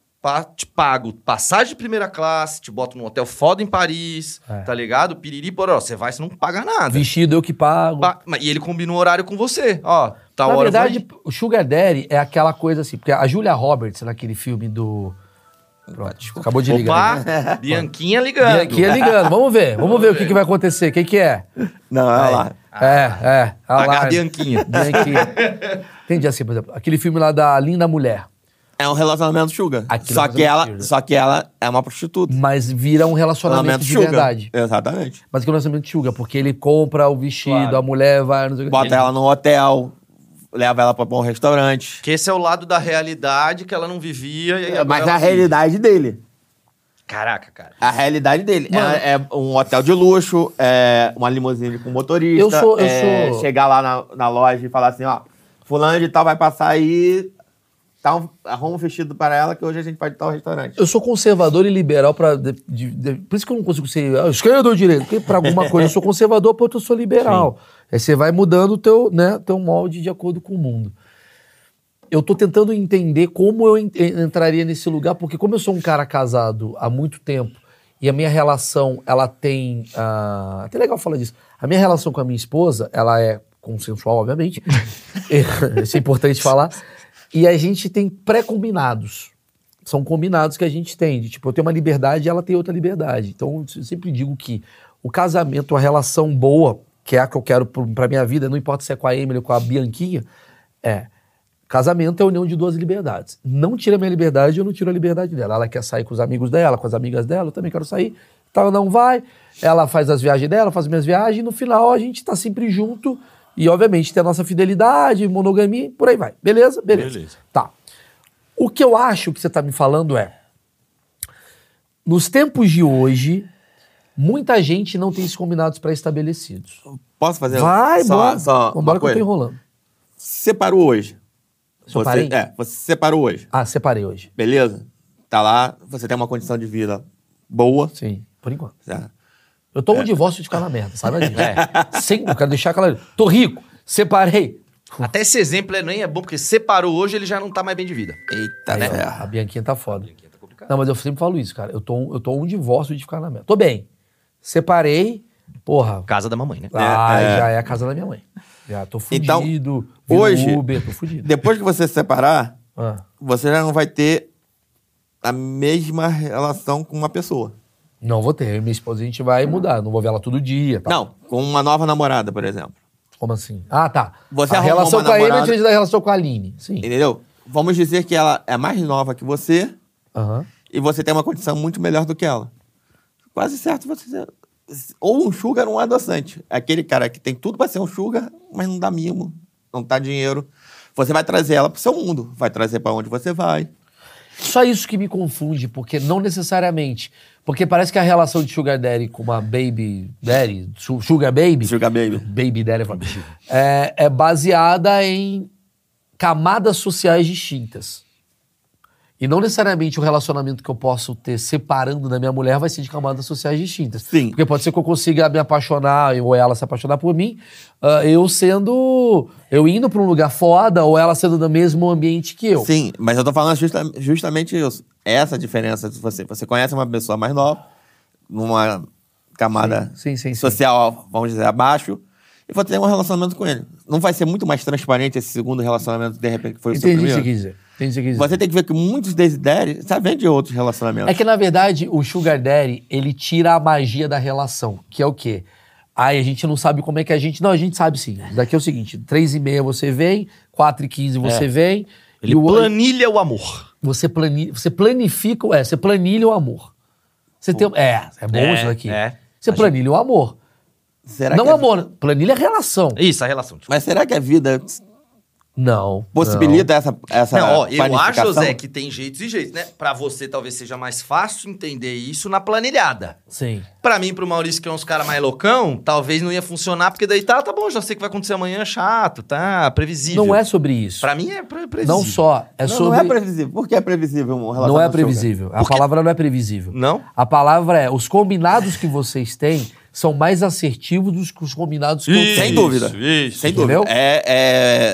te 0.56 0.66
pago 0.66 1.12
passagem 1.12 1.68
de 1.68 1.76
primeira 1.76 2.08
classe, 2.08 2.60
te 2.60 2.70
boto 2.70 2.98
num 2.98 3.04
hotel 3.04 3.24
foda 3.24 3.62
em 3.62 3.66
Paris, 3.66 4.40
É. 4.48 4.58
tá 4.62 4.74
ligado? 4.74 5.14
Piriri, 5.16 5.52
poró. 5.52 5.80
Você 5.80 5.94
vai, 5.94 6.10
você 6.12 6.20
não 6.20 6.28
paga 6.28 6.64
nada. 6.64 6.90
Vestido 6.90 7.36
eu 7.36 7.42
que 7.42 7.52
pago. 7.52 8.00
Pa- 8.00 8.20
E 8.40 8.50
ele 8.50 8.58
combina 8.60 8.92
o 8.92 8.96
horário 8.96 9.24
com 9.24 9.36
você. 9.36 9.80
Ó, 9.84 10.12
tal 10.34 10.48
Na 10.50 10.54
hora 10.56 10.70
verdade, 10.70 11.06
o 11.24 11.30
Sugar 11.30 11.64
Daddy 11.64 12.06
é 12.10 12.18
aquela 12.18 12.52
coisa 12.52 12.80
assim, 12.80 12.96
porque 12.96 13.12
a 13.12 13.26
Julia 13.26 13.52
Roberts, 13.54 14.02
naquele 14.02 14.34
filme 14.34 14.68
do... 14.68 15.14
Pronto, 15.90 16.16
acabou 16.36 16.60
de 16.60 16.70
ligar. 16.72 17.20
Opa, 17.22 17.56
Bianquinha 17.62 18.20
ligando. 18.20 18.72
E 18.74 18.84
é 18.84 18.92
ligando, 18.92 19.30
vamos 19.30 19.50
ver, 19.50 19.76
vamos 19.78 19.98
ver 19.98 20.10
o 20.12 20.14
que, 20.14 20.26
que 20.26 20.34
vai 20.34 20.42
acontecer, 20.42 20.88
o 20.88 20.92
que, 20.92 21.16
é? 21.16 21.44
Não, 21.90 22.04
olha 22.06 22.28
lá. 22.30 22.52
É, 22.78 23.12
é. 23.22 23.54
a 23.66 23.76
Pagar 23.78 24.02
lá- 24.02 24.08
Bianquinha. 24.08 24.64
Bianquinha. 24.64 25.32
Entendi 26.04 26.26
assim, 26.26 26.44
por 26.44 26.52
exemplo, 26.52 26.72
aquele 26.74 26.98
filme 26.98 27.18
lá 27.18 27.32
da 27.32 27.58
Linda 27.58 27.88
Mulher. 27.88 28.24
É 28.80 28.88
um 28.88 28.92
relacionamento 28.92 29.50
sugar. 29.52 29.84
Aquilo 29.88 30.14
Só 30.14 30.26
é 30.26 30.28
um 30.28 30.32
que, 30.32 30.42
ela, 30.44 30.52
relacionamento 30.64 30.84
só 30.86 31.00
que 31.00 31.14
ela 31.14 31.50
é 31.60 31.68
uma 31.68 31.82
prostituta. 31.82 32.32
Mas 32.32 32.70
vira 32.70 33.08
um 33.08 33.12
relacionamento 33.12 33.80
de 33.84 33.92
sugar. 33.92 34.04
verdade. 34.10 34.50
Exatamente. 34.52 35.22
Mas 35.32 35.42
que 35.42 35.48
é 35.48 35.50
um 35.50 35.54
relacionamento 35.54 35.84
de 35.84 35.90
sugar, 35.90 36.12
porque 36.12 36.38
ele 36.38 36.54
compra 36.54 37.08
o 37.08 37.16
vestido, 37.16 37.56
Claro. 37.56 37.76
a 37.76 37.82
mulher 37.82 38.22
vai, 38.22 38.48
não 38.48 38.56
sei 38.56 38.66
o 38.66 38.68
que. 38.68 38.70
Bota 38.70 38.94
ela 38.94 39.10
no 39.10 39.28
hotel, 39.28 39.90
leva 40.52 40.80
ela 40.82 40.94
pra 40.94 41.04
bom 41.04 41.20
restaurante. 41.20 42.00
Que 42.02 42.12
esse 42.12 42.30
é 42.30 42.32
o 42.32 42.38
lado 42.38 42.66
da 42.66 42.78
realidade 42.78 43.64
que 43.64 43.74
ela 43.74 43.88
não 43.88 43.98
vivia. 43.98 44.60
E 44.60 44.66
agora 44.78 44.84
Mas 44.84 45.08
a 45.08 45.14
vive. 45.18 45.26
realidade 45.26 45.78
dele. 45.80 46.22
Caraca, 47.04 47.50
cara. 47.50 47.72
A 47.80 47.90
realidade 47.90 48.44
dele. 48.44 48.68
É, 48.70 49.14
é 49.14 49.20
um 49.34 49.56
hotel 49.56 49.82
de 49.82 49.92
luxo, 49.92 50.52
é 50.56 51.12
uma 51.16 51.28
limusine 51.28 51.78
com 51.80 51.90
motorista. 51.90 52.40
Eu 52.40 52.50
sou- 52.50 52.78
eu 52.78 52.86
é 52.86 53.30
sou- 53.32 53.40
Chegar 53.40 53.66
lá 53.66 53.82
na, 53.82 54.04
na 54.14 54.28
loja 54.28 54.64
e 54.64 54.68
falar 54.68 54.88
assim, 54.88 55.04
ó, 55.04 55.22
fulano 55.64 55.98
de 55.98 56.08
tal 56.08 56.22
vai 56.24 56.36
passar 56.36 56.68
aí, 56.68 57.28
tá 58.10 58.16
um, 58.16 58.28
arruma 58.44 58.74
um 58.74 58.78
vestido 58.78 59.14
para 59.14 59.34
ela 59.34 59.54
que 59.54 59.64
hoje 59.64 59.78
a 59.78 59.82
gente 59.82 59.96
vai 59.98 60.10
de 60.10 60.16
tal 60.16 60.30
restaurante. 60.30 60.78
Eu 60.78 60.86
sou 60.86 61.00
conservador 61.00 61.64
e 61.66 61.70
liberal 61.70 62.14
de- 62.68 63.14
por 63.14 63.36
isso 63.36 63.46
que 63.46 63.52
eu 63.52 63.56
não 63.56 63.64
consigo 63.64 63.86
ser 63.86 64.18
ah, 64.18 64.28
esquerda 64.28 64.68
ou 64.68 64.74
direita. 64.74 65.04
Porque 65.04 65.20
pra 65.20 65.36
alguma 65.36 65.68
coisa 65.70 65.88
eu 65.88 65.92
sou 65.92 66.02
conservador, 66.02 66.54
pra 66.54 66.64
outra 66.64 66.76
eu 66.78 66.82
sou 66.82 66.96
liberal. 66.96 67.58
Aí 67.90 67.98
você 67.98 68.14
vai 68.14 68.30
mudando 68.32 68.72
o 68.72 68.78
teu, 68.78 69.10
né, 69.12 69.38
teu 69.44 69.58
molde 69.58 70.00
de 70.00 70.08
acordo 70.10 70.40
com 70.40 70.54
o 70.54 70.58
mundo. 70.58 70.92
Eu 72.10 72.22
tô 72.22 72.34
tentando 72.34 72.72
entender 72.72 73.26
como 73.28 73.66
eu 73.66 73.76
en- 73.76 73.90
en- 73.94 74.22
entraria 74.22 74.64
nesse 74.64 74.88
lugar, 74.88 75.14
porque 75.14 75.36
como 75.36 75.54
eu 75.54 75.58
sou 75.58 75.74
um 75.74 75.80
cara 75.80 76.06
casado 76.06 76.74
há 76.78 76.88
muito 76.88 77.20
tempo 77.20 77.58
e 78.00 78.08
a 78.08 78.12
minha 78.12 78.28
relação, 78.30 79.02
ela 79.06 79.28
tem. 79.28 79.84
ah, 79.94 80.62
até 80.64 80.78
legal 80.78 80.96
falar 80.96 81.18
disso. 81.18 81.34
A 81.60 81.66
minha 81.66 81.78
relação 81.80 82.10
com 82.12 82.20
a 82.20 82.24
minha 82.24 82.36
esposa, 82.36 82.88
ela 82.92 83.20
é 83.20 83.40
consensual, 83.60 84.16
obviamente. 84.18 84.62
Isso 85.82 85.96
é 85.96 86.00
importante 86.00 86.40
falar. 86.40 86.70
E 87.32 87.46
a 87.46 87.56
gente 87.56 87.88
tem 87.88 88.08
pré-combinados. 88.08 89.30
São 89.84 90.04
combinados 90.04 90.56
que 90.56 90.64
a 90.64 90.68
gente 90.68 90.96
tem. 90.96 91.20
De, 91.20 91.30
tipo, 91.30 91.48
eu 91.48 91.52
tenho 91.52 91.66
uma 91.66 91.72
liberdade 91.72 92.26
e 92.26 92.28
ela 92.28 92.42
tem 92.42 92.56
outra 92.56 92.72
liberdade. 92.72 93.30
Então, 93.34 93.64
eu 93.76 93.84
sempre 93.84 94.10
digo 94.12 94.36
que 94.36 94.62
o 95.02 95.10
casamento, 95.10 95.76
a 95.76 95.80
relação 95.80 96.34
boa, 96.34 96.80
que 97.04 97.16
é 97.16 97.20
a 97.20 97.26
que 97.26 97.36
eu 97.36 97.42
quero 97.42 97.64
pra 97.66 98.08
minha 98.08 98.24
vida, 98.24 98.48
não 98.48 98.56
importa 98.56 98.84
se 98.84 98.92
é 98.92 98.96
com 98.96 99.06
a 99.06 99.16
Emily 99.16 99.38
ou 99.38 99.42
com 99.42 99.52
a 99.52 99.60
Bianquinha, 99.60 100.24
é. 100.82 101.06
Casamento 101.66 102.20
é 102.20 102.24
a 102.24 102.26
união 102.26 102.46
de 102.46 102.56
duas 102.56 102.76
liberdades. 102.76 103.38
Não 103.44 103.76
tira 103.76 103.96
a 103.96 103.98
minha 103.98 104.08
liberdade, 104.08 104.58
eu 104.58 104.64
não 104.64 104.72
tiro 104.72 104.88
a 104.88 104.92
liberdade 104.92 105.36
dela. 105.36 105.54
Ela 105.54 105.68
quer 105.68 105.84
sair 105.84 106.02
com 106.02 106.14
os 106.14 106.20
amigos 106.20 106.50
dela, 106.50 106.78
com 106.78 106.86
as 106.86 106.94
amigas 106.94 107.26
dela, 107.26 107.48
eu 107.48 107.52
também 107.52 107.70
quero 107.70 107.84
sair. 107.84 108.16
Então 108.50 108.62
ela 108.62 108.72
não 108.72 108.88
vai, 108.88 109.22
ela 109.60 109.86
faz 109.86 110.08
as 110.08 110.22
viagens 110.22 110.48
dela, 110.48 110.70
faz 110.70 110.86
as 110.86 110.88
minhas 110.88 111.04
viagens, 111.04 111.40
e 111.40 111.42
no 111.42 111.52
final 111.52 111.92
a 111.92 111.98
gente 111.98 112.24
tá 112.24 112.34
sempre 112.34 112.70
junto. 112.70 113.18
E, 113.58 113.68
obviamente, 113.68 114.14
tem 114.14 114.20
a 114.20 114.24
nossa 114.24 114.44
fidelidade, 114.44 115.26
monogamia, 115.26 115.90
por 115.98 116.08
aí 116.08 116.16
vai. 116.16 116.32
Beleza? 116.42 116.80
Beleza. 116.80 117.10
Beleza. 117.14 117.36
Tá. 117.52 117.70
O 118.56 118.70
que 118.70 118.82
eu 118.82 118.96
acho 118.96 119.32
que 119.32 119.40
você 119.40 119.50
tá 119.50 119.60
me 119.60 119.72
falando 119.72 120.16
é. 120.16 120.38
Nos 122.06 122.28
tempos 122.28 122.70
de 122.70 122.82
hoje, 122.82 123.48
Muita 124.20 124.60
gente 124.60 124.98
não 124.98 125.12
tem 125.12 125.24
esses 125.24 125.36
combinados 125.36 125.78
pré-estabelecidos. 125.78 126.82
Posso 127.20 127.38
fazer 127.38 127.60
Vai, 127.60 128.02
só, 128.02 128.16
bora. 128.16 128.38
só 128.40 128.72
Vambora 128.72 128.98
que 128.98 129.06
eu 129.06 129.12
tô 129.12 129.18
enrolando. 129.20 129.60
Separou 130.16 130.88
hoje. 130.88 131.16
Separei? 131.86 132.26
Você, 132.26 132.34
é, 132.34 132.52
você 132.56 132.70
separou 132.74 133.22
hoje. 133.22 133.46
Ah, 133.52 133.64
separei 133.64 134.04
hoje. 134.04 134.32
Beleza? 134.36 134.84
Tá 135.30 135.40
lá, 135.40 135.76
você 135.86 136.08
tem 136.08 136.16
uma 136.16 136.26
condição 136.26 136.58
de 136.58 136.66
vida 136.66 137.04
boa. 137.48 137.88
Sim, 137.94 138.26
por 138.42 138.52
enquanto. 138.52 138.74
certo? 138.80 139.08
Eu 139.78 139.82
tomo 139.82 140.00
um 140.00 140.04
divórcio 140.04 140.42
de 140.42 140.48
ficar 140.48 140.58
na 140.58 140.68
merda, 140.68 140.96
sabe? 140.96 141.18
É. 141.24 142.00
Sem, 142.00 142.24
eu 142.26 142.34
quero 142.34 142.50
deixar 142.50 142.74
claro. 142.74 142.98
Tô 143.16 143.26
rico, 143.26 143.62
separei. 143.86 144.60
Até 144.98 145.20
esse 145.20 145.38
exemplo 145.38 145.76
é- 145.76 145.82
nem 145.82 146.02
é 146.02 146.06
bom, 146.08 146.20
porque 146.20 146.36
separou 146.36 146.96
hoje, 146.96 147.14
ele 147.14 147.26
já 147.26 147.38
não 147.38 147.48
tá 147.48 147.62
mais 147.62 147.76
bem 147.76 147.86
de 147.86 147.94
vida. 147.94 148.12
Eita, 148.32 148.74
Aí, 148.74 148.88
ó, 148.88 148.92
né? 148.92 149.02
a 149.04 149.24
Bianquinha 149.26 149.62
tá 149.62 149.76
foda. 149.76 150.06
Tá 150.08 150.38
complicado. 150.40 150.68
Não, 150.68 150.78
mas 150.78 150.88
eu 150.88 150.96
sempre 150.96 151.20
falo 151.20 151.38
isso, 151.38 151.54
cara. 151.54 151.70
Eu 151.70 151.80
tô, 151.80 152.12
eu 152.12 152.18
tô 152.18 152.34
um 152.34 152.44
divórcio 152.44 152.96
de 152.96 153.02
ficar 153.02 153.20
na 153.20 153.30
merda. 153.30 153.44
Tô 153.46 153.54
bem. 153.54 153.86
Separei, 154.40 155.24
porra. 155.64 156.02
Casa 156.04 156.28
da 156.28 156.34
mamãe, 156.34 156.58
né? 156.58 156.68
Ah, 156.74 157.20
é. 157.20 157.36
já 157.38 157.48
é 157.50 157.58
a 157.58 157.62
casa 157.62 157.86
da 157.86 157.94
minha 157.94 158.06
mãe. 158.06 158.22
Já 158.68 158.84
tô 158.84 158.98
Então, 159.12 159.40
fudido. 159.42 159.80
vindo 160.08 160.20
hoje- 160.20 160.54
Uber, 160.56 160.84
tô 160.84 160.90
fudido. 160.90 161.26
Depois 161.28 161.56
que 161.56 161.62
você 161.64 161.86
se 161.86 161.94
separar, 161.94 162.58
Ah, 162.76 162.96
você 163.20 163.48
já 163.50 163.62
não 163.62 163.72
vai 163.72 163.86
ter 163.86 164.30
a 165.22 165.30
mesma 165.32 166.08
relação 166.08 166.82
com 166.82 166.96
uma 166.96 167.08
pessoa. 167.08 167.52
Não 168.00 168.22
vou 168.22 168.32
ter. 168.32 168.60
Minha 168.60 168.72
esposa 168.72 169.02
a 169.02 169.04
gente 169.04 169.22
vai 169.22 169.46
mudar. 169.46 169.82
Não 169.82 169.90
vou 169.90 170.00
ver 170.00 170.08
ela 170.08 170.20
todo 170.20 170.40
dia. 170.40 170.80
Tá? 170.80 170.90
Não, 170.90 171.14
com 171.28 171.42
uma 171.42 171.62
nova 171.62 171.86
namorada, 171.86 172.32
por 172.32 172.44
exemplo. 172.44 172.74
Como 173.18 173.32
assim? 173.32 173.64
Ah, 173.68 173.88
tá. 173.88 174.12
Você 174.30 174.54
a 174.54 174.60
relação 174.60 175.02
com 175.02 175.10
a 175.10 175.16
Amy 175.16 175.24
é 175.24 175.40
diferente 175.40 175.62
da 175.62 175.70
relação 175.70 176.00
com 176.00 176.10
a 176.10 176.12
Aline. 176.12 176.54
Sim. 176.56 176.78
Entendeu? 176.78 177.20
Vamos 177.46 177.74
dizer 177.74 178.04
que 178.04 178.14
ela 178.14 178.42
é 178.46 178.56
mais 178.56 178.80
nova 178.80 179.14
que 179.14 179.24
você 179.24 179.74
Aham. 180.14 180.46
e 180.72 180.78
você 180.78 181.02
tem 181.02 181.12
uma 181.12 181.24
condição 181.24 181.56
muito 181.56 181.80
melhor 181.80 182.04
do 182.04 182.14
que 182.14 182.24
ela. 182.24 182.52
Quase 183.34 183.58
certo 183.58 183.88
você 183.88 184.26
ou 185.00 185.26
um 185.26 185.32
sugar 185.32 185.66
ou 185.66 185.74
um 185.74 185.78
adoçante. 185.78 186.44
Aquele 186.48 186.84
cara 186.84 187.08
que 187.08 187.18
tem 187.18 187.34
tudo 187.34 187.56
pra 187.56 187.68
ser 187.68 187.80
um 187.80 187.86
sugar, 187.86 188.30
mas 188.52 188.68
não 188.68 188.78
dá 188.78 188.90
mimo, 188.90 189.32
não 189.72 189.82
dá 189.82 189.98
dinheiro. 189.98 190.46
Você 190.94 191.12
vai 191.12 191.24
trazer 191.24 191.54
ela 191.54 191.70
pro 191.70 191.80
seu 191.80 191.94
mundo, 191.94 192.32
vai 192.36 192.50
trazer 192.50 192.80
pra 192.80 192.92
onde 192.92 193.08
você 193.08 193.32
vai. 193.32 193.68
Só 194.40 194.62
isso 194.62 194.86
que 194.86 194.96
me 194.96 195.08
confunde, 195.08 195.66
porque 195.68 195.98
não 195.98 196.20
necessariamente. 196.20 197.10
Porque 197.44 197.66
parece 197.66 197.92
que 197.92 197.98
a 197.98 198.02
relação 198.02 198.42
de 198.44 198.52
Sugar 198.52 198.78
Daddy 198.78 199.08
com 199.08 199.22
uma 199.22 199.40
Baby 199.40 200.10
Daddy, 200.22 200.70
su- 200.76 201.00
Sugar 201.00 201.32
Baby. 201.32 201.66
Sugar 201.66 201.90
baby. 201.90 202.18
Baby 202.18 202.62
Daddy 202.62 202.84
é 202.84 202.86
é, 203.48 203.94
é 204.04 204.08
baseada 204.08 205.02
em 205.04 205.50
camadas 206.16 206.76
sociais 206.76 207.26
distintas. 207.26 208.04
E 209.20 209.26
não 209.26 209.40
necessariamente 209.40 209.98
o 209.98 210.02
relacionamento 210.02 210.62
que 210.62 210.70
eu 210.70 210.76
posso 210.76 211.12
ter 211.12 211.38
separando 211.38 212.08
da 212.08 212.20
minha 212.20 212.30
mulher 212.30 212.56
vai 212.58 212.68
ser 212.68 212.82
de 212.82 212.88
camadas 212.88 213.26
sociais 213.26 213.58
distintas. 213.58 214.02
Sim. 214.02 214.28
Porque 214.28 214.46
pode 214.46 214.62
ser 214.62 214.70
que 214.70 214.78
eu 214.78 214.82
consiga 214.84 215.28
me 215.28 215.40
apaixonar, 215.40 216.14
ou 216.22 216.36
ela 216.36 216.54
se 216.54 216.62
apaixonar 216.62 216.98
por 216.98 217.12
mim, 217.12 217.36
ah, 217.82 218.04
eu 218.04 218.28
sendo. 218.28 219.28
Eu 219.50 219.66
indo 219.66 219.90
pra 219.90 220.00
um 220.00 220.06
lugar 220.06 220.30
foda, 220.30 220.84
ou 220.84 220.96
ela 220.96 221.16
sendo 221.16 221.36
do 221.36 221.50
mesmo 221.50 221.90
ambiente 221.90 222.36
que 222.36 222.46
eu. 222.46 222.64
Sim, 222.64 222.92
mas 222.96 223.18
eu 223.18 223.24
tô 223.24 223.32
falando 223.32 223.56
justa- 223.56 223.90
justamente 223.98 224.56
isso. 224.56 224.84
Essa 225.04 225.36
diferença 225.36 225.90
de 225.90 225.98
você. 225.98 226.24
Você 226.24 226.46
conhece 226.46 226.72
uma 226.74 226.86
pessoa 226.86 227.16
mais 227.16 227.34
nova, 227.34 227.60
numa 228.30 228.84
camada 229.36 229.90
Sim, 229.94 230.16
sim, 230.16 230.28
sim, 230.28 230.34
social, 230.34 231.08
vamos 231.10 231.30
dizer, 231.30 231.44
abaixo, 231.44 231.98
e 232.48 232.52
você 232.52 232.64
tem 232.66 232.78
um 232.78 232.84
relacionamento 232.86 233.34
com 233.34 233.46
ele. 233.46 233.64
Não 233.88 233.98
vai 234.00 234.12
ser 234.12 234.24
muito 234.26 234.46
mais 234.46 234.64
transparente 234.64 235.18
esse 235.18 235.28
segundo 235.28 235.60
relacionamento, 235.62 236.18
de 236.18 236.28
repente, 236.28 236.54
que 236.54 236.60
foi 236.60 236.72
o 236.72 236.80
seu 236.80 236.88
Entendi 236.90 237.04
o 237.04 237.08
você 237.08 237.14
primeiro? 237.14 237.20
Entendi 237.20 237.30
o 237.30 237.34
que 237.34 237.40
você 237.40 237.52
quis 237.52 237.56
dizer. 237.58 237.67
Você 238.16 238.36
tem 238.36 238.48
que 238.48 238.54
ver 238.54 238.64
que 238.64 238.72
muitos 238.72 239.14
desidérios 239.14 239.84
já 239.86 239.98
vêm 239.98 240.16
de 240.16 240.26
outros 240.26 240.54
relacionamentos. 240.54 241.10
É 241.10 241.14
que, 241.14 241.22
na 241.24 241.36
verdade, 241.36 241.88
o 241.90 242.02
Sugar 242.02 242.40
Daddy, 242.40 242.84
ele 242.90 243.12
tira 243.12 243.54
a 243.54 243.60
magia 243.60 244.08
da 244.08 244.18
relação, 244.18 244.80
que 244.90 245.02
é 245.02 245.06
o 245.06 245.12
quê? 245.12 245.44
Aí 245.94 246.18
a 246.18 246.22
gente 246.22 246.46
não 246.46 246.56
sabe 246.56 246.80
como 246.82 246.98
é 246.98 247.04
que 247.04 247.12
a 247.12 247.18
gente... 247.18 247.42
Não, 247.42 247.50
a 247.50 247.56
gente 247.56 247.76
sabe 247.76 247.98
sim. 247.98 248.18
Daqui 248.34 248.54
é 248.54 248.58
o 248.58 248.60
seguinte, 248.60 248.98
três 248.98 249.34
e 249.34 249.40
meia 249.40 249.62
você 249.62 249.90
vem, 249.90 250.28
quatro 250.52 250.84
e 250.86 250.88
quinze 250.88 251.18
você 251.18 251.46
vem... 251.48 251.86
Ele 252.22 252.32
e 252.32 252.36
o, 252.36 252.44
planilha 252.44 253.08
o 253.08 253.16
amor. 253.18 253.74
você, 253.80 254.08
plani, 254.08 254.50
você 254.50 254.70
planifica... 254.70 255.46
É, 255.56 255.62
você 255.62 255.76
planilha 255.76 256.26
o 256.26 256.32
amor. 256.32 256.74
Você 257.38 257.54
tem... 257.54 257.70
É, 257.76 258.10
é 258.20 258.26
bom 258.26 258.38
É, 258.38 258.54
isso 258.54 258.68
aqui. 258.68 258.90
é. 258.90 259.16
Você 259.40 259.52
planilha 259.52 259.90
o 259.90 259.94
amor. 259.94 260.36
Será 261.04 261.36
não 261.36 261.44
que 261.44 261.50
a- 261.50 261.54
amor, 261.54 261.90
planilha 261.98 262.34
a 262.34 262.36
relação. 262.36 262.90
Isso, 262.98 263.24
a 263.24 263.26
relação. 263.26 263.56
tipo. 263.56 263.70
Mas 263.72 263.82
será 263.84 264.04
que 264.04 264.12
a 264.14 264.20
vida 264.20 264.60
Não. 265.60 266.06
possibilita 266.14 266.72
essa, 266.72 266.96
essa 267.10 267.38
Não, 267.38 267.48
ó, 267.60 267.66
eu 267.66 267.96
acho? 267.96 268.20
José, 268.22 268.54
que 268.54 268.68
tem 268.68 268.90
jeitos 268.90 269.20
e 269.20 269.28
jeitos, 269.28 269.52
né? 269.52 269.66
Pra 269.76 269.92
você 269.92 270.28
talvez 270.28 270.54
seja 270.54 270.76
mais 270.76 271.02
fácil 271.02 271.50
entender 271.50 271.94
isso 271.94 272.28
na 272.28 272.40
planilhada. 272.40 273.18
não. 273.26 273.32
Sim. 273.32 273.62
Pra 273.82 273.98
mim, 273.98 274.12
pro 274.14 274.26
Maurício, 274.26 274.60
que 274.60 274.68
é 274.68 274.72
uns 274.72 274.84
caras 274.84 275.06
mais 275.06 275.20
loucão, 275.22 275.76
talvez 275.76 276.20
não 276.22 276.30
ia 276.30 276.42
funcionar, 276.42 276.90
porque 276.90 277.06
daí 277.06 277.22
tá, 277.22 277.40
tá 277.42 277.52
bom, 277.52 277.70
já 277.70 277.80
sei 277.80 277.94
o 277.94 277.96
que 277.96 278.00
vai 278.00 278.08
acontecer 278.10 278.34
amanhã, 278.34 278.64
chato, 278.64 279.22
tá 279.22 279.70
previsível. 279.70 280.24
Não 280.26 280.34
é 280.34 280.44
sobre 280.44 280.72
isso. 280.74 281.00
Pra 281.00 281.14
mim 281.14 281.30
é 281.30 281.42
pre- 281.42 281.66
previsível. 281.66 281.96
Não 281.96 282.04
só. 282.04 282.46
É 282.58 282.62
não, 282.66 282.68
sobre... 282.68 282.84
não 282.98 283.04
é 283.04 283.04
previsível. 283.04 283.52
Por 283.52 283.66
que 283.66 283.74
é 283.74 283.80
previsível 283.80 284.34
um 284.36 284.50
relacionamento? 284.50 284.72
Não 284.74 284.80
é 284.80 284.88
previsível. 284.88 285.50
A 285.54 285.64
palavra 285.64 286.02
não 286.02 286.10
é 286.10 286.14
previsível. 286.14 286.72
Não? 286.74 287.02
A 287.16 287.24
palavra 287.26 287.78
é: 287.80 287.90
os 287.90 288.06
combinados 288.06 288.76
que 288.76 288.86
vocês 288.86 289.36
têm 289.36 289.66
são 289.98 290.14
mais 290.14 290.44
assertivos 290.44 291.12
do 291.12 291.34
que 291.34 291.42
os 291.42 291.52
combinados 291.52 292.04
que 292.04 292.12
eu 292.12 292.14
Isso, 292.14 292.34
tenho. 292.36 292.46
Sem 292.46 292.54
dúvida. 292.54 292.86
isso. 292.96 293.38
Sem 293.40 293.52
dúvida. 293.52 293.82
É, 293.88 294.22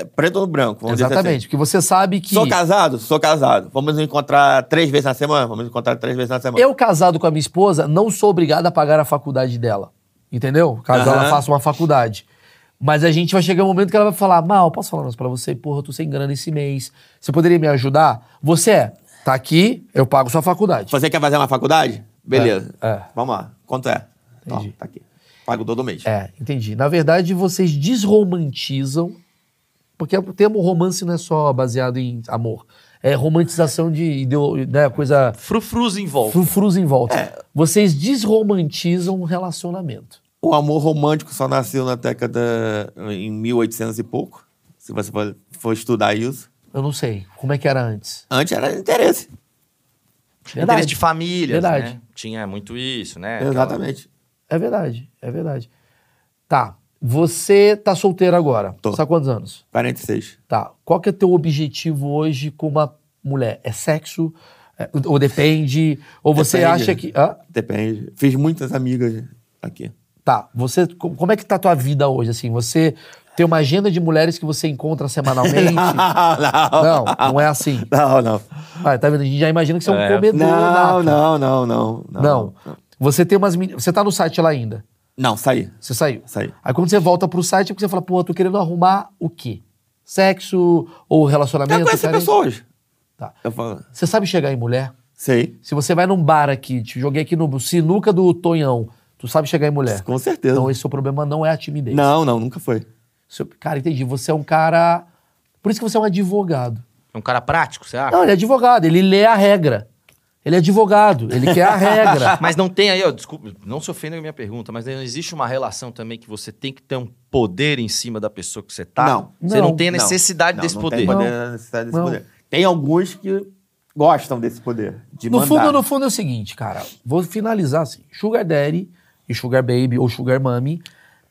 é 0.01 0.05
preto 0.17 0.41
no 0.41 0.47
branco, 0.47 0.81
vamos 0.81 0.97
dizer 0.97 1.13
Exatamente. 1.13 1.37
assim. 1.37 1.47
Porque 1.47 1.59
você 1.59 1.83
sabe 1.83 2.21
que. 2.23 2.33
Sou 2.33 2.49
casado? 2.49 2.99
Sou 2.99 3.21
casado. 3.21 3.69
Vamos 3.71 3.95
nos 3.95 4.03
encontrar 4.03 4.63
três 4.63 4.89
vezes 4.89 5.05
na 5.05 5.13
semana? 5.13 5.43
Vamos 5.43 5.59
nos 5.59 5.69
encontrar 5.69 5.97
três 5.97 6.17
vezes 6.17 6.31
na 6.31 6.41
semana. 6.41 6.59
Eu, 6.59 6.75
casado 6.75 7.19
com 7.19 7.27
a 7.27 7.31
minha 7.31 7.41
esposa, 7.41 7.87
não 7.87 8.11
sou 8.11 8.31
obrigado 8.31 8.65
a 8.65 8.71
pagar 8.71 8.99
a 8.99 9.05
faculdade 9.05 9.59
dela. 9.59 9.93
Entendeu? 10.33 10.81
Caso 10.83 11.11
Aham. 11.11 11.21
ela 11.21 11.29
faça 11.29 11.51
uma 11.51 11.61
faculdade. 11.61 12.25
Mas 12.81 13.05
a 13.05 13.13
gente 13.13 13.35
vai 13.35 13.43
chegar 13.43 13.63
um 13.63 13.69
momento 13.69 13.91
que 13.91 13.97
ela 13.97 14.07
vai 14.07 14.15
falar: 14.15 14.41
Mal, 14.41 14.71
posso 14.71 14.89
falar 14.89 15.03
mais 15.03 15.15
pra 15.15 15.29
você? 15.29 15.55
Porra, 15.55 15.81
eu 15.81 15.83
tô 15.83 15.93
sem 15.93 16.09
grana 16.09 16.33
esse 16.33 16.51
mês. 16.51 16.91
Você 17.21 17.31
poderia 17.31 17.59
me 17.59 17.69
ajudar? 17.69 18.27
Você 18.43 18.71
é. 18.71 18.93
Tá 19.23 19.35
aqui, 19.35 19.87
eu 19.93 20.07
pago 20.07 20.31
sua 20.31 20.41
faculdade. 20.41 20.91
Você 20.91 21.11
quer 21.11 21.21
fazer 21.21 21.37
uma 21.37 21.49
faculdade? 21.49 22.03
Beleza. 22.25 22.75
É, 22.81 22.89
é. 22.89 23.03
Vamos 23.15 23.35
lá. 23.35 23.51
Quanto 23.67 23.91
é? 23.91 24.07
Ó, 24.49 24.57
Entendi. 24.57 24.73
tá 24.79 24.85
aqui. 24.85 25.03
Pago 25.47 25.65
todo 25.65 25.85
mês. 25.85 26.05
É, 26.07 26.31
entendi. 26.41 26.75
Na 26.75 26.89
verdade, 26.89 27.35
vocês 27.35 27.71
desromantizam, 27.77 29.15
porque 29.99 30.17
o 30.17 30.33
termo 30.33 30.61
romance 30.61 31.05
não 31.05 31.15
é 31.15 31.19
só 31.19 31.53
baseado 31.53 31.99
em 31.99 32.23
amor. 32.29 32.67
É 33.03 33.15
romantização 33.15 33.93
de 33.93 34.03
ideo, 34.03 34.57
né, 34.67 34.89
coisa 34.89 35.33
Frufrus 35.37 35.99
em 35.99 36.07
volta. 36.07 36.33
frufrus 36.33 36.77
em 36.77 36.87
volta. 36.87 37.45
Vocês 37.55 37.95
desromantizam 37.95 39.21
um 39.21 39.25
relacionamento. 39.25 40.23
O 40.41 40.55
amor 40.55 40.79
romântico 40.79 41.33
só 41.33 41.47
nasceu 41.47 41.85
na 41.85 41.95
década 41.95 42.93
em 43.11 43.31
1800 43.31 43.99
e 43.99 44.03
pouco. 44.03 44.47
Se 44.79 44.93
você 44.93 45.11
for, 45.13 45.37
for 45.51 45.73
estudar 45.73 46.15
isso. 46.15 46.51
Eu 46.73 46.83
não 46.83 46.93
sei. 46.93 47.27
Como 47.37 47.53
é 47.53 47.59
que 47.59 47.69
era 47.69 47.83
antes? 47.83 48.27
Antes 48.31 48.53
era 48.53 48.75
interesse. 48.79 49.29
Interesse 50.57 50.87
de 50.87 50.97
Verdade. 51.53 51.95
né? 51.95 52.01
Tinha 52.15 52.47
muito 52.47 52.77
isso, 52.77 53.19
né? 53.19 53.43
Exatamente. 53.47 54.09
É 54.55 54.59
verdade, 54.59 55.11
é 55.21 55.31
verdade. 55.31 55.71
Tá. 56.49 56.77
Você 57.03 57.77
tá 57.77 57.95
solteiro 57.95 58.37
agora. 58.37 58.75
Tô. 58.81 58.91
Você 58.91 58.97
tá 58.97 59.05
quantos 59.07 59.29
anos? 59.29 59.65
46. 59.73 60.39
Tá. 60.49 60.71
Qual 60.85 61.01
que 61.01 61.09
é 61.09 61.13
teu 61.13 61.33
objetivo 61.33 62.09
hoje 62.09 62.51
com 62.51 62.69
uma 62.69 62.95
mulher? 63.23 63.61
É 63.63 63.73
sexo? 63.73 64.33
É- 64.79 64.89
ou 65.05 65.19
depende? 65.19 65.99
Ou 66.23 66.35
você 66.35 66.59
Depende. 66.59 66.83
acha 66.83 66.95
que. 66.95 67.13
Hã? 67.15 67.37
Depende. 67.51 68.13
Fiz 68.17 68.35
muitas 68.35 68.73
amigas 68.73 69.23
aqui. 69.61 69.91
Tá, 70.25 70.49
você, 70.55 70.87
co- 70.87 71.11
como 71.11 71.33
é 71.33 71.37
que 71.37 71.45
tá 71.45 71.57
a 71.57 71.59
tua 71.59 71.75
vida 71.75 72.09
hoje, 72.09 72.31
assim? 72.31 72.51
Você 72.51 72.95
tem 73.37 73.45
uma 73.45 73.57
agenda 73.59 73.91
de 73.91 74.01
mulheres 74.01 74.39
que 74.39 74.45
você 74.47 74.67
encontra 74.69 75.07
semanalmente? 75.09 75.73
não, 75.75 76.83
não, 76.83 77.05
não 77.33 77.41
é 77.41 77.47
assim. 77.47 77.83
Não, 77.91 78.23
não. 78.23 78.41
Ah, 78.83 78.97
tá 78.97 79.11
vendo? 79.11 79.21
A 79.21 79.25
gente 79.25 79.39
já 79.39 79.49
imagina 79.51 79.79
que 79.79 79.85
você 79.85 79.91
é 79.91 79.95
um 79.95 79.99
É. 79.99 80.15
comedor. 80.15 80.39
Não, 80.41 81.03
nato. 81.03 81.03
não, 81.03 81.39
não, 81.39 81.67
não. 81.67 82.05
Não. 82.11 82.55
Você 82.99 83.25
tem 83.25 83.37
umas 83.39 83.55
Você 83.55 83.93
tá 83.93 84.03
no 84.05 84.13
site 84.13 84.41
lá 84.41 84.51
ainda? 84.51 84.85
Não, 85.17 85.37
saí. 85.37 85.71
Você 85.81 85.95
saiu? 85.95 86.23
Saí. 86.27 86.53
Aí 86.63 86.75
quando 86.75 86.89
você 86.91 86.99
volta 86.99 87.29
pro 87.29 87.43
site, 87.43 87.71
é 87.71 87.75
porque 87.75 87.85
você 87.85 87.89
fala, 87.89 88.03
pô, 88.03 88.19
eu 88.21 88.25
tô 88.25 88.35
querendo 88.35 88.59
arrumar 88.59 89.11
o 89.19 89.29
quê? 89.31 89.63
Sexo 90.05 90.87
ou 91.09 91.25
relacionamento? 91.25 91.81
Eu 91.81 91.87
conheço 91.87 92.11
pessoas. 92.11 92.63
Tá. 93.17 93.33
Eu 93.43 93.51
falo, 93.51 93.83
Você 93.93 94.07
sabe 94.07 94.27
chegar 94.27 94.53
em 94.53 94.57
mulher? 94.57 94.93
sei, 95.17 95.57
Se 95.63 95.75
você 95.75 95.95
vai 95.95 96.07
num 96.07 96.21
bar 96.23 96.51
aqui, 96.51 96.83
te 96.83 96.99
joguei 97.01 97.23
aqui 97.23 97.37
no 97.37 97.59
sinuca 97.61 98.13
do 98.13 98.35
Tonhão, 98.35 98.89
tu 99.17 99.27
sabe 99.29 99.49
chegar 99.49 99.69
em 99.69 99.71
mulher? 99.71 100.03
com 100.03 100.19
certeza. 100.19 100.55
Então 100.55 100.69
esse 100.71 100.81
seu 100.81 100.91
problema 100.91 101.25
não 101.25 101.47
é 101.47 101.51
a 101.51 101.57
timidez. 101.57 101.97
Não, 101.97 102.25
não, 102.25 102.39
nunca 102.41 102.59
foi. 102.61 102.85
Seu- 103.29 103.47
Cara, 103.59 103.79
entendi. 103.79 104.05
Você 104.05 104.31
é 104.31 104.35
um 104.35 104.43
cara. 104.43 105.05
Por 105.63 105.71
isso 105.71 105.81
que 105.81 105.89
você 105.89 105.97
é 105.97 106.01
um 106.01 106.05
advogado. 106.05 106.83
É 107.15 107.17
um 107.19 107.23
cara 107.23 107.41
prático, 107.41 107.87
você 107.89 107.97
acha? 107.97 108.15
Não, 108.15 108.23
ele 108.25 108.33
é 108.33 108.35
advogado, 108.35 108.85
ele 108.85 109.01
lê 109.01 109.25
a 109.25 109.35
regra. 109.37 109.89
Ele 110.45 110.57
é 110.57 110.59
advogado, 110.59 111.29
ele 111.33 111.55
quer 111.55 111.63
a 111.63 111.75
regra. 111.75 112.39
Mas 112.43 112.55
não 112.55 112.69
tem 112.69 112.91
aí, 112.91 113.03
ó, 113.03 113.11
desculpa, 113.11 113.51
não 113.65 113.81
se 113.81 113.91
ofenda 113.91 114.17
com 114.17 114.19
a 114.19 114.21
minha 114.21 114.33
pergunta, 114.33 114.71
mas 114.71 114.85
não 114.85 115.01
existe 115.01 115.35
uma 115.35 115.47
relação 115.47 115.91
também 115.91 116.19
que 116.19 116.29
você 116.29 116.53
tem 116.53 116.71
que 116.71 116.83
ter 116.83 116.97
um 116.97 117.09
poder 117.31 117.79
em 117.79 117.89
cima 117.89 118.21
da 118.21 118.29
pessoa 118.29 118.63
que 118.63 118.71
você 118.73 118.85
tá? 118.85 119.07
Não. 119.07 119.33
Você 119.41 119.59
não, 119.61 119.69
Não. 119.69 119.77
tem 119.77 119.89
a 119.89 119.93
necessidade 119.93 120.59
não, 120.59 120.63
desse 120.63 120.75
não 120.75 120.83
poder. 120.83 120.97
Tem 120.99 121.07
poder, 121.07 121.31
Não. 121.31 121.53
necessidade 121.53 121.85
desse 121.87 121.97
Não. 121.97 122.05
poder. 122.05 122.27
Tem 122.51 122.63
alguns 122.65 123.15
que 123.15 123.47
gostam 123.97 124.39
desse 124.39 124.61
poder. 124.61 124.97
De 125.15 125.31
No 125.31 125.39
mandar. 125.41 125.49
fundo, 125.49 125.73
no 125.73 125.83
fundo 125.83 126.05
é 126.05 126.09
o 126.09 126.11
seguinte, 126.11 126.55
cara. 126.55 126.83
Vou 127.07 127.23
finalizar 127.23 127.81
assim. 127.83 128.03
Sugar 128.13 128.45
Daddy 128.45 128.91
e 129.27 129.35
sugar 129.35 129.63
baby 129.63 129.99
ou 129.99 130.09
sugar 130.11 130.39
mommy 130.39 130.83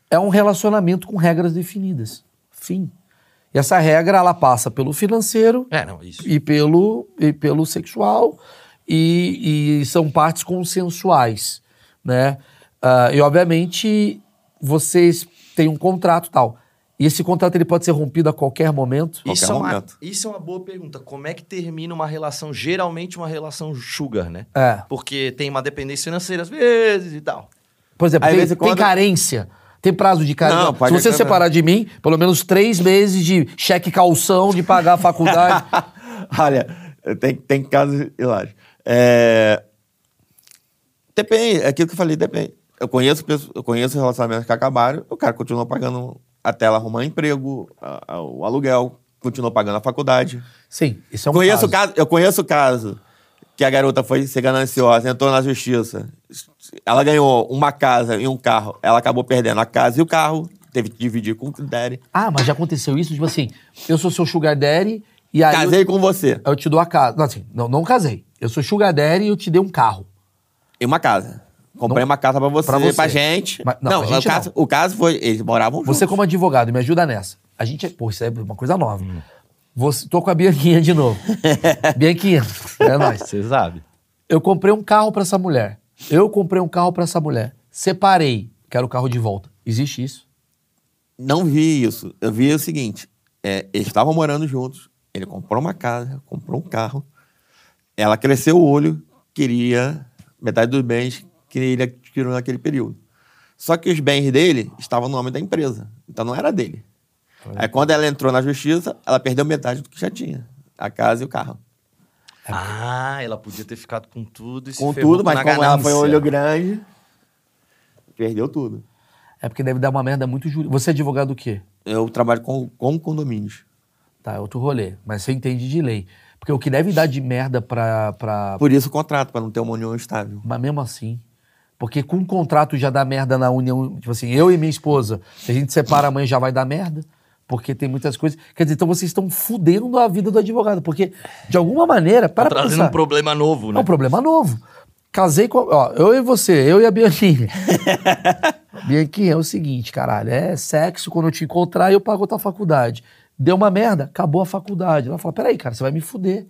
é 0.09 0.17
um 0.17 0.29
relacionamento 0.29 1.05
com 1.07 1.17
regras 1.17 1.53
definidas. 1.53 2.23
Fim. 2.49 2.89
E 3.53 3.59
essa 3.59 3.77
regra, 3.77 4.17
ela 4.17 4.33
passa 4.33 4.71
pelo 4.71 4.91
financeiro 4.91 5.67
É, 5.69 5.85
não, 5.85 6.01
isso. 6.01 6.27
e 6.27 6.39
pelo, 6.39 7.07
e 7.19 7.31
pelo 7.31 7.63
sexual 7.65 8.39
e, 8.87 9.79
e 9.81 9.85
são 9.85 10.09
partes 10.09 10.43
consensuais, 10.43 11.61
né? 12.03 12.37
Ah, 12.81 13.09
e, 13.13 13.21
obviamente, 13.21 14.21
vocês 14.61 15.25
têm 15.55 15.67
um 15.67 15.75
contrato 15.75 16.27
e 16.27 16.31
tal. 16.31 16.57
E 16.99 17.05
esse 17.05 17.23
contrato 17.23 17.55
ele 17.55 17.65
pode 17.65 17.83
ser 17.85 17.91
rompido 17.91 18.29
a 18.29 18.33
qualquer 18.33 18.71
momento. 18.71 19.21
Isso 19.25 19.47
Qualquer 19.47 19.49
é, 19.49 19.53
uma, 19.53 19.67
momento. 19.67 19.97
isso 20.01 20.27
é 20.27 20.29
uma 20.29 20.39
boa 20.39 20.59
pergunta. 20.61 20.99
Como 20.99 21.27
é 21.27 21.33
que 21.33 21.43
termina 21.43 21.93
uma 21.93 22.05
relação, 22.07 22.53
geralmente 22.53 23.17
uma 23.17 23.27
relação 23.27 23.73
sugar, 23.75 24.29
né? 24.29 24.45
É. 24.55 24.83
Porque 24.87 25.33
tem 25.35 25.49
uma 25.49 25.61
dependência 25.61 26.05
financeira 26.05 26.43
às 26.43 26.49
vezes 26.49 27.13
e 27.13 27.19
tal. 27.21 27.49
Por 27.97 28.05
exemplo, 28.05 28.27
Aí, 28.29 28.37
tem, 28.37 28.47
tem 28.47 28.57
quando- 28.57 28.77
carência. 28.77 29.49
Tem 29.81 29.91
prazo 29.91 30.23
de 30.23 30.33
carência. 30.33 30.63
Não, 30.63 30.73
pode 30.73 30.95
Se 30.95 31.01
você 31.01 31.11
separar 31.11 31.49
de 31.49 31.61
mim, 31.61 31.87
pelo 32.01 32.17
menos 32.17 32.41
três 32.41 32.79
meses 32.79 33.25
de 33.25 33.49
cheque 33.57 33.91
calção 33.91 34.51
de 34.51 34.63
pagar 34.63 34.93
a 34.93 34.97
faculdade. 34.97 35.65
Olha, 36.39 36.67
tem, 37.19 37.35
tem 37.35 37.63
casos 37.63 38.07
hilários. 38.17 38.53
É... 38.85 39.63
Depende, 41.15 41.61
é 41.61 41.67
aquilo 41.67 41.87
que 41.87 41.93
eu 41.93 41.97
falei, 41.97 42.15
depende. 42.15 42.53
Eu 42.79 42.87
conheço, 42.87 43.23
eu 43.53 43.63
conheço 43.63 43.97
relacionamentos 43.97 44.45
que 44.45 44.51
acabaram, 44.51 45.05
o 45.09 45.15
cara 45.15 45.31
continua 45.33 45.65
pagando 45.65 46.19
até 46.43 46.65
ela 46.65 46.77
arrumar 46.77 47.05
emprego, 47.05 47.69
a- 47.81 48.15
a- 48.15 48.21
o 48.21 48.43
aluguel, 48.43 48.99
continua 49.19 49.51
pagando 49.51 49.77
a 49.77 49.81
faculdade. 49.81 50.43
Sim, 50.67 50.97
isso 51.11 51.29
é 51.29 51.31
um 51.31 51.35
conheço 51.35 51.69
caso. 51.69 51.71
caso, 51.71 51.93
eu 51.95 52.05
conheço 52.05 52.41
o 52.41 52.45
caso 52.45 52.99
que 53.55 53.63
a 53.63 53.69
garota 53.69 54.03
foi 54.03 54.25
ser 54.25 54.41
gananciosa, 54.41 55.07
entrou 55.09 55.31
na 55.31 55.41
justiça. 55.41 56.09
Ela 56.85 57.03
ganhou 57.03 57.45
uma 57.47 57.71
casa 57.71 58.17
e 58.17 58.27
um 58.27 58.35
carro. 58.35 58.77
Ela 58.81 58.97
acabou 58.97 59.23
perdendo 59.23 59.61
a 59.61 59.65
casa 59.65 59.99
e 59.99 60.01
o 60.01 60.05
carro, 60.05 60.49
teve 60.73 60.89
que 60.89 60.97
dividir 60.97 61.35
com 61.35 61.47
o 61.49 61.51
daddy. 61.51 62.01
Ah, 62.11 62.31
mas 62.31 62.45
já 62.47 62.53
aconteceu 62.53 62.97
isso? 62.97 63.13
Tipo 63.13 63.25
assim, 63.25 63.49
eu 63.87 63.97
sou 63.99 64.09
seu 64.09 64.25
sugar 64.25 64.55
daddy 64.55 65.03
e 65.31 65.43
aí 65.43 65.53
Casei 65.55 65.81
eu, 65.83 65.85
com 65.85 65.99
você. 65.99 66.41
eu 66.43 66.55
te 66.55 66.67
dou 66.67 66.79
a 66.79 66.85
casa. 66.85 67.15
Não, 67.15 67.25
assim, 67.25 67.45
não, 67.53 67.67
não 67.69 67.83
casei. 67.83 68.25
Eu 68.43 68.49
sou 68.49 68.61
sugar 68.61 68.91
daddy 68.93 69.23
e 69.23 69.27
eu 69.29 69.37
te 69.37 69.49
dei 69.49 69.61
um 69.61 69.69
carro. 69.69 70.05
E 70.77 70.85
uma 70.85 70.99
casa. 70.99 71.41
Comprei 71.77 72.01
Não- 72.01 72.05
uma 72.09 72.17
casa 72.17 72.39
pra 72.41 72.49
você, 72.49 72.65
pra 72.69 72.77
pra, 72.79 72.91
você. 72.91 73.07
gente. 73.09 73.63
Mas- 73.65 73.77
não, 73.81 73.91
não, 73.91 73.99
pra 74.01 74.07
gente 74.09 74.27
o, 74.27 74.29
caso, 74.29 74.51
não. 74.53 74.63
o 74.63 74.67
caso 74.67 74.97
foi, 74.97 75.15
eles 75.21 75.41
moravam 75.41 75.79
juntos. 75.79 75.97
Você, 75.97 76.05
como 76.05 76.21
advogado, 76.21 76.71
me 76.73 76.79
ajuda 76.79 77.05
nessa. 77.05 77.37
A 77.57 77.63
gente. 77.63 77.85
é- 77.85 77.89
Pô, 77.89 78.09
isso 78.09 78.21
é 78.23 78.29
uma 78.29 78.53
coisa 78.55 78.77
nova. 78.77 79.01
Hum. 79.01 79.21
Você, 79.73 80.09
tô 80.09 80.21
com 80.21 80.29
a 80.29 80.35
Bianquinha 80.35 80.81
de 80.81 80.93
novo. 80.93 81.17
Bianquinha, 81.97 82.41
é 82.79 82.97
nóis. 82.97 83.21
Você 83.21 83.41
sabe. 83.43 83.81
Eu 84.27 84.41
comprei 84.41 84.73
um 84.73 84.83
carro 84.83 85.09
pra 85.11 85.21
essa 85.21 85.37
mulher. 85.37 85.79
Eu 86.11 86.29
comprei 86.29 86.61
um 86.61 86.67
carro 86.67 86.91
pra 86.91 87.05
essa 87.05 87.21
mulher. 87.21 87.55
Separei. 87.71 88.51
Quero 88.69 88.85
o 88.85 88.89
carro 88.89 89.07
de 89.07 89.17
volta. 89.19 89.49
Existe 89.65 90.03
isso? 90.03 90.27
Não 91.17 91.45
vi 91.45 91.81
isso. 91.83 92.13
Eu 92.19 92.31
vi 92.31 92.53
o 92.53 92.59
seguinte: 92.59 93.07
é, 93.41 93.67
eles 93.73 93.87
estavam 93.87 94.13
morando 94.13 94.45
juntos. 94.47 94.89
Ele 95.13 95.25
comprou 95.25 95.61
uma 95.61 95.73
casa, 95.73 96.21
comprou 96.25 96.59
um 96.59 96.63
carro. 96.63 97.05
Ela 97.95 98.17
cresceu 98.17 98.57
o 98.57 98.63
olho, 98.63 99.01
queria 99.33 100.05
metade 100.41 100.71
dos 100.71 100.81
bens 100.81 101.25
que 101.47 101.59
ele 101.59 101.83
adquiriu 101.83 102.31
naquele 102.31 102.57
período. 102.57 102.97
Só 103.55 103.77
que 103.77 103.89
os 103.89 103.99
bens 103.99 104.31
dele 104.31 104.71
estavam 104.77 105.07
no 105.07 105.15
nome 105.15 105.31
da 105.31 105.39
empresa. 105.39 105.89
Então 106.09 106.25
não 106.25 106.35
era 106.35 106.51
dele. 106.51 106.83
Aí 107.55 107.67
quando 107.67 107.91
ela 107.91 108.05
entrou 108.07 108.31
na 108.31 108.41
justiça, 108.41 108.97
ela 109.05 109.19
perdeu 109.19 109.45
metade 109.45 109.81
do 109.81 109.89
que 109.89 109.99
já 109.99 110.09
tinha. 110.09 110.47
A 110.77 110.89
casa 110.89 111.23
e 111.23 111.25
o 111.25 111.29
carro. 111.29 111.59
Ah, 112.45 113.19
ela 113.21 113.37
podia 113.37 113.63
ter 113.63 113.75
ficado 113.75 114.07
com 114.07 114.25
tudo 114.25 114.69
e 114.69 114.73
se 114.73 114.79
Com 114.79 114.93
tudo, 114.93 115.23
mas 115.23 115.35
na 115.35 115.43
como 115.43 115.63
ela 115.63 115.79
foi 115.79 115.93
olho 115.93 116.19
grande, 116.19 116.81
perdeu 118.17 118.49
tudo. 118.49 118.83
É 119.41 119.47
porque 119.47 119.63
deve 119.63 119.79
dar 119.79 119.89
uma 119.89 120.03
merda 120.03 120.25
muito 120.27 120.49
jurídica. 120.49 120.71
Você 120.71 120.89
é 120.89 120.93
advogado 120.93 121.29
do 121.29 121.35
quê? 121.35 121.61
Eu 121.85 122.09
trabalho 122.09 122.41
com, 122.41 122.67
com 122.69 122.97
condomínios. 122.97 123.65
Tá, 124.21 124.33
é 124.33 124.39
outro 124.39 124.59
rolê. 124.59 124.95
Mas 125.05 125.23
você 125.23 125.33
entende 125.33 125.69
de 125.69 125.81
lei. 125.81 126.07
Porque 126.43 126.51
o 126.51 126.59
que 126.59 126.69
deve 126.69 126.91
dar 126.91 127.05
de 127.05 127.21
merda 127.21 127.61
pra. 127.61 128.11
pra... 128.11 128.57
Por 128.59 128.69
isso 128.69 128.89
o 128.89 128.91
contrato, 128.91 129.31
para 129.31 129.39
não 129.39 129.49
ter 129.49 129.61
uma 129.61 129.71
união 129.71 129.95
estável. 129.95 130.41
Mas 130.43 130.59
mesmo 130.59 130.81
assim. 130.81 131.17
Porque 131.79 132.03
com 132.03 132.17
um 132.17 132.25
contrato 132.25 132.75
já 132.75 132.89
dá 132.89 133.05
merda 133.05 133.37
na 133.37 133.49
união. 133.49 133.95
Tipo 133.95 134.11
assim, 134.11 134.29
eu 134.29 134.51
e 134.51 134.57
minha 134.57 134.69
esposa, 134.69 135.21
se 135.37 135.51
a 135.51 135.53
gente 135.53 135.71
separa 135.71 136.09
amanhã 136.09 136.27
já 136.27 136.37
vai 136.37 136.51
dar 136.51 136.65
merda. 136.65 136.99
Porque 137.47 137.73
tem 137.73 137.87
muitas 137.87 138.17
coisas. 138.17 138.37
Quer 138.53 138.63
dizer, 138.63 138.73
então 138.75 138.85
vocês 138.89 139.09
estão 139.09 139.29
fudendo 139.29 139.97
a 139.97 140.05
vida 140.09 140.29
do 140.29 140.37
advogado. 140.37 140.81
Porque, 140.81 141.13
de 141.47 141.55
alguma 141.55 141.87
maneira, 141.87 142.27
para 142.27 142.49
pra 142.49 142.59
Trazendo 142.59 142.71
pensar. 142.71 142.89
um 142.89 142.91
problema 142.91 143.33
novo, 143.33 143.69
É 143.69 143.73
né? 143.75 143.79
um 143.79 143.85
problema 143.85 144.19
novo. 144.19 144.59
Casei 145.13 145.47
com. 145.47 145.59
Ó, 145.59 145.93
eu 145.93 146.13
e 146.13 146.19
você, 146.19 146.51
eu 146.69 146.81
e 146.81 146.85
a 146.85 146.91
Bianquinha. 146.91 147.47
Bianquinha, 148.85 149.31
é 149.31 149.35
o 149.37 149.43
seguinte, 149.43 149.93
caralho. 149.93 150.29
É 150.29 150.57
sexo 150.57 151.09
quando 151.09 151.27
eu 151.27 151.31
te 151.31 151.45
encontrar 151.45 151.89
e 151.89 151.93
eu 151.93 152.01
pago 152.01 152.25
a 152.25 152.27
tua 152.27 152.39
faculdade. 152.39 153.01
Deu 153.37 153.55
uma 153.55 153.71
merda, 153.71 154.05
acabou 154.05 154.41
a 154.41 154.45
faculdade. 154.45 155.07
Ela 155.09 155.17
fala: 155.17 155.33
peraí, 155.33 155.57
cara, 155.57 155.73
você 155.75 155.83
vai 155.83 155.91
me 155.91 156.01
fuder. 156.01 156.47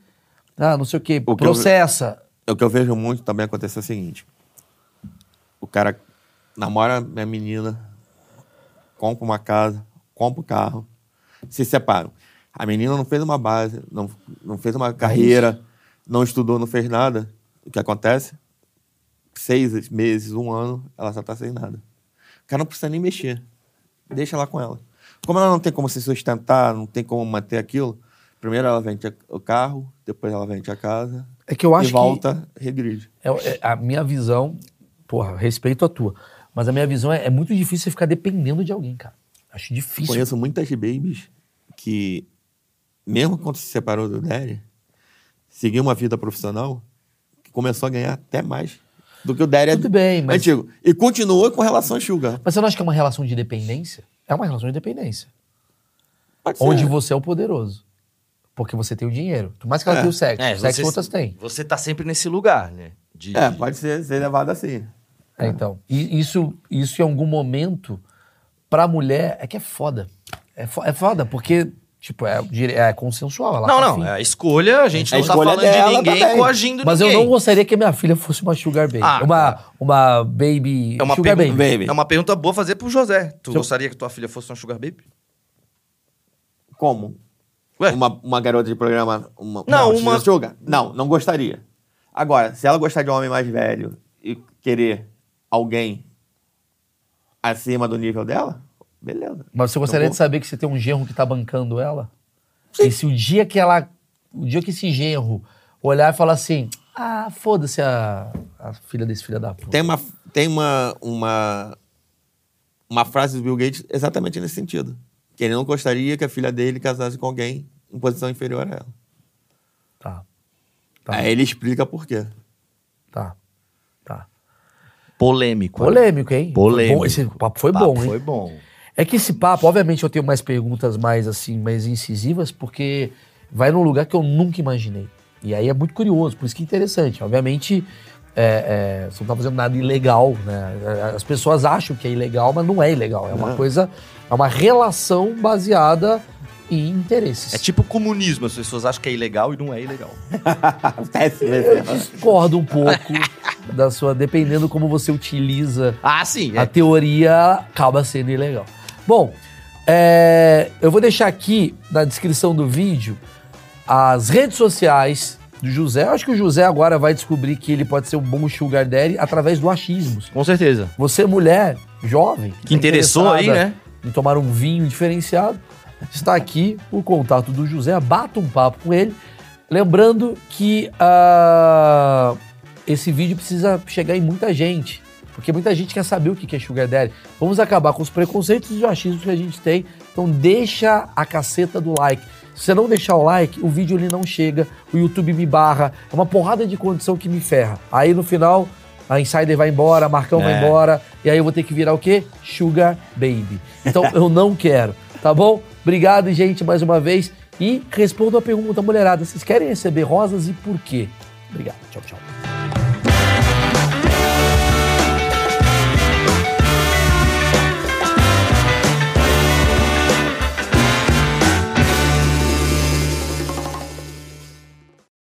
Ah, 0.57 0.77
não 0.77 0.86
sei 0.86 0.97
o 0.99 1.01
quê. 1.01 1.21
O 1.25 1.36
que 1.36 1.43
eu- 1.43 1.47
processa. 1.47 2.21
O 2.49 2.55
que 2.55 2.63
eu 2.63 2.69
vejo 2.69 2.93
muito 2.95 3.23
também 3.23 3.45
acontecer 3.45 3.79
é 3.79 3.81
o 3.81 3.84
seguinte: 3.84 4.25
o 5.59 5.65
cara 5.67 5.99
namora 6.57 6.99
minha 7.01 7.25
menina, 7.25 7.79
compra 8.97 9.23
uma 9.23 9.39
casa, 9.39 9.86
compra 10.13 10.41
um 10.41 10.43
carro, 10.43 10.88
se 11.49 11.63
separam. 11.65 12.11
A 12.53 12.65
menina 12.65 12.95
não 12.95 13.05
fez 13.05 13.23
uma 13.23 13.38
base, 13.38 13.81
não, 13.91 14.09
não 14.43 14.57
fez 14.57 14.75
uma 14.75 14.93
carreira, 14.93 15.61
não 16.07 16.21
estudou, 16.21 16.59
não 16.59 16.67
fez 16.67 16.88
nada. 16.88 17.27
O 17.65 17.71
que 17.71 17.79
acontece? 17.79 18.36
Seis 19.34 19.89
meses, 19.89 20.34
um 20.34 20.51
ano, 20.51 20.86
ela 20.97 21.11
já 21.11 21.23
tá 21.23 21.36
sem 21.36 21.51
nada. 21.51 21.77
O 22.43 22.47
cara 22.47 22.59
não 22.59 22.65
precisa 22.67 22.89
nem 22.89 22.99
mexer. 22.99 23.41
Deixa 24.13 24.38
lá 24.38 24.45
com 24.45 24.59
ela. 24.61 24.79
Como 25.26 25.39
ela 25.39 25.49
não 25.49 25.59
tem 25.59 25.71
como 25.71 25.88
se 25.89 26.01
sustentar, 26.01 26.74
não 26.74 26.86
tem 26.86 27.03
como 27.03 27.26
manter 27.26 27.57
aquilo, 27.57 27.99
primeiro 28.41 28.67
ela 28.67 28.82
vende 28.82 29.07
o 29.30 29.39
carro, 29.39 29.91
depois 30.05 30.34
ela 30.34 30.45
vende 30.45 30.69
a 30.69 30.76
casa, 30.76 31.26
É 31.47 31.55
que 31.55 31.65
eu 31.65 31.74
acho 31.76 31.89
e 31.89 31.91
volta, 31.91 32.47
regride. 32.59 33.09
que. 33.21 33.28
é- 33.28 33.47
é- 33.55 33.59
a 33.61 33.76
minha 33.76 34.03
visão. 34.03 34.57
Porra, 35.07 35.36
respeito 35.38 35.86
a 35.86 35.89
tua. 35.89 36.13
Mas 36.55 36.67
a 36.67 36.71
minha 36.71 36.88
visão 36.88 37.11
é, 37.11 37.26
é 37.26 37.30
muito 37.30 37.55
difícil 37.55 37.86
você 37.86 37.89
ficar 37.91 38.05
dependendo 38.05 38.63
de 38.63 38.71
alguém, 38.71 38.95
cara. 38.95 39.15
Acho 39.51 39.74
difícil. 39.74 40.07
Conheço 40.13 40.36
muitas 40.36 40.69
babies 40.71 41.30
que, 41.78 42.28
mesmo 43.05 43.38
quando 43.38 43.55
se 43.57 43.67
separou 43.67 44.09
do 44.09 44.19
Daddy, 44.21 44.61
seguiu 45.49 45.84
uma 45.84 45.93
vida 45.93 46.17
profissional 46.17 46.82
que 47.43 47.51
começou 47.51 47.88
a 47.88 47.89
ganhar 47.89 48.13
até 48.13 48.41
mais 48.41 48.80
do 49.24 49.36
que 49.36 49.43
o 49.43 49.47
Daddy 49.47 49.74
Tudo 49.78 49.89
bem, 49.89 50.21
mas- 50.24 50.38
antigo. 50.38 50.67
E 50.84 50.93
continuou 50.93 51.49
com 51.51 51.61
relação 51.61 51.99
sugar. 51.99 52.41
Mas 52.43 52.53
você 52.53 52.59
não 52.61 52.67
acha 52.67 52.76
que 52.76 52.82
é 52.82 52.86
uma 52.86 52.93
relação 52.93 53.26
de 53.26 53.36
dependência? 53.36 54.03
É 54.28 54.34
uma 54.36 54.45
relação 54.45 54.67
de 54.69 54.74
dependência. 54.74 55.28
Pode 56.43 56.57
ser. 56.57 56.63
Onde 56.63 56.86
você 56.86 57.13
é 57.13 57.15
o 57.15 57.21
poderoso. 57.21 57.86
Porque 58.55 58.76
você 58.76 58.95
tem 58.95 59.07
o 59.07 59.11
dinheiro. 59.11 59.53
Por 59.59 59.67
mais 59.67 59.82
que 59.84 59.89
ela 59.89 59.97
É. 59.99 60.01
tenha 60.01 60.09
o 60.09 60.13
sexo. 60.13 60.41
É, 60.41 60.55
sexo 60.57 60.82
você- 60.82 60.86
outras 60.86 61.07
têm. 61.07 61.36
Você 61.39 61.63
tá 61.63 61.78
sempre 61.78 62.05
nesse 62.05 62.30
lugar, 62.30 62.71
né? 62.71 62.91
De, 63.15 63.36
É, 63.36 63.49
pode 63.51 63.78
ser, 63.78 64.03
ser 64.03 64.19
levado 64.19 64.49
assim. 64.49 64.86
É, 65.38 65.47
então. 65.47 65.80
E 65.89 66.19
isso, 66.19 66.53
isso 66.69 67.01
em 67.01 67.05
algum 67.05 67.26
momento, 67.26 67.99
pra 68.69 68.88
mulher, 68.88 69.38
é 69.39 69.47
que 69.47 69.57
é 69.57 69.59
foda. 69.59 70.07
É, 70.55 70.67
fo- 70.67 70.84
é 70.84 70.93
foda, 70.93 71.26
porque, 71.26 71.71
tipo, 72.04 72.28
é, 72.28 72.38
é 72.89 72.91
consensual. 72.91 73.56
Ela 73.56 73.68
Não, 73.68 73.76
tá 73.80 73.82
não. 73.88 73.91
afim. 73.93 74.04
É 74.04 74.12
a 74.12 74.20
escolha, 74.20 74.82
a 74.82 74.89
gente 74.89 75.16
A 75.16 75.20
não 75.20 75.26
tá 75.26 75.34
falando 75.34 75.62
de 75.62 75.95
ninguém 75.95 76.20
também. 76.20 76.38
coagindo 76.38 76.84
Mas 76.86 76.99
eu 76.99 77.08
ninguém. 77.08 77.24
não 77.24 77.30
gostaria 77.32 77.64
que 77.64 77.74
a 77.74 77.78
minha 77.78 77.93
filha 77.93 78.14
fosse 78.18 78.41
uma 78.43 78.54
sugar 78.54 78.88
baby. 78.88 78.99
Ah, 79.01 79.22
uma, 79.24 79.51
tá. 79.54 79.66
uma 79.80 80.24
baby. 80.26 80.97
É 80.99 81.04
uma, 81.04 81.16
sugar 81.16 81.38
pergunta, 81.38 81.58
baby. 81.58 81.72
baby. 81.78 81.89
é 81.89 81.91
uma 81.93 82.04
pergunta 82.04 82.36
boa 82.36 82.54
fazer 82.54 82.76
pro 82.76 82.89
José. 82.89 83.34
Tu 83.41 83.51
Se 83.51 83.58
eu- 83.58 83.62
gostaria 83.62 83.89
que 83.89 83.95
tua 83.95 84.10
filha 84.10 84.28
fosse 84.28 84.49
uma 84.49 84.56
sugar 84.58 84.78
baby? 84.78 84.97
Como? 86.78 87.16
Ué? 87.80 87.91
Uma, 87.93 88.20
uma 88.22 88.41
garota 88.41 88.70
de 88.70 88.76
programa. 88.76 89.32
Uma, 89.38 89.64
Não, 89.66 89.91
uma 89.91 90.12
uma- 90.12 90.20
sugar? 90.20 90.56
Não, 90.62 90.91
não 90.93 91.08
gostaria. 91.08 91.64
Agora, 92.14 92.54
se 92.54 92.68
ela 92.68 92.78
gostar 92.78 93.04
de 93.04 93.10
um 93.10 93.14
homem 93.14 93.30
mais 93.30 93.47
velho 93.47 93.97
e 94.22 94.36
querer 94.62 95.08
alguém 95.49 96.06
acima 97.41 97.88
do 97.88 97.97
nível 97.97 98.24
dela, 98.26 98.62
beleza. 99.04 99.45
Mas 99.54 99.72
você 99.72 99.80
gostaria 99.80 100.10
de 100.10 100.16
saber 100.16 100.39
que 100.39 100.47
você 100.47 100.56
tem 100.56 100.68
um 100.68 100.78
genro 100.78 101.06
que 101.06 101.14
tá 101.14 101.26
bancando 101.26 101.80
ela? 101.80 102.10
E 102.80 102.89
se 102.89 103.06
o 103.06 103.14
dia 103.14 103.45
que 103.45 103.60
ela. 103.60 103.89
O 104.34 104.45
dia 104.45 104.62
que 104.62 104.72
esse 104.72 104.91
genro 104.91 105.43
olhar 105.82 106.12
e 106.12 106.18
falar 106.18 106.34
assim: 106.34 106.70
ah, 106.95 107.30
foda-se 107.30 107.82
a, 107.82 108.32
a 108.58 108.74
filha 108.74 109.06
desse 109.06 109.24
filho 109.24 109.39
da 109.39 109.54
puta. 109.54 109.70
Tem 109.70 109.82
uma, 109.82 109.99
tem 110.32 110.47
uma, 110.47 110.95
uma, 111.01 111.78
uma 112.89 113.06
frase 113.06 113.38
do 113.38 113.43
Bill 113.43 113.58
Gates 113.58 113.86
exatamente 113.89 114.39
nesse 114.39 114.56
sentido. 114.56 114.97
Que 115.36 115.43
ele 115.43 115.54
não 115.54 115.66
gostaria 115.66 116.16
que 116.18 116.24
a 116.24 116.30
filha 116.30 116.51
dele 116.51 116.80
casasse 116.80 117.18
com 117.18 117.26
alguém 117.26 117.68
em 117.91 117.99
posição 117.99 118.30
inferior 118.30 118.68
a 118.68 118.72
ela. 118.72 118.88
Tá. 119.99 120.24
Tá. 121.04 121.16
Aí 121.16 121.32
ele 121.32 121.43
explica 121.43 121.86
por 121.86 122.06
quê. 122.06 122.26
Tá. 123.12 123.36
Tá. 124.06 124.28
Polêmico. 125.18 125.80
Polêmico, 125.80 126.34
hein? 126.34 126.54
Polêmico. 126.54 127.06
Esse 127.06 127.26
papo 127.26 127.60
foi 127.60 127.72
Papo 127.72 127.86
bom, 127.86 128.01
hein? 128.01 128.10
Foi 128.10 128.20
bom. 128.20 128.60
É 128.96 129.04
que 129.04 129.16
esse 129.16 129.34
papo, 129.34 129.68
obviamente, 129.68 130.04
eu 130.04 130.10
tenho 130.10 130.24
mais 130.26 130.41
perguntas 130.41 130.98
mais 130.98 131.28
assim, 131.28 131.58
mais 131.60 131.88
incisivas, 131.88 132.52
porque 132.52 133.12
vai 133.52 133.72
num 133.72 133.82
lugar 133.84 134.06
que 134.06 134.16
eu 134.16 134.22
nunca 134.22 134.60
imaginei. 134.62 135.08
E 135.41 135.54
aí 135.54 135.68
é 135.68 135.74
muito 135.74 135.94
curioso, 135.94 136.38
por 136.38 136.46
isso 136.46 136.56
que 136.56 136.62
é 136.62 136.66
interessante. 136.66 137.24
Obviamente, 137.24 137.84
é, 138.36 139.06
é, 139.06 139.12
você 139.12 139.24
não 139.24 139.28
tá 139.28 139.36
fazendo 139.36 139.56
nada 139.56 139.76
ilegal, 139.76 140.36
né? 140.46 141.12
As 141.16 141.24
pessoas 141.24 141.66
acham 141.66 141.96
que 141.96 142.08
é 142.08 142.12
ilegal, 142.12 142.54
mas 142.54 142.66
não 142.66 142.82
é 142.82 142.91
ilegal. 142.91 143.30
É 143.30 143.34
uma 143.34 143.50
Não. 143.50 143.58
coisa, 143.58 143.89
é 144.30 144.34
uma 144.34 144.48
relação 144.48 145.36
baseada 145.39 146.22
em 146.72 146.89
interesses. 146.89 147.54
É 147.54 147.58
tipo 147.58 147.84
comunismo, 147.84 148.46
as 148.46 148.54
pessoas 148.54 148.86
acham 148.86 149.02
que 149.02 149.10
é 149.10 149.12
ilegal 149.12 149.54
e 149.54 149.58
não 149.58 149.74
é 149.74 149.82
ilegal. 149.82 150.12
Péssimo 151.12 151.54
Eu 151.54 151.82
discordo 151.84 152.58
um 152.58 152.66
pouco 152.66 153.14
da 153.74 153.91
sua, 153.91 154.16
dependendo 154.16 154.70
como 154.70 154.88
você 154.88 155.12
utiliza 155.12 155.96
Ah, 156.02 156.24
sim. 156.24 156.58
a 156.58 156.66
teoria, 156.66 157.54
acaba 157.54 158.04
sendo 158.04 158.32
ilegal. 158.32 158.66
Bom, 159.08 159.34
é, 159.86 160.70
eu 160.82 160.89
vou 160.89 161.01
deixar 161.01 161.28
aqui 161.28 161.76
na 161.91 162.06
descrição 162.06 162.56
do 162.56 162.68
vídeo 162.68 163.18
as 163.88 164.30
redes 164.30 164.58
sociais 164.58 165.38
do 165.62 165.70
José. 165.70 166.04
Eu 166.04 166.12
acho 166.12 166.26
que 166.26 166.32
o 166.32 166.36
José 166.36 166.64
agora 166.64 166.97
vai 166.97 167.14
descobrir 167.14 167.56
que 167.58 167.72
ele 167.72 167.86
pode 167.86 168.08
ser 168.08 168.16
um 168.16 168.22
bom 168.22 168.47
sugar 168.47 168.86
daddy 168.86 169.18
através 169.18 169.60
do 169.60 169.70
achismos. 169.70 170.30
Com 170.30 170.43
certeza. 170.43 170.89
Você, 170.97 171.26
mulher 171.26 171.78
jovem, 172.04 172.54
Que 172.66 172.76
interessou 172.76 173.32
aí, 173.32 173.47
né? 173.47 173.74
Em 174.04 174.12
tomar 174.12 174.38
um 174.38 174.51
vinho 174.51 174.86
diferenciado, 174.86 175.58
está 176.14 176.36
aqui 176.36 176.78
o 176.91 177.01
contato 177.01 177.51
do 177.51 177.66
José. 177.66 177.97
Bata 177.99 178.39
um 178.39 178.47
papo 178.47 178.78
com 178.84 178.93
ele. 178.93 179.16
Lembrando 179.70 180.38
que 180.49 180.91
ah, 180.99 182.36
esse 182.86 183.12
vídeo 183.12 183.36
precisa 183.36 183.82
chegar 183.88 184.16
em 184.16 184.22
muita 184.22 184.54
gente. 184.54 185.01
Porque 185.36 185.51
muita 185.51 185.73
gente 185.75 185.93
quer 185.93 186.03
saber 186.03 186.29
o 186.29 186.36
que 186.36 186.55
é 186.55 186.59
Sugar 186.59 186.88
Daddy. 186.88 187.11
Vamos 187.39 187.59
acabar 187.59 187.91
com 187.93 188.01
os 188.01 188.09
preconceitos 188.09 188.69
e 188.71 188.75
os 188.75 188.84
achismos 188.84 189.23
que 189.23 189.29
a 189.29 189.36
gente 189.36 189.59
tem. 189.59 189.86
Então 190.11 190.29
deixa 190.29 191.09
a 191.15 191.25
caceta 191.25 191.81
do 191.81 191.93
like. 191.97 192.21
Se 192.55 192.65
você 192.65 192.73
não 192.75 192.88
deixar 192.88 193.15
o 193.15 193.23
like, 193.23 193.59
o 193.61 193.67
vídeo 193.67 193.97
ele 193.97 194.09
não 194.09 194.23
chega, 194.23 194.67
o 194.93 194.97
YouTube 194.97 195.34
me 195.34 195.45
barra. 195.45 195.91
É 196.11 196.15
uma 196.15 196.25
porrada 196.25 196.67
de 196.67 196.77
condição 196.77 197.17
que 197.17 197.27
me 197.27 197.39
ferra. 197.39 197.79
Aí 197.91 198.13
no 198.13 198.21
final, 198.21 198.67
a 199.09 199.19
Insider 199.19 199.57
vai 199.57 199.69
embora, 199.69 200.05
a 200.05 200.09
Marcão 200.09 200.39
vai 200.39 200.53
É. 200.53 200.57
embora, 200.59 201.01
e 201.25 201.29
aí 201.31 201.38
eu 201.38 201.43
vou 201.43 201.51
ter 201.51 201.63
que 201.63 201.73
virar 201.73 201.93
o 201.93 201.97
quê? 201.97 202.23
Sugar 202.43 202.95
Baby. 203.15 203.59
Então 203.84 204.05
eu 204.13 204.29
não 204.29 204.55
quero, 204.55 204.95
tá 205.21 205.34
bom? 205.34 205.63
Obrigado, 205.81 206.31
gente, 206.31 206.63
mais 206.63 206.81
uma 206.84 206.99
vez. 206.99 207.31
E 207.59 207.81
respondo 207.91 208.38
a 208.38 208.41
pergunta, 208.41 208.81
mulherada. 208.84 209.25
Vocês 209.25 209.43
querem 209.43 209.67
receber 209.67 210.03
rosas 210.03 210.47
e 210.47 210.53
por 210.53 210.77
quê? 210.79 211.07
Obrigado. 211.49 211.77
Tchau, 211.91 212.01
tchau. 212.05 212.82